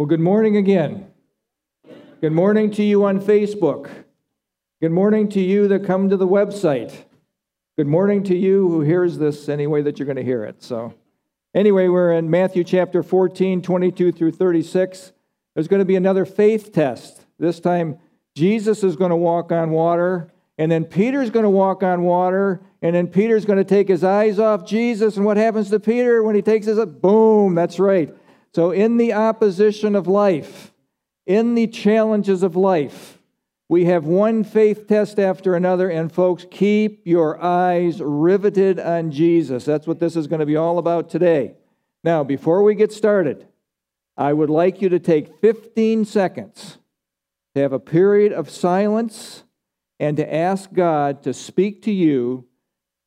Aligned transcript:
Well, 0.00 0.06
good 0.06 0.18
morning 0.18 0.56
again. 0.56 1.08
Good 2.22 2.32
morning 2.32 2.70
to 2.70 2.82
you 2.82 3.04
on 3.04 3.20
Facebook. 3.20 3.90
Good 4.80 4.92
morning 4.92 5.28
to 5.28 5.42
you 5.42 5.68
that 5.68 5.84
come 5.84 6.08
to 6.08 6.16
the 6.16 6.26
website. 6.26 7.04
Good 7.76 7.86
morning 7.86 8.22
to 8.24 8.34
you 8.34 8.66
who 8.66 8.80
hears 8.80 9.18
this 9.18 9.46
any 9.50 9.66
way 9.66 9.82
that 9.82 9.98
you're 9.98 10.06
going 10.06 10.16
to 10.16 10.24
hear 10.24 10.42
it. 10.42 10.62
So, 10.62 10.94
anyway, 11.54 11.88
we're 11.88 12.14
in 12.14 12.30
Matthew 12.30 12.64
chapter 12.64 13.02
14, 13.02 13.60
22 13.60 14.12
through 14.12 14.32
36. 14.32 15.12
There's 15.52 15.68
going 15.68 15.80
to 15.80 15.84
be 15.84 15.96
another 15.96 16.24
faith 16.24 16.72
test. 16.72 17.26
This 17.38 17.60
time, 17.60 17.98
Jesus 18.34 18.82
is 18.82 18.96
going 18.96 19.10
to 19.10 19.16
walk 19.16 19.52
on 19.52 19.68
water, 19.68 20.32
and 20.56 20.72
then 20.72 20.86
Peter's 20.86 21.28
going 21.28 21.42
to 21.42 21.50
walk 21.50 21.82
on 21.82 22.04
water, 22.04 22.62
and 22.80 22.96
then 22.96 23.06
Peter's 23.06 23.44
going 23.44 23.58
to 23.58 23.64
take 23.64 23.88
his 23.88 24.02
eyes 24.02 24.38
off 24.38 24.66
Jesus. 24.66 25.18
And 25.18 25.26
what 25.26 25.36
happens 25.36 25.68
to 25.68 25.78
Peter 25.78 26.22
when 26.22 26.34
he 26.34 26.40
takes 26.40 26.64
his 26.64 26.82
boom? 26.86 27.54
That's 27.54 27.78
right. 27.78 28.16
So, 28.54 28.72
in 28.72 28.96
the 28.96 29.12
opposition 29.12 29.94
of 29.94 30.08
life, 30.08 30.72
in 31.26 31.54
the 31.54 31.68
challenges 31.68 32.42
of 32.42 32.56
life, 32.56 33.18
we 33.68 33.84
have 33.84 34.04
one 34.04 34.42
faith 34.42 34.88
test 34.88 35.20
after 35.20 35.54
another, 35.54 35.88
and 35.88 36.10
folks, 36.10 36.44
keep 36.50 37.06
your 37.06 37.40
eyes 37.40 38.00
riveted 38.02 38.80
on 38.80 39.12
Jesus. 39.12 39.64
That's 39.64 39.86
what 39.86 40.00
this 40.00 40.16
is 40.16 40.26
going 40.26 40.40
to 40.40 40.46
be 40.46 40.56
all 40.56 40.78
about 40.78 41.08
today. 41.08 41.54
Now, 42.02 42.24
before 42.24 42.64
we 42.64 42.74
get 42.74 42.92
started, 42.92 43.46
I 44.16 44.32
would 44.32 44.50
like 44.50 44.82
you 44.82 44.88
to 44.88 44.98
take 44.98 45.38
15 45.40 46.04
seconds 46.04 46.78
to 47.54 47.60
have 47.60 47.72
a 47.72 47.78
period 47.78 48.32
of 48.32 48.50
silence 48.50 49.44
and 50.00 50.16
to 50.16 50.34
ask 50.34 50.72
God 50.72 51.22
to 51.22 51.32
speak 51.32 51.82
to 51.82 51.92
you 51.92 52.46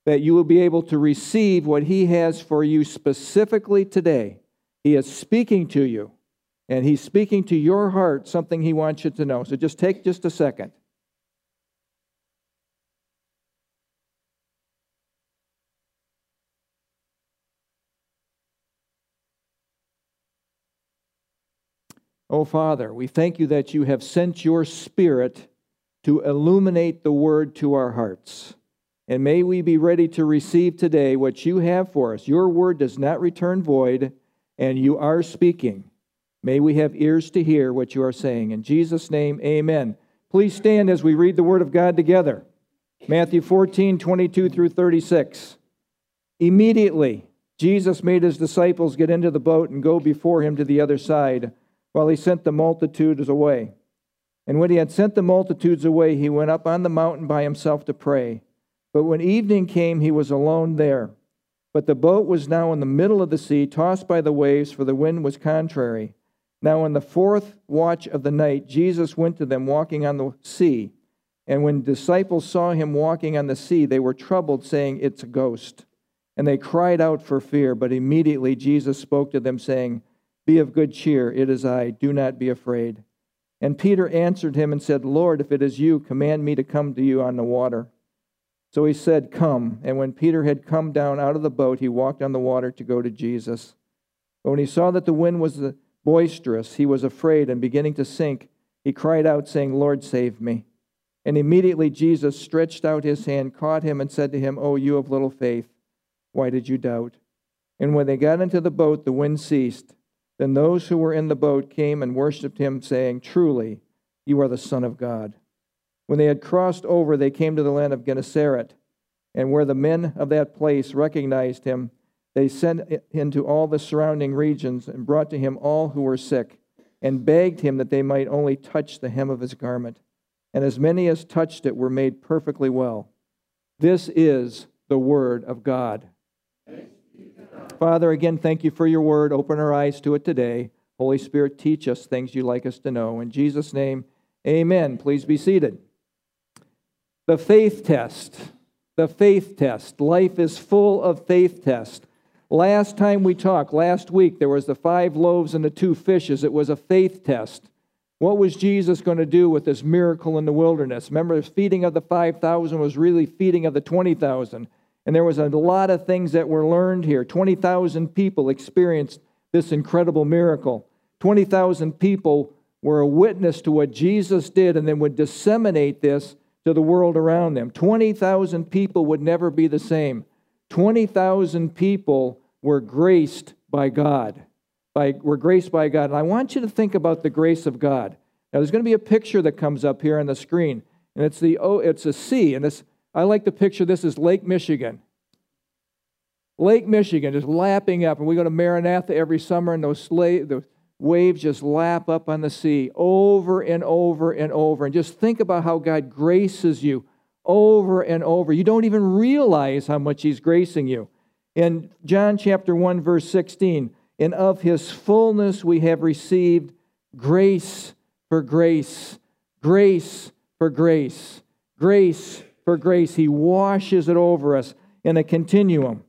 that 0.05 0.21
you 0.21 0.33
will 0.33 0.43
be 0.43 0.61
able 0.61 0.83
to 0.83 0.97
receive 0.97 1.65
what 1.65 1.83
He 1.83 2.05
has 2.05 2.41
for 2.41 2.63
you 2.63 2.85
specifically 2.85 3.83
today. 3.83 4.39
He 4.83 4.95
is 4.95 5.11
speaking 5.11 5.67
to 5.69 5.83
you, 5.83 6.11
and 6.67 6.83
He's 6.83 7.01
speaking 7.01 7.43
to 7.45 7.55
your 7.55 7.91
heart 7.91 8.27
something 8.27 8.61
He 8.61 8.73
wants 8.73 9.03
you 9.05 9.11
to 9.11 9.25
know. 9.25 9.43
So 9.43 9.55
just 9.55 9.79
take 9.79 10.03
just 10.03 10.25
a 10.25 10.29
second. 10.29 10.71
Oh, 22.29 22.45
Father, 22.45 22.91
we 22.91 23.05
thank 23.05 23.37
you 23.37 23.47
that 23.47 23.75
you 23.75 23.83
have 23.83 24.01
sent 24.01 24.43
your 24.43 24.65
Spirit 24.65 25.47
to 26.03 26.21
illuminate 26.21 27.03
the 27.03 27.11
word 27.11 27.55
to 27.57 27.75
our 27.75 27.91
hearts. 27.91 28.55
And 29.07 29.23
may 29.23 29.43
we 29.43 29.61
be 29.61 29.77
ready 29.77 30.07
to 30.09 30.25
receive 30.25 30.75
today 30.75 31.15
what 31.15 31.45
you 31.45 31.57
have 31.57 31.91
for 31.91 32.13
us. 32.13 32.27
Your 32.27 32.49
word 32.49 32.79
does 32.79 32.97
not 32.97 33.21
return 33.21 33.61
void, 33.61 34.13
and 34.63 34.79
you 34.79 34.97
are 34.97 35.21
speaking. 35.21 35.83
May 36.41 36.59
we 36.61 36.75
have 36.75 36.95
ears 36.95 37.29
to 37.31 37.43
hear 37.43 37.73
what 37.73 37.95
you 37.95 38.03
are 38.03 38.13
saying. 38.13 38.51
In 38.51 38.63
Jesus' 38.63 39.11
name, 39.11 39.41
amen. 39.43 39.97
Please 40.31 40.55
stand 40.55 40.89
as 40.89 41.03
we 41.03 41.15
read 41.15 41.35
the 41.35 41.43
word 41.43 41.61
of 41.61 41.71
God 41.71 41.97
together. 41.97 42.45
Matthew 43.07 43.41
14, 43.41 43.99
22 43.99 44.49
through 44.49 44.69
36. 44.69 45.57
Immediately, 46.39 47.25
Jesus 47.57 48.03
made 48.03 48.23
his 48.23 48.37
disciples 48.37 48.95
get 48.95 49.09
into 49.09 49.31
the 49.31 49.39
boat 49.39 49.69
and 49.69 49.83
go 49.83 49.99
before 49.99 50.41
him 50.41 50.55
to 50.55 50.63
the 50.63 50.79
other 50.79 50.97
side, 50.97 51.51
while 51.91 52.07
he 52.07 52.15
sent 52.15 52.45
the 52.45 52.51
multitudes 52.51 53.27
away. 53.27 53.73
And 54.47 54.59
when 54.59 54.69
he 54.69 54.77
had 54.77 54.91
sent 54.91 55.15
the 55.15 55.21
multitudes 55.21 55.83
away, 55.83 56.15
he 56.15 56.29
went 56.29 56.51
up 56.51 56.65
on 56.65 56.83
the 56.83 56.89
mountain 56.89 57.27
by 57.27 57.43
himself 57.43 57.83
to 57.85 57.93
pray. 57.93 58.41
But 58.93 59.03
when 59.03 59.21
evening 59.21 59.65
came, 59.65 59.99
he 59.99 60.11
was 60.11 60.31
alone 60.31 60.77
there. 60.77 61.11
But 61.73 61.87
the 61.87 61.95
boat 61.95 62.27
was 62.27 62.47
now 62.47 62.71
in 62.71 62.79
the 62.79 62.85
middle 62.85 63.21
of 63.21 63.31
the 63.31 63.37
sea, 63.37 63.65
tossed 63.65 64.07
by 64.07 64.21
the 64.21 64.31
waves, 64.31 64.71
for 64.71 64.83
the 64.83 64.95
wind 64.95 65.23
was 65.23 65.37
contrary. 65.37 66.13
Now, 66.61 66.85
in 66.85 66.93
the 66.93 67.01
fourth 67.01 67.57
watch 67.67 68.07
of 68.07 68.23
the 68.23 68.31
night, 68.31 68.67
Jesus 68.67 69.17
went 69.17 69.37
to 69.37 69.45
them 69.45 69.65
walking 69.65 70.05
on 70.05 70.17
the 70.17 70.31
sea. 70.41 70.93
And 71.45 71.63
when 71.63 71.81
disciples 71.81 72.45
saw 72.45 72.71
him 72.71 72.93
walking 72.93 73.37
on 73.37 73.47
the 73.47 73.55
sea, 73.55 73.85
they 73.85 73.99
were 73.99 74.13
troubled, 74.13 74.63
saying, 74.63 74.99
It's 75.01 75.23
a 75.23 75.27
ghost. 75.27 75.85
And 76.37 76.47
they 76.47 76.57
cried 76.57 77.01
out 77.01 77.21
for 77.21 77.41
fear. 77.41 77.75
But 77.75 77.91
immediately 77.91 78.55
Jesus 78.55 78.97
spoke 78.97 79.31
to 79.31 79.39
them, 79.39 79.59
saying, 79.59 80.03
Be 80.45 80.59
of 80.59 80.73
good 80.73 80.93
cheer, 80.93 81.31
it 81.31 81.49
is 81.49 81.65
I, 81.65 81.89
do 81.89 82.13
not 82.13 82.39
be 82.39 82.49
afraid. 82.49 83.03
And 83.59 83.77
Peter 83.77 84.07
answered 84.09 84.55
him 84.55 84.71
and 84.71 84.81
said, 84.81 85.03
Lord, 85.03 85.41
if 85.41 85.51
it 85.51 85.61
is 85.61 85.79
you, 85.79 85.99
command 85.99 86.45
me 86.45 86.53
to 86.55 86.63
come 86.63 86.93
to 86.93 87.01
you 87.01 87.21
on 87.21 87.35
the 87.35 87.43
water. 87.43 87.87
So 88.73 88.85
he 88.85 88.93
said, 88.93 89.31
Come. 89.31 89.79
And 89.83 89.97
when 89.97 90.13
Peter 90.13 90.43
had 90.43 90.65
come 90.65 90.91
down 90.91 91.19
out 91.19 91.35
of 91.35 91.43
the 91.43 91.51
boat, 91.51 91.79
he 91.79 91.87
walked 91.87 92.23
on 92.23 92.31
the 92.31 92.39
water 92.39 92.71
to 92.71 92.83
go 92.83 93.01
to 93.01 93.09
Jesus. 93.09 93.75
But 94.43 94.49
when 94.49 94.59
he 94.59 94.65
saw 94.65 94.89
that 94.91 95.05
the 95.05 95.13
wind 95.13 95.39
was 95.39 95.61
boisterous, 96.03 96.75
he 96.75 96.85
was 96.85 97.03
afraid, 97.03 97.49
and 97.49 97.61
beginning 97.61 97.93
to 97.95 98.05
sink, 98.05 98.49
he 98.83 98.91
cried 98.91 99.25
out, 99.25 99.47
saying, 99.47 99.73
Lord, 99.73 100.03
save 100.03 100.41
me. 100.41 100.65
And 101.23 101.37
immediately 101.37 101.89
Jesus 101.89 102.37
stretched 102.37 102.83
out 102.83 103.03
his 103.03 103.25
hand, 103.25 103.55
caught 103.55 103.83
him, 103.83 104.01
and 104.01 104.11
said 104.11 104.31
to 104.31 104.39
him, 104.39 104.57
O 104.59 104.75
you 104.75 104.97
of 104.97 105.09
little 105.09 105.29
faith, 105.29 105.69
why 106.33 106.49
did 106.49 106.67
you 106.67 106.77
doubt? 106.77 107.15
And 107.79 107.93
when 107.93 108.07
they 108.07 108.17
got 108.17 108.41
into 108.41 108.59
the 108.59 108.71
boat, 108.71 109.05
the 109.05 109.11
wind 109.11 109.39
ceased. 109.39 109.93
Then 110.39 110.55
those 110.55 110.87
who 110.87 110.97
were 110.97 111.13
in 111.13 111.27
the 111.27 111.35
boat 111.35 111.69
came 111.69 112.01
and 112.01 112.15
worshipped 112.15 112.57
him, 112.57 112.81
saying, 112.81 113.21
Truly, 113.21 113.81
you 114.25 114.41
are 114.41 114.47
the 114.47 114.57
Son 114.57 114.83
of 114.83 114.97
God. 114.97 115.33
When 116.13 116.19
they 116.19 116.25
had 116.25 116.41
crossed 116.41 116.85
over, 116.85 117.17
they 117.17 117.31
came 117.31 117.55
to 117.55 117.63
the 117.63 117.71
land 117.71 117.91
of 117.91 118.05
Gennesaret, 118.05 118.75
and 119.33 119.51
where 119.51 119.65
the 119.65 119.73
men 119.73 120.13
of 120.15 120.29
that 120.29 120.53
place 120.53 120.93
recognized 120.93 121.63
him, 121.63 121.89
they 122.35 122.47
sent 122.47 122.87
him 123.09 123.31
to 123.31 123.47
all 123.47 123.65
the 123.65 123.79
surrounding 123.79 124.35
regions 124.35 124.87
and 124.87 125.07
brought 125.07 125.31
to 125.31 125.39
him 125.39 125.57
all 125.57 125.89
who 125.89 126.03
were 126.03 126.15
sick, 126.15 126.59
and 127.01 127.25
begged 127.25 127.61
him 127.61 127.77
that 127.77 127.89
they 127.89 128.03
might 128.03 128.27
only 128.27 128.55
touch 128.55 128.99
the 128.99 129.09
hem 129.09 129.31
of 129.31 129.39
his 129.39 129.55
garment. 129.55 129.97
And 130.53 130.63
as 130.63 130.79
many 130.79 131.07
as 131.07 131.25
touched 131.25 131.65
it 131.65 131.75
were 131.75 131.89
made 131.89 132.21
perfectly 132.21 132.69
well. 132.69 133.09
This 133.79 134.07
is 134.09 134.67
the 134.89 134.99
word 134.99 135.43
of 135.45 135.63
God. 135.63 136.09
Father, 137.79 138.11
again, 138.11 138.37
thank 138.37 138.63
you 138.63 138.69
for 138.69 138.85
your 138.85 139.01
word. 139.01 139.33
Open 139.33 139.59
our 139.59 139.73
eyes 139.73 139.99
to 140.01 140.13
it 140.13 140.23
today. 140.23 140.69
Holy 140.99 141.17
Spirit, 141.17 141.57
teach 141.57 141.87
us 141.87 142.05
things 142.05 142.35
you 142.35 142.43
like 142.43 142.67
us 142.67 142.77
to 142.77 142.91
know. 142.91 143.19
In 143.19 143.31
Jesus' 143.31 143.73
name, 143.73 144.05
amen. 144.45 144.99
Please 144.99 145.25
be 145.25 145.37
seated. 145.37 145.79
The 147.25 147.37
faith 147.37 147.85
test. 147.85 148.51
The 148.97 149.07
faith 149.07 149.55
test. 149.55 150.01
Life 150.01 150.39
is 150.39 150.57
full 150.57 151.01
of 151.01 151.25
faith 151.25 151.63
tests. 151.63 152.05
Last 152.49 152.97
time 152.97 153.23
we 153.23 153.33
talked, 153.33 153.73
last 153.73 154.11
week, 154.11 154.39
there 154.39 154.49
was 154.49 154.65
the 154.65 154.75
five 154.75 155.15
loaves 155.15 155.55
and 155.55 155.63
the 155.63 155.69
two 155.69 155.95
fishes. 155.95 156.43
It 156.43 156.53
was 156.53 156.69
a 156.69 156.75
faith 156.75 157.23
test. 157.23 157.69
What 158.19 158.37
was 158.37 158.55
Jesus 158.55 159.01
going 159.01 159.17
to 159.17 159.25
do 159.25 159.49
with 159.49 159.65
this 159.65 159.83
miracle 159.83 160.37
in 160.37 160.45
the 160.45 160.53
wilderness? 160.53 161.09
Remember, 161.09 161.35
the 161.35 161.49
feeding 161.49 161.83
of 161.83 161.93
the 161.93 162.01
5,000 162.01 162.77
was 162.77 162.97
really 162.97 163.25
feeding 163.25 163.65
of 163.65 163.73
the 163.73 163.81
20,000. 163.81 164.67
And 165.05 165.15
there 165.15 165.23
was 165.23 165.37
a 165.37 165.47
lot 165.47 165.89
of 165.89 166.05
things 166.05 166.33
that 166.33 166.47
were 166.47 166.65
learned 166.65 167.05
here. 167.05 167.25
20,000 167.25 168.09
people 168.09 168.49
experienced 168.49 169.19
this 169.51 169.71
incredible 169.71 170.25
miracle. 170.25 170.87
20,000 171.21 171.93
people 171.99 172.53
were 172.81 172.99
a 172.99 173.07
witness 173.07 173.61
to 173.61 173.71
what 173.71 173.91
Jesus 173.91 174.49
did 174.49 174.77
and 174.77 174.87
then 174.87 174.99
would 174.99 175.15
disseminate 175.15 176.01
this 176.01 176.35
to 176.65 176.73
the 176.73 176.81
world 176.81 177.17
around 177.17 177.55
them. 177.55 177.71
20,000 177.71 178.65
people 178.65 179.05
would 179.07 179.21
never 179.21 179.49
be 179.49 179.67
the 179.67 179.79
same. 179.79 180.25
20,000 180.69 181.75
people 181.75 182.39
were 182.61 182.79
graced 182.79 183.53
by 183.69 183.89
God. 183.89 184.43
By, 184.93 185.13
were 185.21 185.37
graced 185.37 185.71
by 185.71 185.89
God. 185.89 186.05
And 186.09 186.15
I 186.15 186.21
want 186.21 186.55
you 186.55 186.61
to 186.61 186.69
think 186.69 186.95
about 186.95 187.23
the 187.23 187.29
grace 187.29 187.65
of 187.65 187.79
God. 187.79 188.15
Now, 188.53 188.59
there's 188.59 188.71
going 188.71 188.83
to 188.83 188.87
be 188.87 188.93
a 188.93 188.99
picture 188.99 189.41
that 189.41 189.53
comes 189.53 189.83
up 189.83 190.01
here 190.03 190.19
on 190.19 190.27
the 190.27 190.35
screen, 190.35 190.83
and 191.15 191.25
it's 191.25 191.39
the 191.39 191.57
oh, 191.57 191.79
it's 191.79 192.05
a 192.05 192.13
sea, 192.13 192.53
and 192.53 192.63
this 192.63 192.83
I 193.13 193.23
like 193.23 193.45
to 193.45 193.51
picture 193.51 193.83
this 193.83 194.05
as 194.05 194.19
Lake 194.19 194.43
Michigan. 194.43 195.01
Lake 196.59 196.87
Michigan 196.87 197.33
just 197.33 197.47
lapping 197.47 198.05
up, 198.05 198.19
and 198.19 198.27
we 198.27 198.35
go 198.35 198.43
to 198.43 198.51
Maranatha 198.51 199.15
every 199.15 199.39
summer, 199.39 199.73
and 199.73 199.83
those, 199.83 200.01
slave, 200.01 200.49
the 200.49 200.63
waves 200.99 201.41
just 201.41 201.63
lap 201.63 202.09
up 202.09 202.29
on 202.29 202.41
the 202.41 202.49
sea 202.49 202.91
over 202.95 203.61
and 203.61 203.83
over 203.83 204.31
and 204.31 204.51
over. 204.51 204.85
And 204.85 204.93
just 204.93 205.19
think 205.19 205.39
about 205.39 205.63
how 205.63 205.79
God 205.79 206.09
graces 206.09 206.83
you 206.83 207.05
over 207.45 208.01
and 208.01 208.23
over. 208.23 208.53
You 208.53 208.63
don't 208.63 208.85
even 208.85 209.03
realize 209.03 209.87
how 209.87 209.99
much 209.99 210.21
He's 210.21 210.39
gracing 210.39 210.87
you. 210.87 211.09
In 211.55 211.91
John 212.05 212.37
chapter 212.37 212.75
1, 212.75 213.01
verse 213.01 213.29
16, 213.29 213.93
and 214.19 214.33
of 214.33 214.61
His 214.61 214.91
fullness 214.91 215.63
we 215.63 215.81
have 215.81 216.01
received 216.01 216.73
grace 217.15 217.93
for 218.29 218.41
grace, 218.41 219.19
grace 219.61 220.31
for 220.57 220.69
grace, 220.69 221.41
grace 221.77 222.43
for 222.63 222.77
grace. 222.77 223.15
He 223.15 223.27
washes 223.27 224.07
it 224.07 224.17
over 224.17 224.55
us 224.55 224.73
in 225.03 225.17
a 225.17 225.23
continuum. 225.23 226.03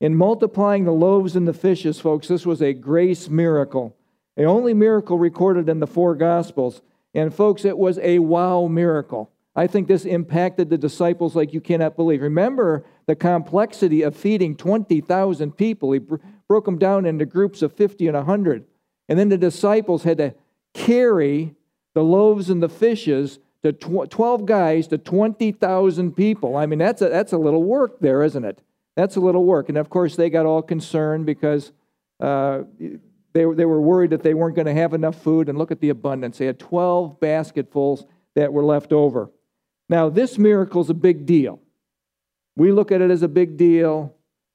In 0.00 0.16
multiplying 0.16 0.84
the 0.84 0.92
loaves 0.92 1.36
and 1.36 1.46
the 1.46 1.52
fishes, 1.52 2.00
folks, 2.00 2.28
this 2.28 2.46
was 2.46 2.62
a 2.62 2.72
grace 2.72 3.28
miracle. 3.28 3.94
The 4.40 4.46
only 4.46 4.72
miracle 4.72 5.18
recorded 5.18 5.68
in 5.68 5.80
the 5.80 5.86
four 5.86 6.14
Gospels. 6.14 6.80
And, 7.12 7.34
folks, 7.34 7.66
it 7.66 7.76
was 7.76 7.98
a 7.98 8.20
wow 8.20 8.68
miracle. 8.68 9.30
I 9.54 9.66
think 9.66 9.86
this 9.86 10.06
impacted 10.06 10.70
the 10.70 10.78
disciples 10.78 11.36
like 11.36 11.52
you 11.52 11.60
cannot 11.60 11.94
believe. 11.94 12.22
Remember 12.22 12.86
the 13.04 13.14
complexity 13.14 14.00
of 14.00 14.16
feeding 14.16 14.56
20,000 14.56 15.54
people. 15.58 15.92
He 15.92 16.00
broke 16.48 16.64
them 16.64 16.78
down 16.78 17.04
into 17.04 17.26
groups 17.26 17.60
of 17.60 17.74
50 17.74 18.06
and 18.06 18.16
100. 18.16 18.64
And 19.10 19.18
then 19.18 19.28
the 19.28 19.36
disciples 19.36 20.04
had 20.04 20.16
to 20.16 20.34
carry 20.72 21.54
the 21.92 22.02
loaves 22.02 22.48
and 22.48 22.62
the 22.62 22.70
fishes 22.70 23.40
to 23.62 23.72
12 23.74 24.46
guys 24.46 24.86
to 24.86 24.96
20,000 24.96 26.12
people. 26.12 26.56
I 26.56 26.64
mean, 26.64 26.78
that's 26.78 27.02
a, 27.02 27.10
that's 27.10 27.34
a 27.34 27.38
little 27.38 27.62
work 27.62 28.00
there, 28.00 28.22
isn't 28.22 28.46
it? 28.46 28.62
That's 28.96 29.16
a 29.16 29.20
little 29.20 29.44
work. 29.44 29.68
And 29.68 29.76
of 29.76 29.90
course, 29.90 30.16
they 30.16 30.30
got 30.30 30.46
all 30.46 30.62
concerned 30.62 31.26
because 31.26 31.72
uh, 32.20 32.62
they, 33.32 33.44
they 33.54 33.64
were 33.64 33.80
worried 33.80 34.10
that 34.10 34.22
they 34.22 34.34
weren't 34.34 34.56
going 34.56 34.66
to 34.66 34.74
have 34.74 34.94
enough 34.94 35.22
food. 35.22 35.48
And 35.48 35.58
look 35.58 35.70
at 35.70 35.80
the 35.80 35.90
abundance. 35.90 36.38
They 36.38 36.46
had 36.46 36.58
12 36.58 37.20
basketfuls 37.20 38.04
that 38.34 38.52
were 38.52 38.64
left 38.64 38.92
over. 38.92 39.30
Now, 39.88 40.08
this 40.08 40.38
miracle 40.38 40.80
is 40.80 40.90
a 40.90 40.94
big 40.94 41.26
deal. 41.26 41.60
We 42.56 42.72
look 42.72 42.92
at 42.92 43.00
it 43.00 43.10
as 43.10 43.22
a 43.22 43.28
big 43.28 43.56
deal. 43.56 44.14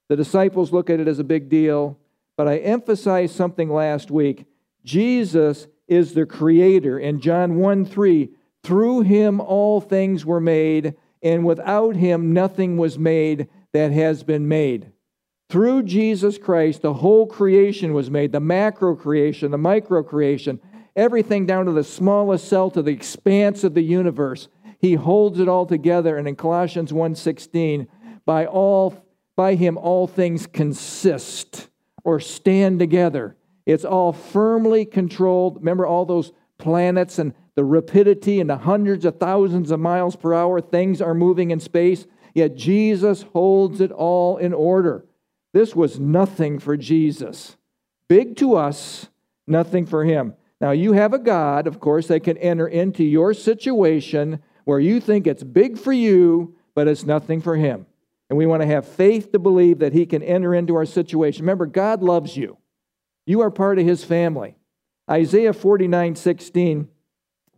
The 0.09 0.15
disciples 0.15 0.71
look 0.71 0.89
at 0.89 0.99
it 0.99 1.07
as 1.07 1.19
a 1.19 1.23
big 1.23 1.49
deal. 1.49 1.97
But 2.37 2.47
I 2.47 2.57
emphasized 2.57 3.35
something 3.35 3.69
last 3.69 4.11
week. 4.11 4.45
Jesus 4.83 5.67
is 5.87 6.13
the 6.13 6.25
creator. 6.25 6.99
In 6.99 7.19
John 7.19 7.55
1 7.55 7.85
3, 7.85 8.29
through 8.63 9.01
him 9.01 9.39
all 9.39 9.79
things 9.79 10.25
were 10.25 10.41
made, 10.41 10.95
and 11.21 11.45
without 11.45 11.95
him 11.95 12.33
nothing 12.33 12.77
was 12.77 12.97
made 12.97 13.47
that 13.73 13.91
has 13.91 14.23
been 14.23 14.47
made. 14.47 14.91
Through 15.49 15.83
Jesus 15.83 16.37
Christ, 16.37 16.81
the 16.81 16.93
whole 16.93 17.27
creation 17.27 17.93
was 17.93 18.09
made 18.09 18.31
the 18.31 18.39
macro 18.39 18.95
creation, 18.95 19.51
the 19.51 19.57
micro 19.57 20.01
creation, 20.03 20.59
everything 20.95 21.45
down 21.45 21.65
to 21.65 21.71
the 21.71 21.83
smallest 21.83 22.47
cell, 22.47 22.71
to 22.71 22.81
the 22.81 22.91
expanse 22.91 23.63
of 23.63 23.73
the 23.73 23.83
universe. 23.83 24.47
He 24.79 24.95
holds 24.95 25.39
it 25.39 25.47
all 25.47 25.65
together. 25.65 26.17
And 26.17 26.27
in 26.27 26.35
Colossians 26.35 26.91
1:16, 26.91 27.87
by 28.25 28.45
all 28.45 28.95
by 29.35 29.55
him 29.55 29.77
all 29.77 30.07
things 30.07 30.47
consist 30.47 31.69
or 32.03 32.19
stand 32.19 32.79
together. 32.79 33.35
It's 33.65 33.85
all 33.85 34.13
firmly 34.13 34.85
controlled. 34.85 35.57
Remember 35.57 35.85
all 35.85 36.05
those 36.05 36.31
planets 36.57 37.19
and 37.19 37.33
the 37.55 37.65
rapidity 37.65 38.39
and 38.39 38.49
the 38.49 38.57
hundreds 38.57 39.05
of 39.05 39.17
thousands 39.17 39.71
of 39.71 39.79
miles 39.79 40.15
per 40.15 40.33
hour 40.33 40.61
things 40.61 41.01
are 41.01 41.13
moving 41.13 41.51
in 41.51 41.59
space, 41.59 42.05
yet 42.33 42.55
Jesus 42.55 43.23
holds 43.33 43.81
it 43.81 43.91
all 43.91 44.37
in 44.37 44.53
order. 44.53 45.05
This 45.55 45.73
was 45.73 46.01
nothing 46.01 46.59
for 46.59 46.75
Jesus. 46.75 47.55
Big 48.09 48.35
to 48.35 48.57
us, 48.57 49.07
nothing 49.47 49.85
for 49.85 50.03
him. 50.03 50.33
Now, 50.59 50.71
you 50.71 50.91
have 50.91 51.13
a 51.13 51.17
God, 51.17 51.65
of 51.65 51.79
course, 51.79 52.07
that 52.07 52.25
can 52.25 52.37
enter 52.39 52.67
into 52.67 53.05
your 53.05 53.33
situation 53.33 54.43
where 54.65 54.81
you 54.81 54.99
think 54.99 55.25
it's 55.25 55.43
big 55.43 55.77
for 55.77 55.93
you, 55.93 56.57
but 56.73 56.89
it's 56.89 57.05
nothing 57.05 57.39
for 57.39 57.55
him. 57.55 57.85
And 58.29 58.37
we 58.37 58.45
want 58.45 58.63
to 58.63 58.67
have 58.67 58.85
faith 58.85 59.31
to 59.31 59.39
believe 59.39 59.79
that 59.79 59.93
he 59.93 60.05
can 60.05 60.21
enter 60.21 60.53
into 60.53 60.75
our 60.75 60.85
situation. 60.85 61.43
Remember, 61.43 61.67
God 61.67 62.03
loves 62.03 62.35
you. 62.35 62.57
You 63.25 63.39
are 63.39 63.49
part 63.49 63.79
of 63.79 63.85
his 63.85 64.03
family. 64.03 64.57
Isaiah 65.09 65.53
49 65.53 66.17
16 66.17 66.89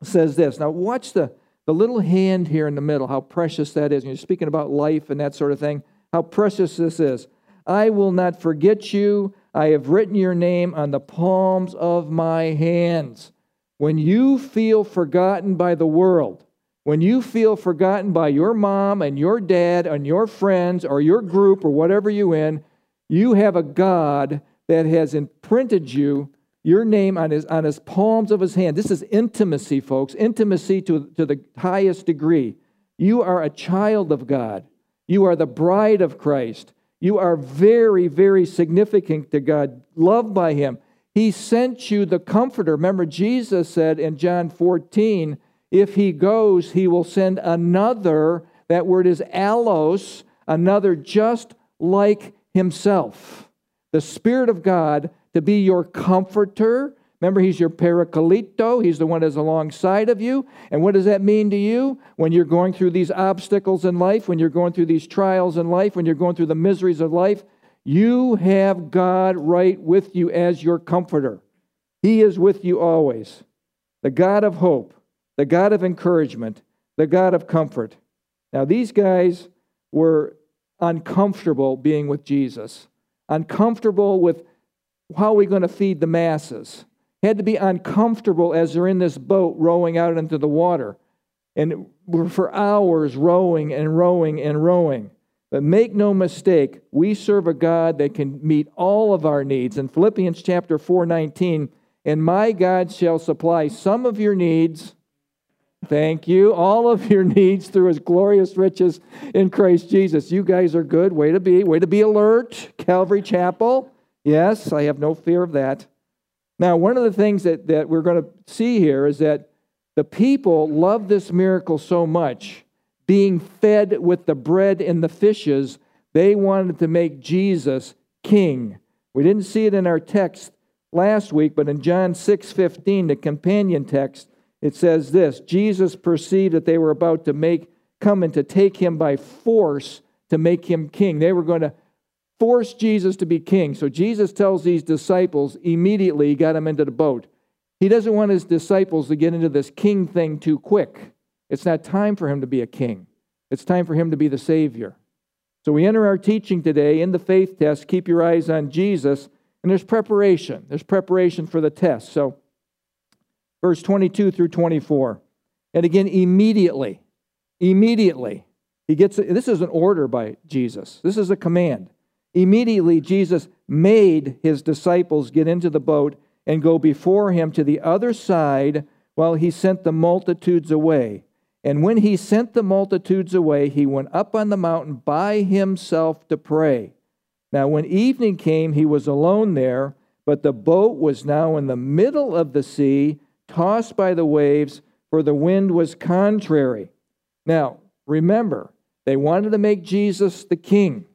says 0.03 0.35
this. 0.35 0.59
Now, 0.59 0.69
watch 0.69 1.13
the, 1.13 1.31
the 1.65 1.73
little 1.73 2.01
hand 2.01 2.49
here 2.49 2.67
in 2.67 2.75
the 2.75 2.81
middle, 2.81 3.07
how 3.07 3.21
precious 3.21 3.73
that 3.73 3.91
is. 3.91 4.03
And 4.03 4.11
you're 4.11 4.17
speaking 4.17 4.47
about 4.47 4.69
life 4.69 5.09
and 5.09 5.19
that 5.19 5.33
sort 5.33 5.51
of 5.51 5.59
thing, 5.59 5.81
how 6.13 6.21
precious 6.21 6.77
this 6.77 6.99
is. 6.99 7.27
I 7.67 7.89
will 7.89 8.13
not 8.13 8.41
forget 8.41 8.93
you. 8.93 9.35
I 9.53 9.67
have 9.67 9.89
written 9.89 10.15
your 10.15 10.33
name 10.33 10.73
on 10.73 10.91
the 10.91 11.01
palms 11.01 11.75
of 11.75 12.09
my 12.09 12.43
hands. 12.43 13.33
When 13.77 13.97
you 13.97 14.39
feel 14.39 14.83
forgotten 14.83 15.55
by 15.55 15.75
the 15.75 15.85
world, 15.85 16.45
when 16.85 17.01
you 17.01 17.21
feel 17.21 17.57
forgotten 17.57 18.13
by 18.13 18.29
your 18.29 18.53
mom 18.53 19.01
and 19.01 19.19
your 19.19 19.41
dad 19.41 19.85
and 19.85 20.07
your 20.07 20.25
friends 20.25 20.85
or 20.85 21.01
your 21.01 21.21
group 21.21 21.65
or 21.65 21.69
whatever 21.69 22.09
you're 22.09 22.33
in, 22.33 22.63
you 23.09 23.33
have 23.33 23.57
a 23.57 23.63
God 23.63 24.41
that 24.67 24.85
has 24.85 25.13
imprinted 25.13 25.93
you 25.93 26.33
your 26.63 26.85
name 26.85 27.17
on 27.17 27.31
his, 27.31 27.45
on 27.45 27.63
his 27.65 27.79
palms 27.79 28.31
of 28.31 28.39
his 28.39 28.55
hand. 28.55 28.75
This 28.75 28.91
is 28.91 29.03
intimacy, 29.03 29.79
folks, 29.79 30.13
intimacy 30.15 30.81
to, 30.83 31.07
to 31.17 31.25
the 31.25 31.41
highest 31.57 32.05
degree. 32.05 32.55
You 32.97 33.21
are 33.21 33.43
a 33.43 33.49
child 33.49 34.11
of 34.11 34.25
God, 34.25 34.65
you 35.07 35.25
are 35.25 35.35
the 35.35 35.45
bride 35.45 36.01
of 36.01 36.17
Christ. 36.17 36.73
You 36.99 37.17
are 37.19 37.35
very, 37.35 38.07
very 38.07 38.45
significant 38.45 39.31
to 39.31 39.39
God, 39.39 39.81
loved 39.95 40.33
by 40.33 40.53
Him. 40.53 40.79
He 41.13 41.31
sent 41.31 41.91
you 41.91 42.05
the 42.05 42.19
Comforter. 42.19 42.73
Remember, 42.73 43.05
Jesus 43.05 43.69
said 43.69 43.99
in 43.99 44.17
John 44.17 44.49
14, 44.49 45.37
if 45.71 45.95
He 45.95 46.11
goes, 46.11 46.71
He 46.71 46.87
will 46.87 47.03
send 47.03 47.39
another. 47.39 48.43
That 48.67 48.87
word 48.87 49.07
is 49.07 49.21
allos, 49.33 50.23
another 50.47 50.95
just 50.95 51.53
like 51.79 52.33
Himself. 52.53 53.49
The 53.93 54.01
Spirit 54.01 54.49
of 54.49 54.63
God 54.63 55.09
to 55.33 55.41
be 55.41 55.61
your 55.61 55.83
comforter. 55.83 56.95
Remember, 57.19 57.41
he's 57.41 57.59
your 57.59 57.69
parakalito. 57.69 58.83
He's 58.83 58.99
the 58.99 59.07
one 59.07 59.21
that's 59.21 59.35
alongside 59.35 60.09
of 60.09 60.21
you. 60.21 60.47
And 60.69 60.83
what 60.83 60.93
does 60.93 61.05
that 61.05 61.21
mean 61.21 61.49
to 61.49 61.57
you 61.57 61.99
when 62.15 62.31
you're 62.31 62.45
going 62.45 62.73
through 62.73 62.91
these 62.91 63.09
obstacles 63.09 63.85
in 63.85 63.97
life, 63.97 64.27
when 64.27 64.37
you're 64.37 64.49
going 64.49 64.73
through 64.73 64.85
these 64.85 65.07
trials 65.07 65.57
in 65.57 65.69
life, 65.69 65.95
when 65.95 66.05
you're 66.05 66.15
going 66.15 66.35
through 66.35 66.45
the 66.45 66.55
miseries 66.55 67.01
of 67.01 67.11
life? 67.11 67.43
You 67.83 68.35
have 68.35 68.91
God 68.91 69.37
right 69.37 69.79
with 69.79 70.15
you 70.15 70.29
as 70.29 70.61
your 70.61 70.77
comforter. 70.77 71.41
He 72.03 72.21
is 72.21 72.37
with 72.37 72.63
you 72.63 72.79
always. 72.79 73.43
The 74.03 74.11
God 74.11 74.43
of 74.43 74.55
hope, 74.55 74.93
the 75.37 75.45
God 75.45 75.73
of 75.73 75.83
encouragement, 75.83 76.61
the 76.97 77.07
God 77.07 77.33
of 77.33 77.47
comfort. 77.47 77.95
Now, 78.53 78.65
these 78.65 78.91
guys 78.91 79.49
were 79.91 80.37
uncomfortable 80.79 81.77
being 81.77 82.07
with 82.07 82.23
Jesus, 82.23 82.87
uncomfortable 83.27 84.21
with 84.21 84.43
how 85.15 85.31
are 85.31 85.35
we 85.35 85.45
going 85.45 85.61
to 85.63 85.67
feed 85.67 85.99
the 85.99 86.07
masses? 86.07 86.85
Had 87.23 87.37
to 87.37 87.43
be 87.43 87.55
uncomfortable 87.55 88.53
as 88.53 88.73
they're 88.73 88.87
in 88.87 88.99
this 88.99 89.17
boat 89.17 89.55
rowing 89.57 89.97
out 89.97 90.17
into 90.17 90.37
the 90.37 90.47
water. 90.47 90.97
And 91.55 91.87
we're 92.05 92.29
for 92.29 92.53
hours 92.53 93.15
rowing 93.15 93.73
and 93.73 93.97
rowing 93.97 94.39
and 94.41 94.63
rowing. 94.63 95.09
But 95.49 95.63
make 95.63 95.95
no 95.95 96.13
mistake, 96.13 96.81
we 96.91 97.13
serve 97.13 97.47
a 97.47 97.53
God 97.53 97.97
that 97.99 98.13
can 98.13 98.39
meet 98.45 98.67
all 98.75 99.13
of 99.13 99.25
our 99.25 99.43
needs. 99.43 99.77
In 99.77 99.87
Philippians 99.87 100.41
chapter 100.41 100.77
4 100.77 101.05
19, 101.05 101.69
and 102.05 102.23
my 102.23 102.51
God 102.51 102.91
shall 102.91 103.17
supply 103.17 103.67
some 103.67 104.05
of 104.05 104.19
your 104.19 104.35
needs. 104.35 104.93
Thank 105.85 106.27
you. 106.27 106.53
All 106.53 106.89
of 106.89 107.09
your 107.09 107.23
needs 107.23 107.69
through 107.69 107.87
his 107.87 107.99
glorious 107.99 108.57
riches 108.57 108.99
in 109.33 109.49
Christ 109.49 109.89
Jesus. 109.89 110.31
You 110.31 110.43
guys 110.43 110.75
are 110.75 110.83
good. 110.83 111.13
Way 111.13 111.31
to 111.31 111.39
be. 111.39 111.63
Way 111.63 111.79
to 111.79 111.87
be 111.87 112.01
alert. 112.01 112.73
Calvary 112.77 113.21
Chapel. 113.21 113.91
Yes, 114.23 114.73
I 114.73 114.83
have 114.83 114.99
no 114.99 115.13
fear 115.15 115.43
of 115.43 115.53
that. 115.53 115.85
Now, 116.59 116.75
one 116.75 116.97
of 116.97 117.03
the 117.03 117.13
things 117.13 117.43
that, 117.43 117.67
that 117.67 117.87
we're 117.87 118.01
going 118.01 118.23
to 118.23 118.29
see 118.47 118.79
here 118.79 119.05
is 119.05 119.19
that 119.19 119.49
the 119.95 120.03
people 120.03 120.69
love 120.69 121.07
this 121.07 121.31
miracle 121.31 121.77
so 121.77 122.05
much, 122.05 122.65
being 123.05 123.39
fed 123.39 123.99
with 123.99 124.25
the 124.25 124.35
bread 124.35 124.81
and 124.81 125.03
the 125.03 125.09
fishes, 125.09 125.79
they 126.13 126.35
wanted 126.35 126.79
to 126.79 126.87
make 126.87 127.19
Jesus 127.19 127.95
king. 128.23 128.79
We 129.13 129.23
didn't 129.23 129.43
see 129.43 129.65
it 129.65 129.73
in 129.73 129.87
our 129.87 129.99
text 129.99 130.51
last 130.91 131.33
week, 131.33 131.55
but 131.55 131.69
in 131.69 131.81
John 131.81 132.13
6 132.13 132.51
15, 132.51 133.07
the 133.07 133.15
companion 133.15 133.85
text, 133.85 134.29
it 134.61 134.75
says 134.75 135.11
this 135.11 135.39
Jesus 135.39 135.95
perceived 135.95 136.53
that 136.53 136.65
they 136.65 136.77
were 136.77 136.91
about 136.91 137.25
to 137.25 137.33
make 137.33 137.71
come 137.99 138.23
and 138.23 138.33
to 138.33 138.43
take 138.43 138.77
him 138.77 138.97
by 138.97 139.15
force 139.15 140.01
to 140.29 140.37
make 140.37 140.65
him 140.65 140.89
king. 140.89 141.19
They 141.19 141.33
were 141.33 141.43
going 141.43 141.61
to 141.61 141.73
force 142.39 142.73
Jesus 142.73 143.15
to 143.17 143.25
be 143.25 143.39
king. 143.39 143.73
So 143.73 143.89
Jesus 143.89 144.31
tells 144.31 144.63
these 144.63 144.83
disciples 144.83 145.57
immediately, 145.63 146.29
he 146.29 146.35
got 146.35 146.53
them 146.53 146.67
into 146.67 146.85
the 146.85 146.91
boat. 146.91 147.27
He 147.79 147.89
doesn't 147.89 148.13
want 148.13 148.31
his 148.31 148.43
disciples 148.43 149.07
to 149.07 149.15
get 149.15 149.33
into 149.33 149.49
this 149.49 149.69
king 149.69 150.07
thing 150.07 150.39
too 150.39 150.59
quick. 150.59 151.13
It's 151.49 151.65
not 151.65 151.83
time 151.83 152.15
for 152.15 152.27
him 152.27 152.41
to 152.41 152.47
be 152.47 152.61
a 152.61 152.67
king, 152.67 153.07
it's 153.51 153.65
time 153.65 153.85
for 153.85 153.95
him 153.95 154.11
to 154.11 154.17
be 154.17 154.27
the 154.27 154.37
Savior. 154.37 154.95
So 155.65 155.71
we 155.73 155.85
enter 155.85 156.05
our 156.05 156.17
teaching 156.17 156.63
today 156.63 157.01
in 157.01 157.11
the 157.11 157.19
faith 157.19 157.59
test. 157.59 157.87
Keep 157.87 158.07
your 158.07 158.23
eyes 158.23 158.49
on 158.49 158.69
Jesus, 158.69 159.27
and 159.63 159.69
there's 159.69 159.83
preparation. 159.83 160.65
There's 160.69 160.83
preparation 160.83 161.45
for 161.45 161.59
the 161.59 161.69
test. 161.69 162.13
So, 162.13 162.37
verse 163.61 163.81
22 163.81 164.31
through 164.31 164.47
24. 164.47 165.21
And 165.73 165.85
again, 165.85 166.07
immediately, 166.07 167.01
immediately, 167.59 168.45
he 168.87 168.95
gets 168.95 169.17
this 169.17 169.49
is 169.49 169.61
an 169.61 169.69
order 169.69 170.07
by 170.07 170.37
Jesus. 170.45 171.01
This 171.03 171.17
is 171.17 171.29
a 171.29 171.35
command. 171.35 171.89
Immediately, 172.37 173.01
Jesus 173.01 173.47
made 173.67 174.37
his 174.43 174.61
disciples 174.61 175.31
get 175.31 175.47
into 175.47 175.71
the 175.71 175.79
boat 175.79 176.21
and 176.45 176.61
go 176.61 176.77
before 176.77 177.31
him 177.31 177.51
to 177.53 177.63
the 177.63 177.79
other 177.79 178.13
side 178.13 178.85
while 179.15 179.33
he 179.33 179.49
sent 179.49 179.83
the 179.83 179.91
multitudes 179.91 180.69
away. 180.69 181.23
And 181.63 181.81
when 181.81 181.97
he 181.97 182.15
sent 182.15 182.53
the 182.53 182.61
multitudes 182.61 183.33
away, 183.33 183.69
he 183.69 183.87
went 183.87 184.09
up 184.13 184.35
on 184.35 184.49
the 184.49 184.55
mountain 184.55 185.01
by 185.03 185.41
himself 185.41 186.27
to 186.27 186.37
pray. 186.37 186.93
Now, 187.51 187.67
when 187.67 187.85
evening 187.85 188.37
came, 188.37 188.73
he 188.73 188.85
was 188.85 189.07
alone 189.07 189.55
there, 189.55 189.95
but 190.23 190.43
the 190.43 190.53
boat 190.53 190.95
was 190.99 191.25
now 191.25 191.57
in 191.57 191.65
the 191.65 191.75
middle 191.75 192.35
of 192.35 192.53
the 192.53 192.61
sea, 192.61 193.19
tossed 193.47 193.97
by 193.97 194.13
the 194.13 194.25
waves, 194.25 194.81
for 195.09 195.23
the 195.23 195.33
wind 195.33 195.71
was 195.71 195.95
contrary. 195.95 196.91
Now, 197.47 197.77
remember, 198.05 198.71
they 199.05 199.15
wanted 199.15 199.53
to 199.53 199.57
make 199.57 199.81
Jesus 199.81 200.43
the 200.43 200.55
king. 200.55 201.05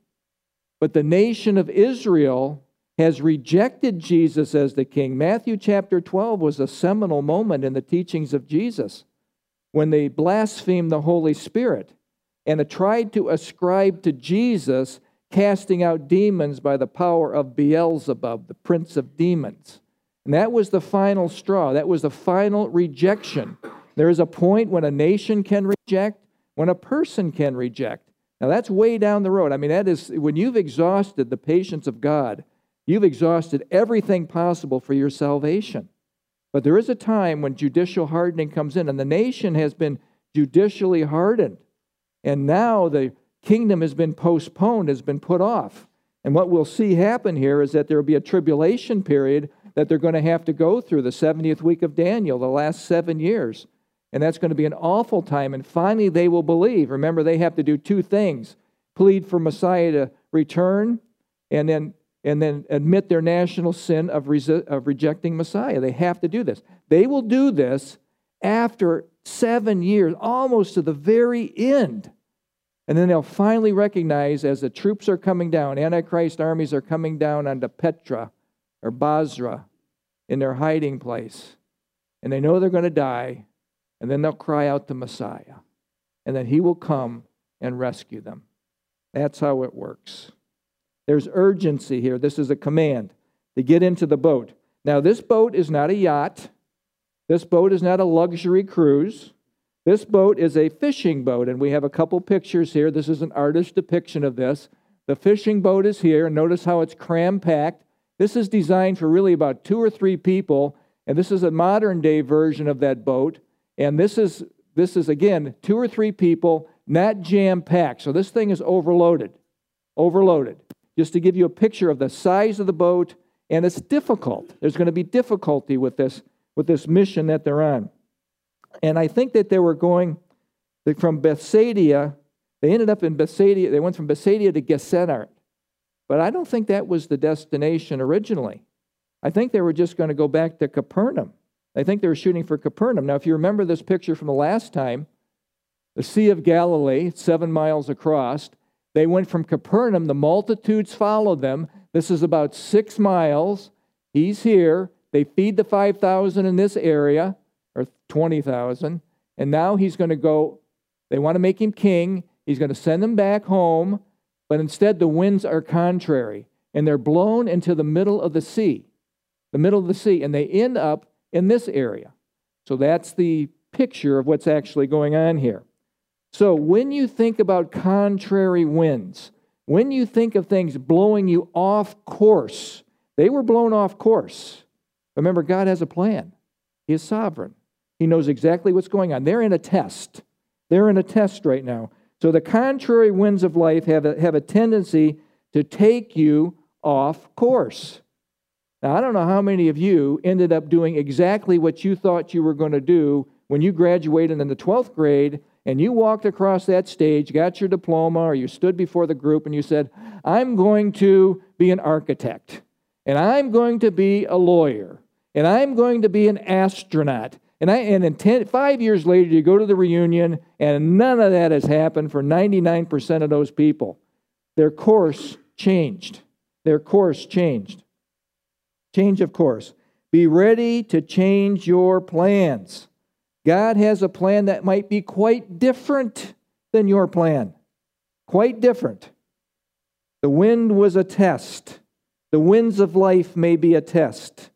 But 0.82 0.94
the 0.94 1.04
nation 1.04 1.58
of 1.58 1.70
Israel 1.70 2.64
has 2.98 3.22
rejected 3.22 4.00
Jesus 4.00 4.52
as 4.52 4.74
the 4.74 4.84
king. 4.84 5.16
Matthew 5.16 5.56
chapter 5.56 6.00
12 6.00 6.40
was 6.40 6.58
a 6.58 6.66
seminal 6.66 7.22
moment 7.22 7.62
in 7.62 7.72
the 7.72 7.80
teachings 7.80 8.34
of 8.34 8.48
Jesus 8.48 9.04
when 9.70 9.90
they 9.90 10.08
blasphemed 10.08 10.90
the 10.90 11.02
Holy 11.02 11.34
Spirit 11.34 11.92
and 12.44 12.68
tried 12.68 13.12
to 13.12 13.28
ascribe 13.28 14.02
to 14.02 14.10
Jesus 14.10 14.98
casting 15.30 15.84
out 15.84 16.08
demons 16.08 16.58
by 16.58 16.76
the 16.76 16.88
power 16.88 17.32
of 17.32 17.54
Beelzebub, 17.54 18.48
the 18.48 18.54
prince 18.54 18.96
of 18.96 19.16
demons. 19.16 19.80
And 20.24 20.34
that 20.34 20.50
was 20.50 20.70
the 20.70 20.80
final 20.80 21.28
straw. 21.28 21.72
That 21.72 21.86
was 21.86 22.02
the 22.02 22.10
final 22.10 22.68
rejection. 22.68 23.56
There 23.94 24.10
is 24.10 24.18
a 24.18 24.26
point 24.26 24.68
when 24.68 24.82
a 24.82 24.90
nation 24.90 25.44
can 25.44 25.64
reject, 25.64 26.18
when 26.56 26.68
a 26.68 26.74
person 26.74 27.30
can 27.30 27.54
reject. 27.54 28.11
Now, 28.42 28.48
that's 28.48 28.68
way 28.68 28.98
down 28.98 29.22
the 29.22 29.30
road. 29.30 29.52
I 29.52 29.56
mean, 29.56 29.70
that 29.70 29.86
is 29.86 30.08
when 30.08 30.34
you've 30.34 30.56
exhausted 30.56 31.30
the 31.30 31.36
patience 31.36 31.86
of 31.86 32.00
God, 32.00 32.42
you've 32.86 33.04
exhausted 33.04 33.64
everything 33.70 34.26
possible 34.26 34.80
for 34.80 34.94
your 34.94 35.10
salvation. 35.10 35.88
But 36.52 36.64
there 36.64 36.76
is 36.76 36.88
a 36.88 36.96
time 36.96 37.40
when 37.40 37.54
judicial 37.54 38.08
hardening 38.08 38.50
comes 38.50 38.76
in, 38.76 38.88
and 38.88 38.98
the 38.98 39.04
nation 39.04 39.54
has 39.54 39.74
been 39.74 40.00
judicially 40.34 41.04
hardened. 41.04 41.58
And 42.24 42.44
now 42.44 42.88
the 42.88 43.12
kingdom 43.44 43.80
has 43.80 43.94
been 43.94 44.12
postponed, 44.12 44.88
has 44.88 45.02
been 45.02 45.20
put 45.20 45.40
off. 45.40 45.86
And 46.24 46.34
what 46.34 46.50
we'll 46.50 46.64
see 46.64 46.96
happen 46.96 47.36
here 47.36 47.62
is 47.62 47.70
that 47.72 47.86
there 47.86 47.96
will 47.96 48.04
be 48.04 48.16
a 48.16 48.20
tribulation 48.20 49.04
period 49.04 49.50
that 49.76 49.88
they're 49.88 49.98
going 49.98 50.14
to 50.14 50.20
have 50.20 50.44
to 50.46 50.52
go 50.52 50.80
through 50.80 51.02
the 51.02 51.10
70th 51.10 51.62
week 51.62 51.82
of 51.82 51.94
Daniel, 51.94 52.40
the 52.40 52.46
last 52.46 52.84
seven 52.84 53.20
years. 53.20 53.68
And 54.12 54.22
that's 54.22 54.38
going 54.38 54.50
to 54.50 54.54
be 54.54 54.66
an 54.66 54.74
awful 54.74 55.22
time. 55.22 55.54
And 55.54 55.66
finally, 55.66 56.08
they 56.08 56.28
will 56.28 56.42
believe. 56.42 56.90
Remember, 56.90 57.22
they 57.22 57.38
have 57.38 57.56
to 57.56 57.62
do 57.62 57.76
two 57.76 58.02
things 58.02 58.56
plead 58.94 59.26
for 59.26 59.38
Messiah 59.38 59.90
to 59.92 60.10
return 60.32 61.00
and 61.50 61.68
then, 61.68 61.94
and 62.24 62.42
then 62.42 62.64
admit 62.68 63.08
their 63.08 63.22
national 63.22 63.72
sin 63.72 64.10
of, 64.10 64.24
resi- 64.24 64.66
of 64.66 64.86
rejecting 64.86 65.36
Messiah. 65.36 65.80
They 65.80 65.92
have 65.92 66.20
to 66.20 66.28
do 66.28 66.44
this. 66.44 66.62
They 66.88 67.06
will 67.06 67.22
do 67.22 67.50
this 67.50 67.96
after 68.42 69.06
seven 69.24 69.82
years, 69.82 70.14
almost 70.20 70.74
to 70.74 70.82
the 70.82 70.92
very 70.92 71.52
end. 71.56 72.10
And 72.88 72.98
then 72.98 73.08
they'll 73.08 73.22
finally 73.22 73.72
recognize 73.72 74.44
as 74.44 74.60
the 74.60 74.68
troops 74.68 75.08
are 75.08 75.16
coming 75.16 75.50
down, 75.50 75.78
Antichrist 75.78 76.40
armies 76.40 76.74
are 76.74 76.80
coming 76.80 77.16
down 77.16 77.46
onto 77.46 77.68
Petra 77.68 78.30
or 78.82 78.90
Bozrah 78.90 79.64
in 80.28 80.38
their 80.38 80.54
hiding 80.54 80.98
place. 80.98 81.56
And 82.22 82.32
they 82.32 82.40
know 82.40 82.58
they're 82.58 82.70
going 82.70 82.84
to 82.84 82.90
die 82.90 83.46
and 84.02 84.10
then 84.10 84.20
they'll 84.20 84.32
cry 84.32 84.66
out 84.66 84.88
to 84.88 84.94
Messiah. 84.94 85.60
And 86.26 86.34
then 86.34 86.46
he 86.46 86.60
will 86.60 86.74
come 86.74 87.22
and 87.60 87.78
rescue 87.78 88.20
them. 88.20 88.42
That's 89.14 89.38
how 89.38 89.62
it 89.62 89.74
works. 89.74 90.32
There's 91.06 91.28
urgency 91.32 92.00
here. 92.00 92.18
This 92.18 92.36
is 92.36 92.50
a 92.50 92.56
command 92.56 93.14
to 93.56 93.62
get 93.62 93.82
into 93.82 94.04
the 94.04 94.16
boat. 94.16 94.52
Now, 94.84 95.00
this 95.00 95.20
boat 95.20 95.54
is 95.54 95.70
not 95.70 95.90
a 95.90 95.94
yacht. 95.94 96.48
This 97.28 97.44
boat 97.44 97.72
is 97.72 97.82
not 97.82 98.00
a 98.00 98.04
luxury 98.04 98.64
cruise. 98.64 99.32
This 99.84 100.04
boat 100.04 100.36
is 100.36 100.56
a 100.56 100.68
fishing 100.68 101.22
boat, 101.22 101.48
and 101.48 101.60
we 101.60 101.70
have 101.70 101.84
a 101.84 101.90
couple 101.90 102.20
pictures 102.20 102.72
here. 102.72 102.90
This 102.90 103.08
is 103.08 103.22
an 103.22 103.32
artist's 103.32 103.72
depiction 103.72 104.24
of 104.24 104.34
this. 104.34 104.68
The 105.06 105.14
fishing 105.16 105.62
boat 105.62 105.86
is 105.86 106.00
here, 106.00 106.28
notice 106.28 106.64
how 106.64 106.80
it's 106.80 106.94
cram 106.94 107.38
packed. 107.38 107.84
This 108.18 108.34
is 108.34 108.48
designed 108.48 108.98
for 108.98 109.08
really 109.08 109.32
about 109.32 109.64
two 109.64 109.80
or 109.80 109.90
three 109.90 110.16
people, 110.16 110.76
and 111.06 111.16
this 111.16 111.30
is 111.30 111.42
a 111.42 111.50
modern 111.50 112.00
day 112.00 112.20
version 112.20 112.66
of 112.66 112.80
that 112.80 113.04
boat. 113.04 113.38
And 113.82 113.98
this 113.98 114.16
is 114.18 114.44
this 114.74 114.96
is 114.96 115.08
again 115.08 115.54
two 115.62 115.76
or 115.76 115.88
three 115.88 116.12
people, 116.12 116.68
not 116.86 117.20
jam 117.20 117.62
packed. 117.62 118.02
So 118.02 118.12
this 118.12 118.30
thing 118.30 118.50
is 118.50 118.62
overloaded. 118.64 119.32
Overloaded. 119.96 120.58
Just 120.96 121.12
to 121.14 121.20
give 121.20 121.36
you 121.36 121.44
a 121.44 121.50
picture 121.50 121.90
of 121.90 121.98
the 121.98 122.08
size 122.08 122.60
of 122.60 122.66
the 122.66 122.72
boat, 122.72 123.14
and 123.50 123.64
it's 123.64 123.80
difficult. 123.80 124.54
There's 124.60 124.76
going 124.76 124.86
to 124.86 124.92
be 124.92 125.02
difficulty 125.02 125.76
with 125.76 125.96
this 125.96 126.22
with 126.54 126.66
this 126.66 126.86
mission 126.86 127.26
that 127.26 127.44
they're 127.44 127.62
on. 127.62 127.90
And 128.82 128.98
I 128.98 129.08
think 129.08 129.32
that 129.32 129.48
they 129.48 129.58
were 129.58 129.74
going 129.74 130.16
from 130.98 131.20
Bethsaida, 131.20 132.16
they 132.60 132.72
ended 132.72 132.90
up 132.90 133.02
in 133.02 133.16
Bethsaida, 133.16 133.70
they 133.70 133.80
went 133.80 133.96
from 133.96 134.06
Bethsaida 134.06 134.52
to 134.52 134.60
Gennesaret. 134.60 135.28
But 136.08 136.20
I 136.20 136.30
don't 136.30 136.46
think 136.46 136.68
that 136.68 136.86
was 136.86 137.06
the 137.06 137.16
destination 137.16 138.00
originally. 138.00 138.62
I 139.22 139.30
think 139.30 139.52
they 139.52 139.60
were 139.60 139.72
just 139.72 139.96
going 139.96 140.08
to 140.08 140.14
go 140.14 140.28
back 140.28 140.58
to 140.58 140.68
Capernaum. 140.68 141.32
I 141.74 141.82
think 141.84 142.02
they 142.02 142.08
were 142.08 142.14
shooting 142.14 142.44
for 142.44 142.58
Capernaum. 142.58 143.06
Now, 143.06 143.14
if 143.14 143.26
you 143.26 143.32
remember 143.32 143.64
this 143.64 143.82
picture 143.82 144.14
from 144.14 144.26
the 144.26 144.32
last 144.32 144.72
time, 144.72 145.06
the 145.96 146.02
Sea 146.02 146.30
of 146.30 146.42
Galilee, 146.42 147.10
seven 147.14 147.52
miles 147.52 147.88
across, 147.88 148.50
they 148.94 149.06
went 149.06 149.28
from 149.28 149.44
Capernaum, 149.44 150.06
the 150.06 150.14
multitudes 150.14 150.94
followed 150.94 151.40
them. 151.40 151.68
This 151.92 152.10
is 152.10 152.22
about 152.22 152.54
six 152.54 152.98
miles. 152.98 153.70
He's 154.12 154.42
here. 154.42 154.90
They 155.12 155.24
feed 155.24 155.56
the 155.56 155.64
5,000 155.64 156.46
in 156.46 156.56
this 156.56 156.76
area, 156.76 157.36
or 157.74 157.86
20,000. 158.08 159.00
And 159.38 159.50
now 159.50 159.76
he's 159.76 159.96
going 159.96 160.10
to 160.10 160.16
go, 160.16 160.60
they 161.10 161.18
want 161.18 161.36
to 161.36 161.40
make 161.40 161.60
him 161.60 161.72
king. 161.72 162.24
He's 162.46 162.58
going 162.58 162.70
to 162.70 162.74
send 162.74 163.02
them 163.02 163.16
back 163.16 163.44
home. 163.44 164.00
But 164.48 164.60
instead, 164.60 164.98
the 164.98 165.08
winds 165.08 165.44
are 165.44 165.62
contrary, 165.62 166.46
and 166.74 166.86
they're 166.86 166.98
blown 166.98 167.48
into 167.48 167.74
the 167.74 167.84
middle 167.84 168.20
of 168.20 168.34
the 168.34 168.42
sea, 168.42 168.84
the 169.52 169.58
middle 169.58 169.78
of 169.78 169.86
the 169.86 169.94
sea, 169.94 170.22
and 170.22 170.34
they 170.34 170.46
end 170.46 170.76
up 170.76 171.11
in 171.32 171.48
this 171.48 171.68
area. 171.68 172.12
So 172.66 172.76
that's 172.76 173.12
the 173.12 173.48
picture 173.72 174.18
of 174.18 174.26
what's 174.26 174.46
actually 174.46 174.86
going 174.86 175.16
on 175.16 175.38
here. 175.38 175.62
So 176.32 176.54
when 176.54 176.92
you 176.92 177.06
think 177.06 177.38
about 177.38 177.72
contrary 177.72 178.64
winds, 178.64 179.32
when 179.66 179.90
you 179.90 180.06
think 180.06 180.34
of 180.34 180.46
things 180.46 180.76
blowing 180.78 181.28
you 181.28 181.48
off 181.54 182.02
course, 182.04 182.82
they 183.16 183.28
were 183.28 183.42
blown 183.42 183.72
off 183.72 183.98
course. 183.98 184.64
Remember, 185.16 185.42
God 185.42 185.66
has 185.66 185.82
a 185.82 185.86
plan, 185.86 186.32
He 186.86 186.94
is 186.94 187.02
sovereign. 187.02 187.54
He 187.98 188.06
knows 188.06 188.26
exactly 188.26 188.72
what's 188.72 188.88
going 188.88 189.12
on. 189.12 189.22
They're 189.22 189.42
in 189.42 189.52
a 189.52 189.58
test. 189.58 190.22
They're 190.70 190.88
in 190.88 190.98
a 190.98 191.04
test 191.04 191.44
right 191.44 191.64
now. 191.64 191.90
So 192.20 192.32
the 192.32 192.40
contrary 192.40 193.10
winds 193.10 193.44
of 193.44 193.54
life 193.56 193.84
have 193.84 194.04
a, 194.04 194.20
have 194.20 194.34
a 194.34 194.40
tendency 194.40 195.18
to 195.52 195.62
take 195.62 196.16
you 196.16 196.56
off 196.82 197.32
course. 197.36 198.01
Now, 198.82 198.96
I 198.96 199.00
don't 199.00 199.14
know 199.14 199.26
how 199.26 199.40
many 199.40 199.68
of 199.68 199.78
you 199.78 200.20
ended 200.24 200.52
up 200.52 200.68
doing 200.68 200.96
exactly 200.96 201.56
what 201.56 201.84
you 201.84 201.94
thought 201.94 202.34
you 202.34 202.42
were 202.42 202.54
going 202.54 202.72
to 202.72 202.80
do 202.80 203.28
when 203.46 203.62
you 203.62 203.70
graduated 203.70 204.40
in 204.40 204.48
the 204.48 204.56
12th 204.56 204.94
grade 204.94 205.40
and 205.64 205.80
you 205.80 205.92
walked 205.92 206.24
across 206.24 206.66
that 206.66 206.88
stage, 206.88 207.32
got 207.32 207.60
your 207.60 207.68
diploma, 207.68 208.20
or 208.20 208.34
you 208.34 208.48
stood 208.48 208.76
before 208.76 209.06
the 209.06 209.14
group 209.14 209.46
and 209.46 209.54
you 209.54 209.62
said, 209.62 209.90
I'm 210.24 210.56
going 210.56 210.90
to 210.92 211.40
be 211.58 211.70
an 211.70 211.78
architect, 211.78 212.62
and 213.06 213.16
I'm 213.16 213.52
going 213.52 213.78
to 213.80 213.92
be 213.92 214.24
a 214.24 214.36
lawyer, 214.36 215.00
and 215.34 215.46
I'm 215.46 215.76
going 215.76 216.02
to 216.02 216.08
be 216.08 216.26
an 216.26 216.38
astronaut. 216.38 217.38
And, 217.60 217.70
I, 217.70 217.76
and 217.76 218.04
in 218.04 218.16
ten, 218.16 218.44
five 218.46 218.82
years 218.82 219.06
later, 219.06 219.30
you 219.30 219.42
go 219.42 219.56
to 219.56 219.66
the 219.66 219.76
reunion, 219.76 220.40
and 220.58 220.98
none 220.98 221.20
of 221.20 221.30
that 221.30 221.52
has 221.52 221.64
happened 221.64 222.10
for 222.10 222.22
99% 222.22 223.22
of 223.22 223.30
those 223.30 223.52
people. 223.52 224.00
Their 224.56 224.72
course 224.72 225.36
changed. 225.56 226.22
Their 226.64 226.80
course 226.80 227.24
changed. 227.24 227.84
Change 228.94 229.20
of 229.20 229.32
course. 229.32 229.74
Be 230.10 230.26
ready 230.26 230.82
to 230.84 231.00
change 231.00 231.66
your 231.66 232.00
plans. 232.00 232.88
God 233.46 233.76
has 233.76 234.02
a 234.02 234.08
plan 234.08 234.44
that 234.44 234.64
might 234.64 234.88
be 234.88 235.02
quite 235.02 235.58
different 235.58 236.34
than 236.72 236.88
your 236.88 237.06
plan. 237.06 237.54
Quite 238.26 238.60
different. 238.60 239.10
The 240.20 240.30
wind 240.30 240.76
was 240.76 240.96
a 240.96 241.04
test. 241.04 241.80
The 242.30 242.40
winds 242.40 242.78
of 242.78 242.94
life 242.94 243.36
may 243.36 243.56
be 243.56 243.74
a 243.74 243.80
test. 243.80 244.50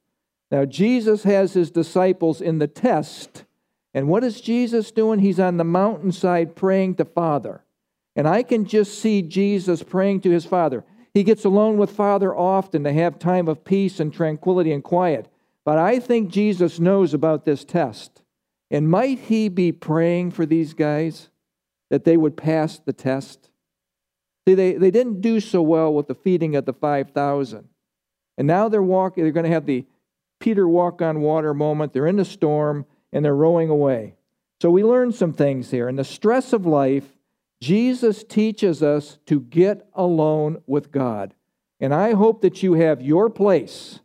Now, 0.51 0.65
Jesus 0.65 1.25
has 1.25 1.55
his 1.55 1.71
disciples 1.71 2.41
in 2.41 2.59
the 2.59 2.69
test. 2.69 3.45
And 3.93 4.09
what 4.09 4.23
is 4.23 4.41
Jesus 4.41 4.91
doing? 4.93 5.19
He's 5.19 5.41
on 5.41 5.57
the 5.57 5.65
mountainside 5.65 6.55
praying 6.55 6.97
to 6.97 7.05
Father. 7.05 7.65
And 8.15 8.29
I 8.29 8.43
can 8.43 8.65
just 8.65 8.99
see 8.99 9.23
Jesus 9.23 9.83
praying 9.83 10.21
to 10.23 10.31
his 10.31 10.47
Father. 10.47 10.85
He 11.17 11.25
gets 11.25 11.47
alone 11.47 11.79
with 11.79 11.93
Father 11.93 12.37
often 12.37 12.85
to 12.85 12.93
have 12.93 13.19
time 13.19 13.49
of 13.49 13.65
peace 13.65 14.01
and 14.01 14.13
tranquility 14.13 14.71
and 14.71 14.85
quiet. 14.85 15.29
But 15.65 15.79
I 15.79 15.99
think 15.99 16.29
Jesus 16.31 16.79
knows 16.79 17.15
about 17.15 17.47
this 17.47 17.65
test. 17.65 18.21
And 18.71 18.91
might 18.91 19.21
he 19.21 19.49
be 19.49 19.73
praying 19.73 20.33
for 20.33 20.45
these 20.45 20.75
guys 20.75 21.31
that 21.89 22.05
they 22.05 22.19
would 22.19 22.37
pass 22.37 22.79
the 22.79 22.93
test? 22.93 23.49
See, 24.47 24.55
they, 24.55 24.75
they 24.75 24.91
didn't 24.91 25.23
do 25.23 25.41
so 25.41 25.63
well 25.63 25.91
with 25.91 26.07
the 26.07 26.15
feeding 26.15 26.55
of 26.55 26.67
the 26.67 26.75
5,000. 26.75 27.67
And 28.37 28.47
now 28.47 28.69
they're 28.69 28.83
walking, 28.83 29.25
they're 29.25 29.33
going 29.33 29.45
to 29.45 29.51
have 29.51 29.65
the 29.65 29.87
Peter 30.39 30.69
walk 30.69 31.01
on 31.01 31.23
water 31.23 31.55
moment. 31.55 31.95
They're 31.95 32.07
in 32.07 32.17
the 32.17 32.27
storm 32.27 32.85
and 33.11 33.25
they're 33.25 33.35
rowing 33.35 33.71
away. 33.71 34.17
So 34.61 34.69
we 34.69 34.85
learn 34.85 35.13
some 35.13 35.33
things 35.33 35.71
here. 35.71 35.89
In 35.89 35.97
the 35.97 36.05
stress 36.05 36.53
of 36.53 36.67
life, 36.67 37.16
Jesus 37.61 38.23
teaches 38.25 38.83
us 38.83 39.19
to 39.27 39.41
get 39.41 39.89
alone 39.95 40.63
with 40.67 40.93
God. 40.93 41.35
And 41.81 41.95
I 41.95 42.13
hope 42.15 42.43
that 42.43 42.63
you 42.63 42.75
have 42.75 43.03
your 43.03 43.31
place 43.31 44.01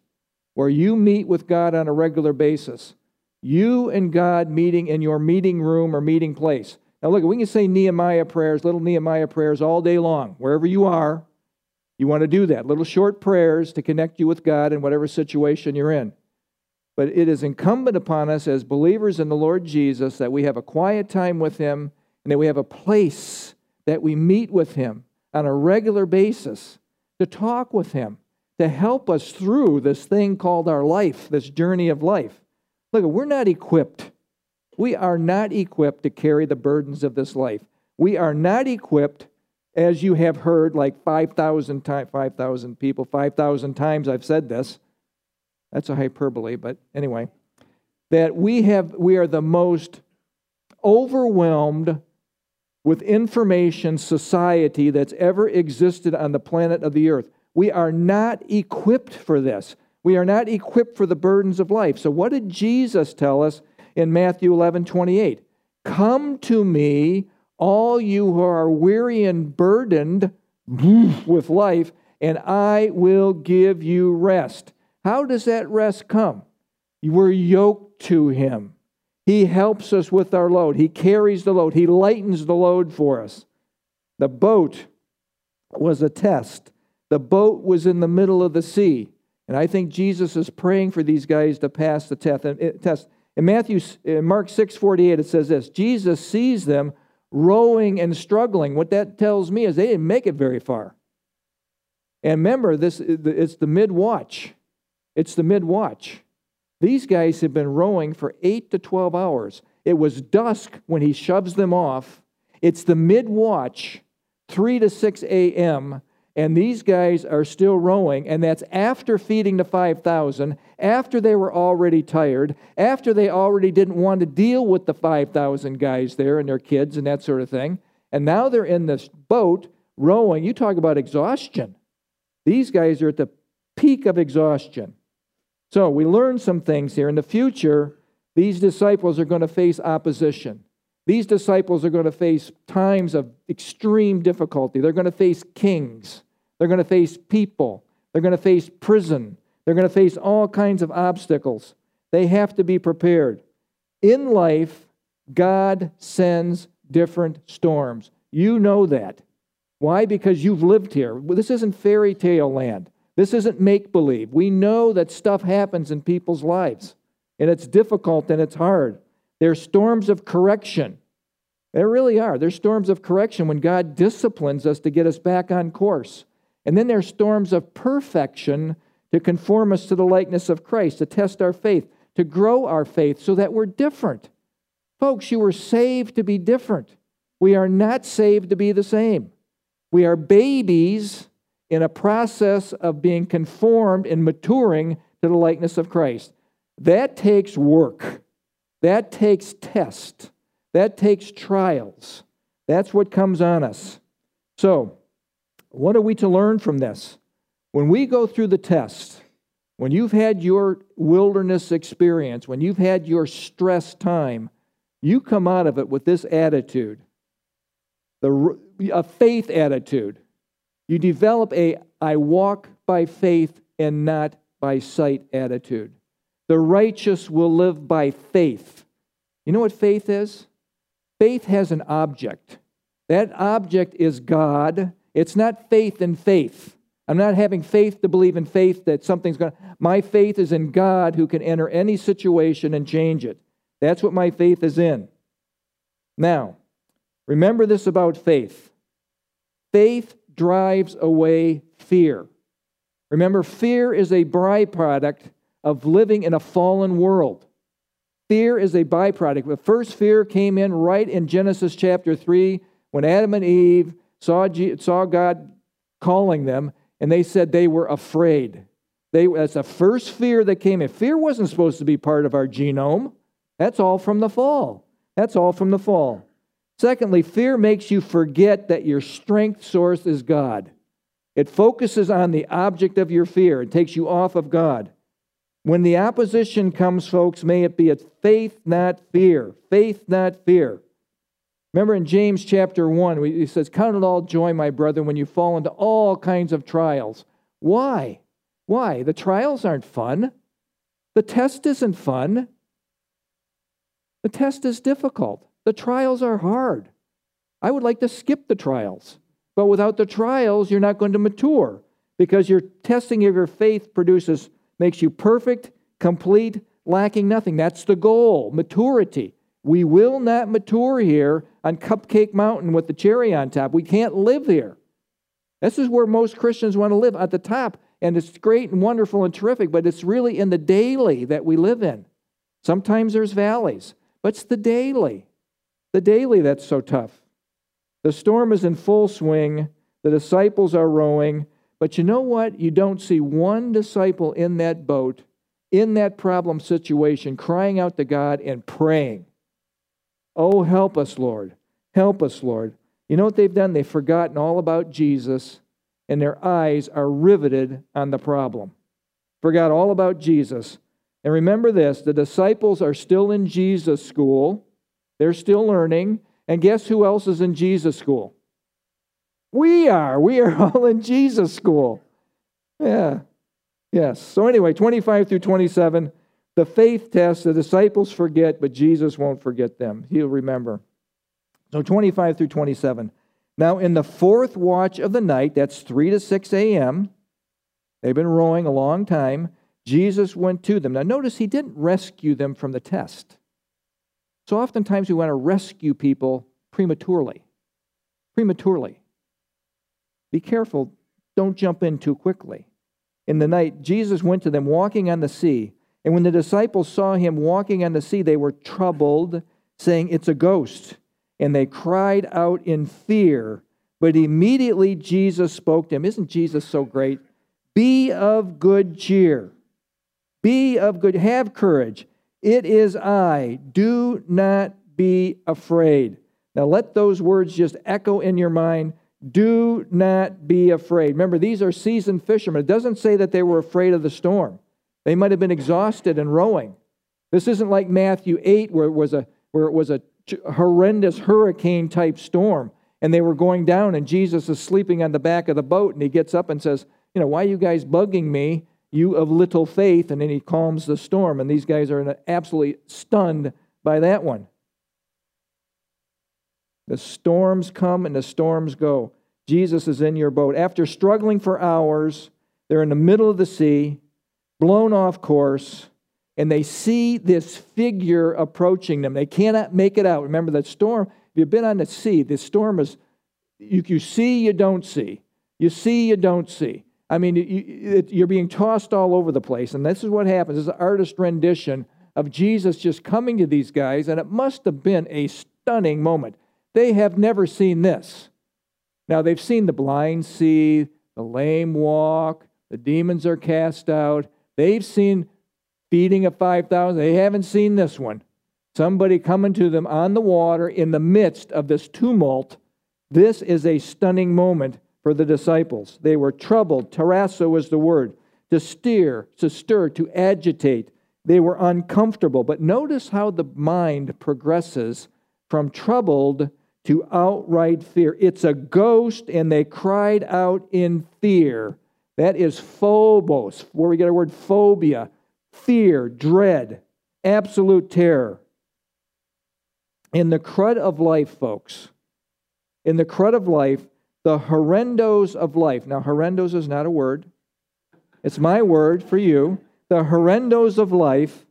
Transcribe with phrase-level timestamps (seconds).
[0.54, 2.96] where you meet with God on a regular basis.
[3.42, 6.78] You and God meeting in your meeting room or meeting place.
[7.02, 10.86] Now, look, we can say Nehemiah prayers, little Nehemiah prayers all day long, wherever you
[10.86, 11.24] are.
[11.98, 12.66] You want to do that.
[12.66, 16.14] Little short prayers to connect you with God in whatever situation you're in.
[16.96, 20.58] But it is incumbent upon us as believers in the Lord Jesus that we have
[20.58, 21.92] a quiet time with Him
[22.24, 26.80] and that we have a place that we meet with Him on a regular basis
[27.20, 28.18] to talk with Him,
[28.60, 32.42] to help us through this thing called our life, this journey of life.
[32.94, 34.12] Look, we're not equipped.
[34.78, 37.62] We are not equipped to carry the burdens of this life.
[37.98, 39.28] We are not equipped,
[39.76, 44.80] as you have heard like 5,000 times, 5,000 people, 5,000 times I've said this.
[45.72, 47.30] That's a hyperbole, but anyway,
[48.10, 50.02] that we have we are the most
[50.84, 52.02] overwhelmed
[52.84, 57.30] with information society that's ever existed on the planet of the earth.
[57.54, 59.76] We are not equipped for this.
[60.04, 61.98] We are not equipped for the burdens of life.
[61.98, 63.62] So, what did Jesus tell us
[63.96, 65.42] in Matthew 11 28?
[65.84, 70.32] Come to me, all you who are weary and burdened
[70.68, 74.74] with life, and I will give you rest.
[75.04, 76.44] How does that rest come?
[77.04, 78.71] We're yoked to him.
[79.26, 80.76] He helps us with our load.
[80.76, 81.74] He carries the load.
[81.74, 83.46] He lightens the load for us.
[84.20, 84.88] The boat
[85.72, 86.72] was a test.
[87.10, 89.10] The boat was in the middle of the sea.
[89.48, 93.10] And I think Jesus is praying for these guys to pass the test.
[93.36, 96.94] In Matthew, in Mark 6 48, it says this Jesus sees them
[97.32, 98.76] rowing and struggling.
[98.76, 100.96] What that tells me is they didn't make it very far.
[102.24, 104.54] And remember, this it's the mid watch.
[105.16, 106.22] It's the mid watch.
[106.82, 109.62] These guys have been rowing for 8 to 12 hours.
[109.86, 112.22] It was dusk when he shoves them off.
[112.62, 114.02] It's the mid watch,
[114.50, 116.02] 3 to 6 a.m.,
[116.36, 121.54] and these guys are still rowing, and that's after feeding the 5,000, after they were
[121.54, 126.48] already tired, after they already didn't want to deal with the 5,000 guys there and
[126.48, 127.80] their kids and that sort of thing.
[128.14, 130.46] And now they're in this boat rowing.
[130.46, 131.76] You talk about exhaustion.
[132.46, 133.30] These guys are at the
[133.76, 134.94] peak of exhaustion.
[135.72, 137.08] So we learn some things here.
[137.08, 137.98] In the future,
[138.36, 140.64] these disciples are going to face opposition.
[141.08, 144.80] These disciples are going to face times of extreme difficulty.
[144.80, 146.24] They're going to face kings.
[146.60, 147.84] They're going to face people.
[148.12, 149.38] They're going to face prison.
[149.66, 151.74] They're going to face all kinds of obstacles.
[152.12, 153.42] They have to be prepared.
[154.02, 154.86] In life,
[155.34, 158.12] God sends different storms.
[158.32, 159.22] You know that.
[159.80, 160.06] Why?
[160.06, 161.20] Because you've lived here.
[161.24, 162.91] This isn't fairy tale land.
[163.16, 164.32] This isn't make believe.
[164.32, 166.96] We know that stuff happens in people's lives,
[167.40, 169.00] and it's difficult and it's hard.
[169.40, 170.98] There are storms of correction.
[171.74, 172.38] There really are.
[172.38, 176.26] There are storms of correction when God disciplines us to get us back on course.
[176.66, 178.76] And then there's storms of perfection
[179.12, 182.86] to conform us to the likeness of Christ, to test our faith, to grow our
[182.86, 184.30] faith so that we're different.
[185.00, 186.96] Folks, you were saved to be different.
[187.40, 189.32] We are not saved to be the same.
[189.92, 191.28] We are babies
[191.72, 196.34] in a process of being conformed and maturing to the likeness of Christ.
[196.78, 198.22] That takes work.
[198.84, 200.30] That takes test.
[200.74, 202.24] That takes trials.
[202.68, 204.00] That's what comes on us.
[204.58, 204.98] So,
[205.70, 207.18] what are we to learn from this?
[207.72, 209.24] When we go through the test,
[209.78, 214.50] when you've had your wilderness experience, when you've had your stress time,
[215.02, 217.02] you come out of it with this attitude
[218.22, 218.58] the,
[218.94, 220.20] a faith attitude.
[220.92, 225.94] You develop a I walk by faith and not by sight attitude.
[226.50, 228.84] The righteous will live by faith.
[229.46, 230.48] You know what faith is?
[231.18, 232.58] Faith has an object.
[233.08, 234.92] That object is God.
[235.14, 236.76] It's not faith in faith.
[237.08, 239.58] I'm not having faith to believe in faith that something's going to.
[239.80, 243.40] My faith is in God who can enter any situation and change it.
[243.80, 245.08] That's what my faith is in.
[246.18, 246.58] Now,
[247.28, 248.72] remember this about faith
[249.72, 252.28] faith drives away fear.
[253.10, 255.32] Remember, fear is a byproduct
[255.64, 257.46] of living in a fallen world.
[258.30, 259.48] Fear is a byproduct.
[259.48, 264.48] The first fear came in right in Genesis chapter 3 when Adam and Eve saw,
[264.78, 265.52] saw God
[266.00, 268.66] calling them, and they said they were afraid.
[269.12, 270.88] They, that's the first fear that came in.
[270.88, 273.14] Fear wasn't supposed to be part of our genome.
[273.60, 274.88] That's all from the fall.
[275.16, 276.26] That's all from the fall.
[276.82, 280.72] Secondly, fear makes you forget that your strength source is God.
[281.36, 284.90] It focuses on the object of your fear, it takes you off of God.
[285.62, 289.54] When the opposition comes, folks, may it be a faith, not fear.
[289.70, 290.82] Faith, not fear.
[291.72, 295.28] Remember in James chapter 1, he says, Count it all joy, my brother, when you
[295.28, 297.26] fall into all kinds of trials.
[297.60, 298.22] Why?
[298.66, 299.04] Why?
[299.04, 300.32] The trials aren't fun.
[301.14, 302.48] The test isn't fun.
[304.24, 305.48] The test is difficult.
[305.66, 306.90] The trials are hard.
[307.62, 309.20] I would like to skip the trials,
[309.56, 311.84] but without the trials, you're not going to mature.
[312.22, 317.58] because your testing of your faith produces, makes you perfect, complete, lacking nothing.
[317.58, 319.34] That's the goal, maturity.
[319.64, 323.74] We will not mature here on Cupcake Mountain with the cherry on top.
[323.74, 324.78] We can't live here.
[325.62, 327.78] This is where most Christians want to live at the top.
[328.04, 331.58] And it's great and wonderful and terrific, but it's really in the daily that we
[331.58, 332.06] live in.
[332.64, 335.26] Sometimes there's valleys, but it's the daily.
[335.94, 337.22] The daily that's so tough.
[338.04, 339.70] The storm is in full swing.
[340.04, 341.46] The disciples are rowing.
[341.80, 342.60] But you know what?
[342.60, 345.24] You don't see one disciple in that boat,
[345.72, 349.26] in that problem situation, crying out to God and praying.
[350.36, 351.56] Oh, help us, Lord.
[351.94, 352.76] Help us, Lord.
[353.10, 353.74] You know what they've done?
[353.74, 355.60] They've forgotten all about Jesus,
[356.08, 358.72] and their eyes are riveted on the problem.
[359.42, 360.78] Forgot all about Jesus.
[361.24, 364.66] And remember this the disciples are still in Jesus school,
[365.22, 366.20] they're still learning.
[366.48, 368.34] And guess who else is in Jesus school?
[369.52, 370.20] We are.
[370.20, 372.02] We are all in Jesus school.
[372.80, 373.20] Yeah.
[373.92, 374.20] Yes.
[374.20, 376.12] So, anyway, 25 through 27,
[376.56, 380.08] the faith test, the disciples forget, but Jesus won't forget them.
[380.10, 380.82] He'll remember.
[381.72, 383.12] So 25 through 27.
[383.60, 387.12] Now, in the fourth watch of the night, that's 3 to 6 a.m.,
[388.02, 389.50] they've been rowing a long time.
[389.86, 390.94] Jesus went to them.
[390.94, 393.38] Now, notice he didn't rescue them from the test.
[394.52, 397.42] So, oftentimes we want to rescue people prematurely.
[398.36, 399.00] Prematurely.
[400.30, 400.92] Be careful,
[401.38, 402.68] don't jump in too quickly.
[403.28, 405.72] In the night, Jesus went to them walking on the sea.
[406.04, 409.42] And when the disciples saw him walking on the sea, they were troubled,
[409.80, 410.98] saying, It's a ghost
[411.40, 413.64] and they cried out in fear.
[414.02, 416.04] But immediately Jesus spoke to him.
[416.04, 417.22] Isn't Jesus so great?
[417.74, 419.54] Be of good cheer.
[420.42, 422.06] Be of good, have courage.
[422.42, 423.60] It is I.
[423.72, 426.18] Do not be afraid.
[426.56, 428.94] Now let those words just echo in your mind.
[429.30, 431.12] Do not be afraid.
[431.12, 432.62] Remember, these are seasoned fishermen.
[432.62, 434.60] It doesn't say that they were afraid of the storm.
[435.06, 436.76] They might have been exhausted and rowing.
[437.32, 440.02] This isn't like Matthew 8, where it was a, where it was a
[440.54, 445.20] horrendous hurricane type storm and they were going down and Jesus is sleeping on the
[445.20, 447.58] back of the boat and he gets up and says, "You know, why are you
[447.58, 451.66] guys bugging me, you of little faith?" And then he calms the storm and these
[451.66, 454.48] guys are absolutely stunned by that one.
[456.88, 459.14] The storms come and the storms go.
[459.48, 460.56] Jesus is in your boat.
[460.56, 462.30] After struggling for hours,
[462.68, 464.00] they're in the middle of the sea,
[464.60, 465.88] blown off course
[466.38, 469.14] and they see this figure approaching them.
[469.14, 470.24] They cannot make it out.
[470.24, 472.98] Remember that storm, if you've been on the sea, the storm is,
[473.60, 475.22] you, you see, you don't see.
[475.60, 476.84] You see, you don't see.
[477.12, 479.74] I mean, you, you're being tossed all over the place.
[479.74, 480.56] And this is what happens.
[480.56, 484.64] This is an artist rendition of Jesus just coming to these guys, and it must
[484.64, 486.36] have been a stunning moment.
[486.74, 488.30] They have never seen this.
[489.10, 494.28] Now, they've seen the blind see, the lame walk, the demons are cast out.
[494.56, 495.28] They've seen
[495.90, 496.98] feeding of 5,000.
[496.98, 498.24] They haven't seen this one.
[498.78, 502.56] Somebody coming to them on the water in the midst of this tumult.
[503.10, 506.00] This is a stunning moment for the disciples.
[506.02, 506.92] They were troubled.
[506.92, 508.14] Tarasso was the word.
[508.52, 510.92] To steer, to stir, to agitate.
[511.24, 512.44] They were uncomfortable.
[512.44, 515.08] But notice how the mind progresses
[515.50, 516.50] from troubled
[516.86, 518.18] to outright fear.
[518.20, 521.78] It's a ghost, and they cried out in fear.
[522.18, 525.10] That is phobos, where we get our word phobia
[525.52, 526.82] fear, dread,
[527.24, 528.40] absolute terror.
[530.14, 531.90] In the crud of life, folks,
[532.84, 533.82] in the crud of life,
[534.24, 535.88] the horrendos of life.
[535.88, 537.26] Now, horrendos is not a word,
[538.24, 539.60] it's my word for you.
[539.90, 541.46] The horrendos of life,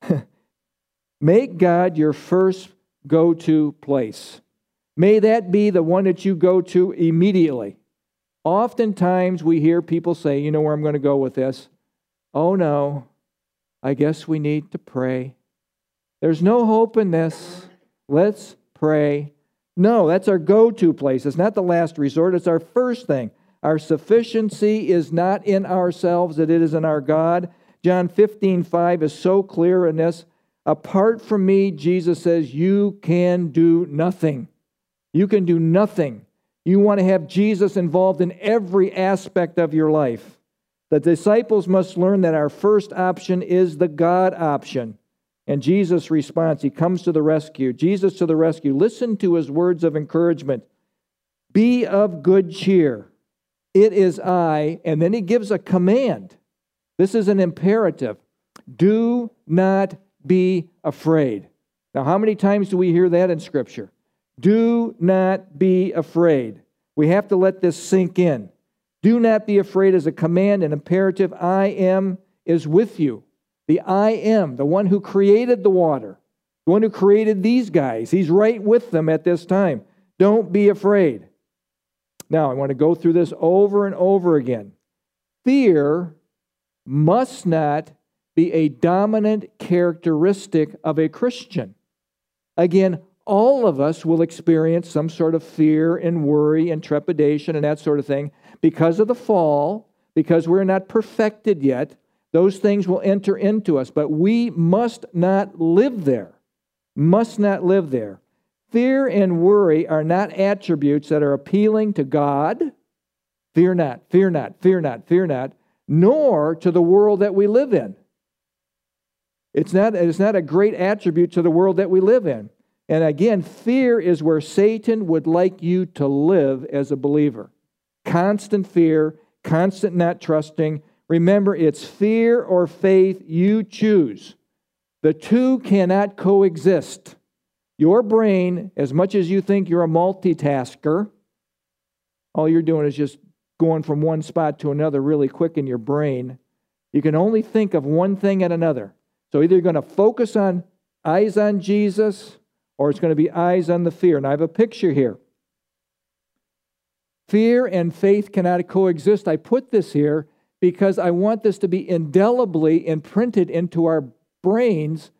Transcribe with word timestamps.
make 1.20 1.58
God 1.58 1.98
your 1.98 2.12
first 2.12 2.70
go 3.06 3.34
to 3.34 3.72
place. 3.80 4.40
May 4.96 5.18
that 5.18 5.50
be 5.50 5.70
the 5.70 5.82
one 5.82 6.04
that 6.04 6.24
you 6.24 6.34
go 6.34 6.60
to 6.60 6.92
immediately. 6.92 7.76
Oftentimes 8.44 9.42
we 9.42 9.60
hear 9.60 9.82
people 9.82 10.14
say, 10.14 10.38
You 10.38 10.50
know 10.50 10.60
where 10.60 10.74
I'm 10.74 10.82
going 10.82 10.94
to 10.94 10.98
go 10.98 11.16
with 11.16 11.34
this? 11.34 11.68
Oh 12.34 12.54
no, 12.54 13.06
I 13.82 13.94
guess 13.94 14.26
we 14.26 14.38
need 14.38 14.72
to 14.72 14.78
pray. 14.78 15.34
There's 16.20 16.42
no 16.42 16.66
hope 16.66 16.96
in 16.96 17.10
this. 17.10 17.66
Let's 18.08 18.56
pray. 18.74 19.32
No, 19.76 20.06
that's 20.06 20.28
our 20.28 20.38
go 20.38 20.70
to 20.70 20.92
place. 20.92 21.24
It's 21.24 21.36
not 21.36 21.54
the 21.54 21.62
last 21.62 21.98
resort, 21.98 22.34
it's 22.34 22.46
our 22.46 22.60
first 22.60 23.06
thing. 23.06 23.30
Our 23.62 23.78
sufficiency 23.78 24.90
is 24.90 25.12
not 25.12 25.46
in 25.46 25.64
ourselves, 25.66 26.38
it 26.38 26.50
is 26.50 26.74
in 26.74 26.84
our 26.84 27.00
God. 27.00 27.52
John 27.82 28.08
15, 28.08 28.64
5 28.64 29.02
is 29.02 29.18
so 29.18 29.42
clear 29.42 29.86
in 29.86 29.96
this. 29.96 30.24
Apart 30.64 31.22
from 31.22 31.44
me, 31.46 31.70
Jesus 31.70 32.22
says, 32.22 32.54
you 32.54 32.98
can 33.02 33.48
do 33.48 33.86
nothing. 33.90 34.48
You 35.12 35.26
can 35.26 35.44
do 35.44 35.58
nothing. 35.58 36.24
You 36.64 36.78
want 36.78 37.00
to 37.00 37.04
have 37.06 37.26
Jesus 37.26 37.76
involved 37.76 38.20
in 38.20 38.38
every 38.40 38.92
aspect 38.92 39.58
of 39.58 39.74
your 39.74 39.90
life. 39.90 40.38
The 40.90 41.00
disciples 41.00 41.66
must 41.66 41.96
learn 41.96 42.20
that 42.20 42.34
our 42.34 42.48
first 42.48 42.92
option 42.92 43.42
is 43.42 43.78
the 43.78 43.88
God 43.88 44.34
option. 44.34 44.98
And 45.46 45.62
Jesus' 45.62 46.10
response, 46.10 46.62
he 46.62 46.70
comes 46.70 47.02
to 47.02 47.12
the 47.12 47.22
rescue. 47.22 47.72
Jesus 47.72 48.14
to 48.18 48.26
the 48.26 48.36
rescue. 48.36 48.76
Listen 48.76 49.16
to 49.18 49.34
his 49.34 49.50
words 49.50 49.82
of 49.84 49.96
encouragement. 49.96 50.64
Be 51.52 51.84
of 51.84 52.22
good 52.22 52.52
cheer. 52.52 53.10
It 53.74 53.92
is 53.92 54.20
I. 54.20 54.80
And 54.84 55.02
then 55.02 55.12
he 55.12 55.20
gives 55.20 55.50
a 55.50 55.58
command. 55.58 56.36
This 56.98 57.14
is 57.14 57.28
an 57.28 57.40
imperative. 57.40 58.18
Do 58.74 59.30
not 59.46 59.94
be 60.24 60.70
afraid. 60.84 61.48
Now, 61.94 62.04
how 62.04 62.18
many 62.18 62.36
times 62.36 62.68
do 62.68 62.76
we 62.76 62.92
hear 62.92 63.08
that 63.08 63.30
in 63.30 63.40
Scripture? 63.40 63.90
Do 64.38 64.94
not 64.98 65.58
be 65.58 65.92
afraid. 65.92 66.62
We 66.96 67.08
have 67.08 67.28
to 67.28 67.36
let 67.36 67.60
this 67.60 67.82
sink 67.82 68.18
in. 68.18 68.48
Do 69.02 69.18
not 69.18 69.46
be 69.46 69.58
afraid 69.58 69.94
as 69.94 70.06
a 70.06 70.12
command, 70.12 70.62
an 70.62 70.72
imperative. 70.72 71.32
I 71.32 71.66
am 71.66 72.18
is 72.44 72.66
with 72.68 73.00
you. 73.00 73.24
The 73.68 73.80
I 73.80 74.10
am, 74.10 74.56
the 74.56 74.64
one 74.64 74.86
who 74.86 75.00
created 75.00 75.62
the 75.62 75.70
water, 75.70 76.18
the 76.66 76.72
one 76.72 76.82
who 76.82 76.90
created 76.90 77.42
these 77.42 77.70
guys, 77.70 78.10
he's 78.10 78.30
right 78.30 78.62
with 78.62 78.90
them 78.90 79.08
at 79.08 79.24
this 79.24 79.46
time. 79.46 79.82
Don't 80.18 80.52
be 80.52 80.68
afraid. 80.68 81.28
Now, 82.28 82.50
I 82.50 82.54
want 82.54 82.70
to 82.70 82.74
go 82.74 82.94
through 82.94 83.12
this 83.12 83.32
over 83.38 83.86
and 83.86 83.94
over 83.94 84.36
again. 84.36 84.72
Fear 85.44 86.14
must 86.86 87.46
not 87.46 87.92
be 88.34 88.52
a 88.52 88.68
dominant 88.68 89.46
characteristic 89.58 90.74
of 90.82 90.98
a 90.98 91.08
Christian. 91.08 91.74
Again, 92.56 93.00
all 93.24 93.66
of 93.66 93.80
us 93.80 94.04
will 94.04 94.22
experience 94.22 94.88
some 94.88 95.08
sort 95.08 95.34
of 95.34 95.42
fear 95.42 95.96
and 95.96 96.24
worry 96.24 96.70
and 96.70 96.82
trepidation 96.82 97.54
and 97.54 97.64
that 97.64 97.78
sort 97.78 97.98
of 97.98 98.06
thing 98.06 98.32
because 98.60 98.98
of 98.98 99.08
the 99.08 99.14
fall, 99.14 99.88
because 100.14 100.48
we're 100.48 100.64
not 100.64 100.88
perfected 100.88 101.62
yet. 101.62 101.96
Those 102.32 102.58
things 102.58 102.88
will 102.88 103.02
enter 103.04 103.36
into 103.36 103.78
us, 103.78 103.90
but 103.90 104.08
we 104.08 104.50
must 104.50 105.04
not 105.12 105.60
live 105.60 106.04
there. 106.04 106.32
Must 106.96 107.38
not 107.38 107.62
live 107.62 107.90
there. 107.90 108.20
Fear 108.70 109.06
and 109.08 109.40
worry 109.40 109.86
are 109.86 110.04
not 110.04 110.32
attributes 110.32 111.10
that 111.10 111.22
are 111.22 111.34
appealing 111.34 111.92
to 111.94 112.04
God. 112.04 112.72
Fear 113.54 113.74
not, 113.74 114.00
fear 114.08 114.30
not, 114.30 114.60
fear 114.62 114.80
not, 114.80 115.06
fear 115.06 115.26
not, 115.26 115.52
nor 115.86 116.54
to 116.56 116.70
the 116.70 116.80
world 116.80 117.20
that 117.20 117.34
we 117.34 117.46
live 117.46 117.74
in. 117.74 117.96
It's 119.52 119.74
not, 119.74 119.94
it's 119.94 120.18
not 120.18 120.36
a 120.36 120.42
great 120.42 120.74
attribute 120.74 121.32
to 121.32 121.42
the 121.42 121.50
world 121.50 121.76
that 121.76 121.90
we 121.90 122.00
live 122.00 122.26
in. 122.26 122.48
And 122.88 123.04
again, 123.04 123.42
fear 123.42 124.00
is 124.00 124.22
where 124.22 124.40
Satan 124.40 125.06
would 125.06 125.26
like 125.26 125.62
you 125.62 125.84
to 125.86 126.06
live 126.06 126.64
as 126.64 126.90
a 126.90 126.96
believer. 126.96 127.50
Constant 128.04 128.66
fear, 128.66 129.18
constant 129.44 129.94
not 129.94 130.20
trusting. 130.20 130.82
Remember, 131.12 131.54
it's 131.54 131.84
fear 131.84 132.40
or 132.40 132.66
faith 132.66 133.22
you 133.26 133.64
choose. 133.64 134.34
The 135.02 135.12
two 135.12 135.58
cannot 135.58 136.16
coexist. 136.16 137.16
Your 137.76 138.02
brain, 138.02 138.70
as 138.78 138.94
much 138.94 139.14
as 139.14 139.28
you 139.28 139.42
think 139.42 139.68
you're 139.68 139.84
a 139.84 139.88
multitasker, 139.88 141.10
all 142.34 142.48
you're 142.48 142.62
doing 142.62 142.86
is 142.86 142.96
just 142.96 143.18
going 143.60 143.82
from 143.82 144.00
one 144.00 144.22
spot 144.22 144.58
to 144.60 144.72
another 144.72 145.02
really 145.02 145.28
quick 145.28 145.58
in 145.58 145.66
your 145.66 145.76
brain. 145.76 146.38
You 146.94 147.02
can 147.02 147.14
only 147.14 147.42
think 147.42 147.74
of 147.74 147.84
one 147.84 148.16
thing 148.16 148.42
at 148.42 148.50
another. 148.50 148.94
So 149.32 149.42
either 149.42 149.56
you're 149.56 149.60
going 149.60 149.74
to 149.74 149.82
focus 149.82 150.34
on 150.34 150.64
eyes 151.04 151.36
on 151.36 151.60
Jesus 151.60 152.38
or 152.78 152.88
it's 152.88 153.00
going 153.00 153.10
to 153.12 153.14
be 153.14 153.30
eyes 153.30 153.68
on 153.68 153.82
the 153.82 153.90
fear. 153.90 154.16
And 154.16 154.26
I 154.26 154.30
have 154.30 154.40
a 154.40 154.48
picture 154.48 154.92
here. 154.92 155.18
Fear 157.28 157.66
and 157.66 157.94
faith 157.94 158.32
cannot 158.32 158.66
coexist. 158.66 159.28
I 159.28 159.36
put 159.36 159.70
this 159.70 159.92
here 159.92 160.26
because 160.62 160.96
I 160.96 161.10
want 161.10 161.42
this 161.42 161.58
to 161.58 161.68
be 161.68 161.90
indelibly 161.90 162.86
imprinted 162.86 163.50
into 163.50 163.84
our 163.84 164.04
brains. 164.44 165.10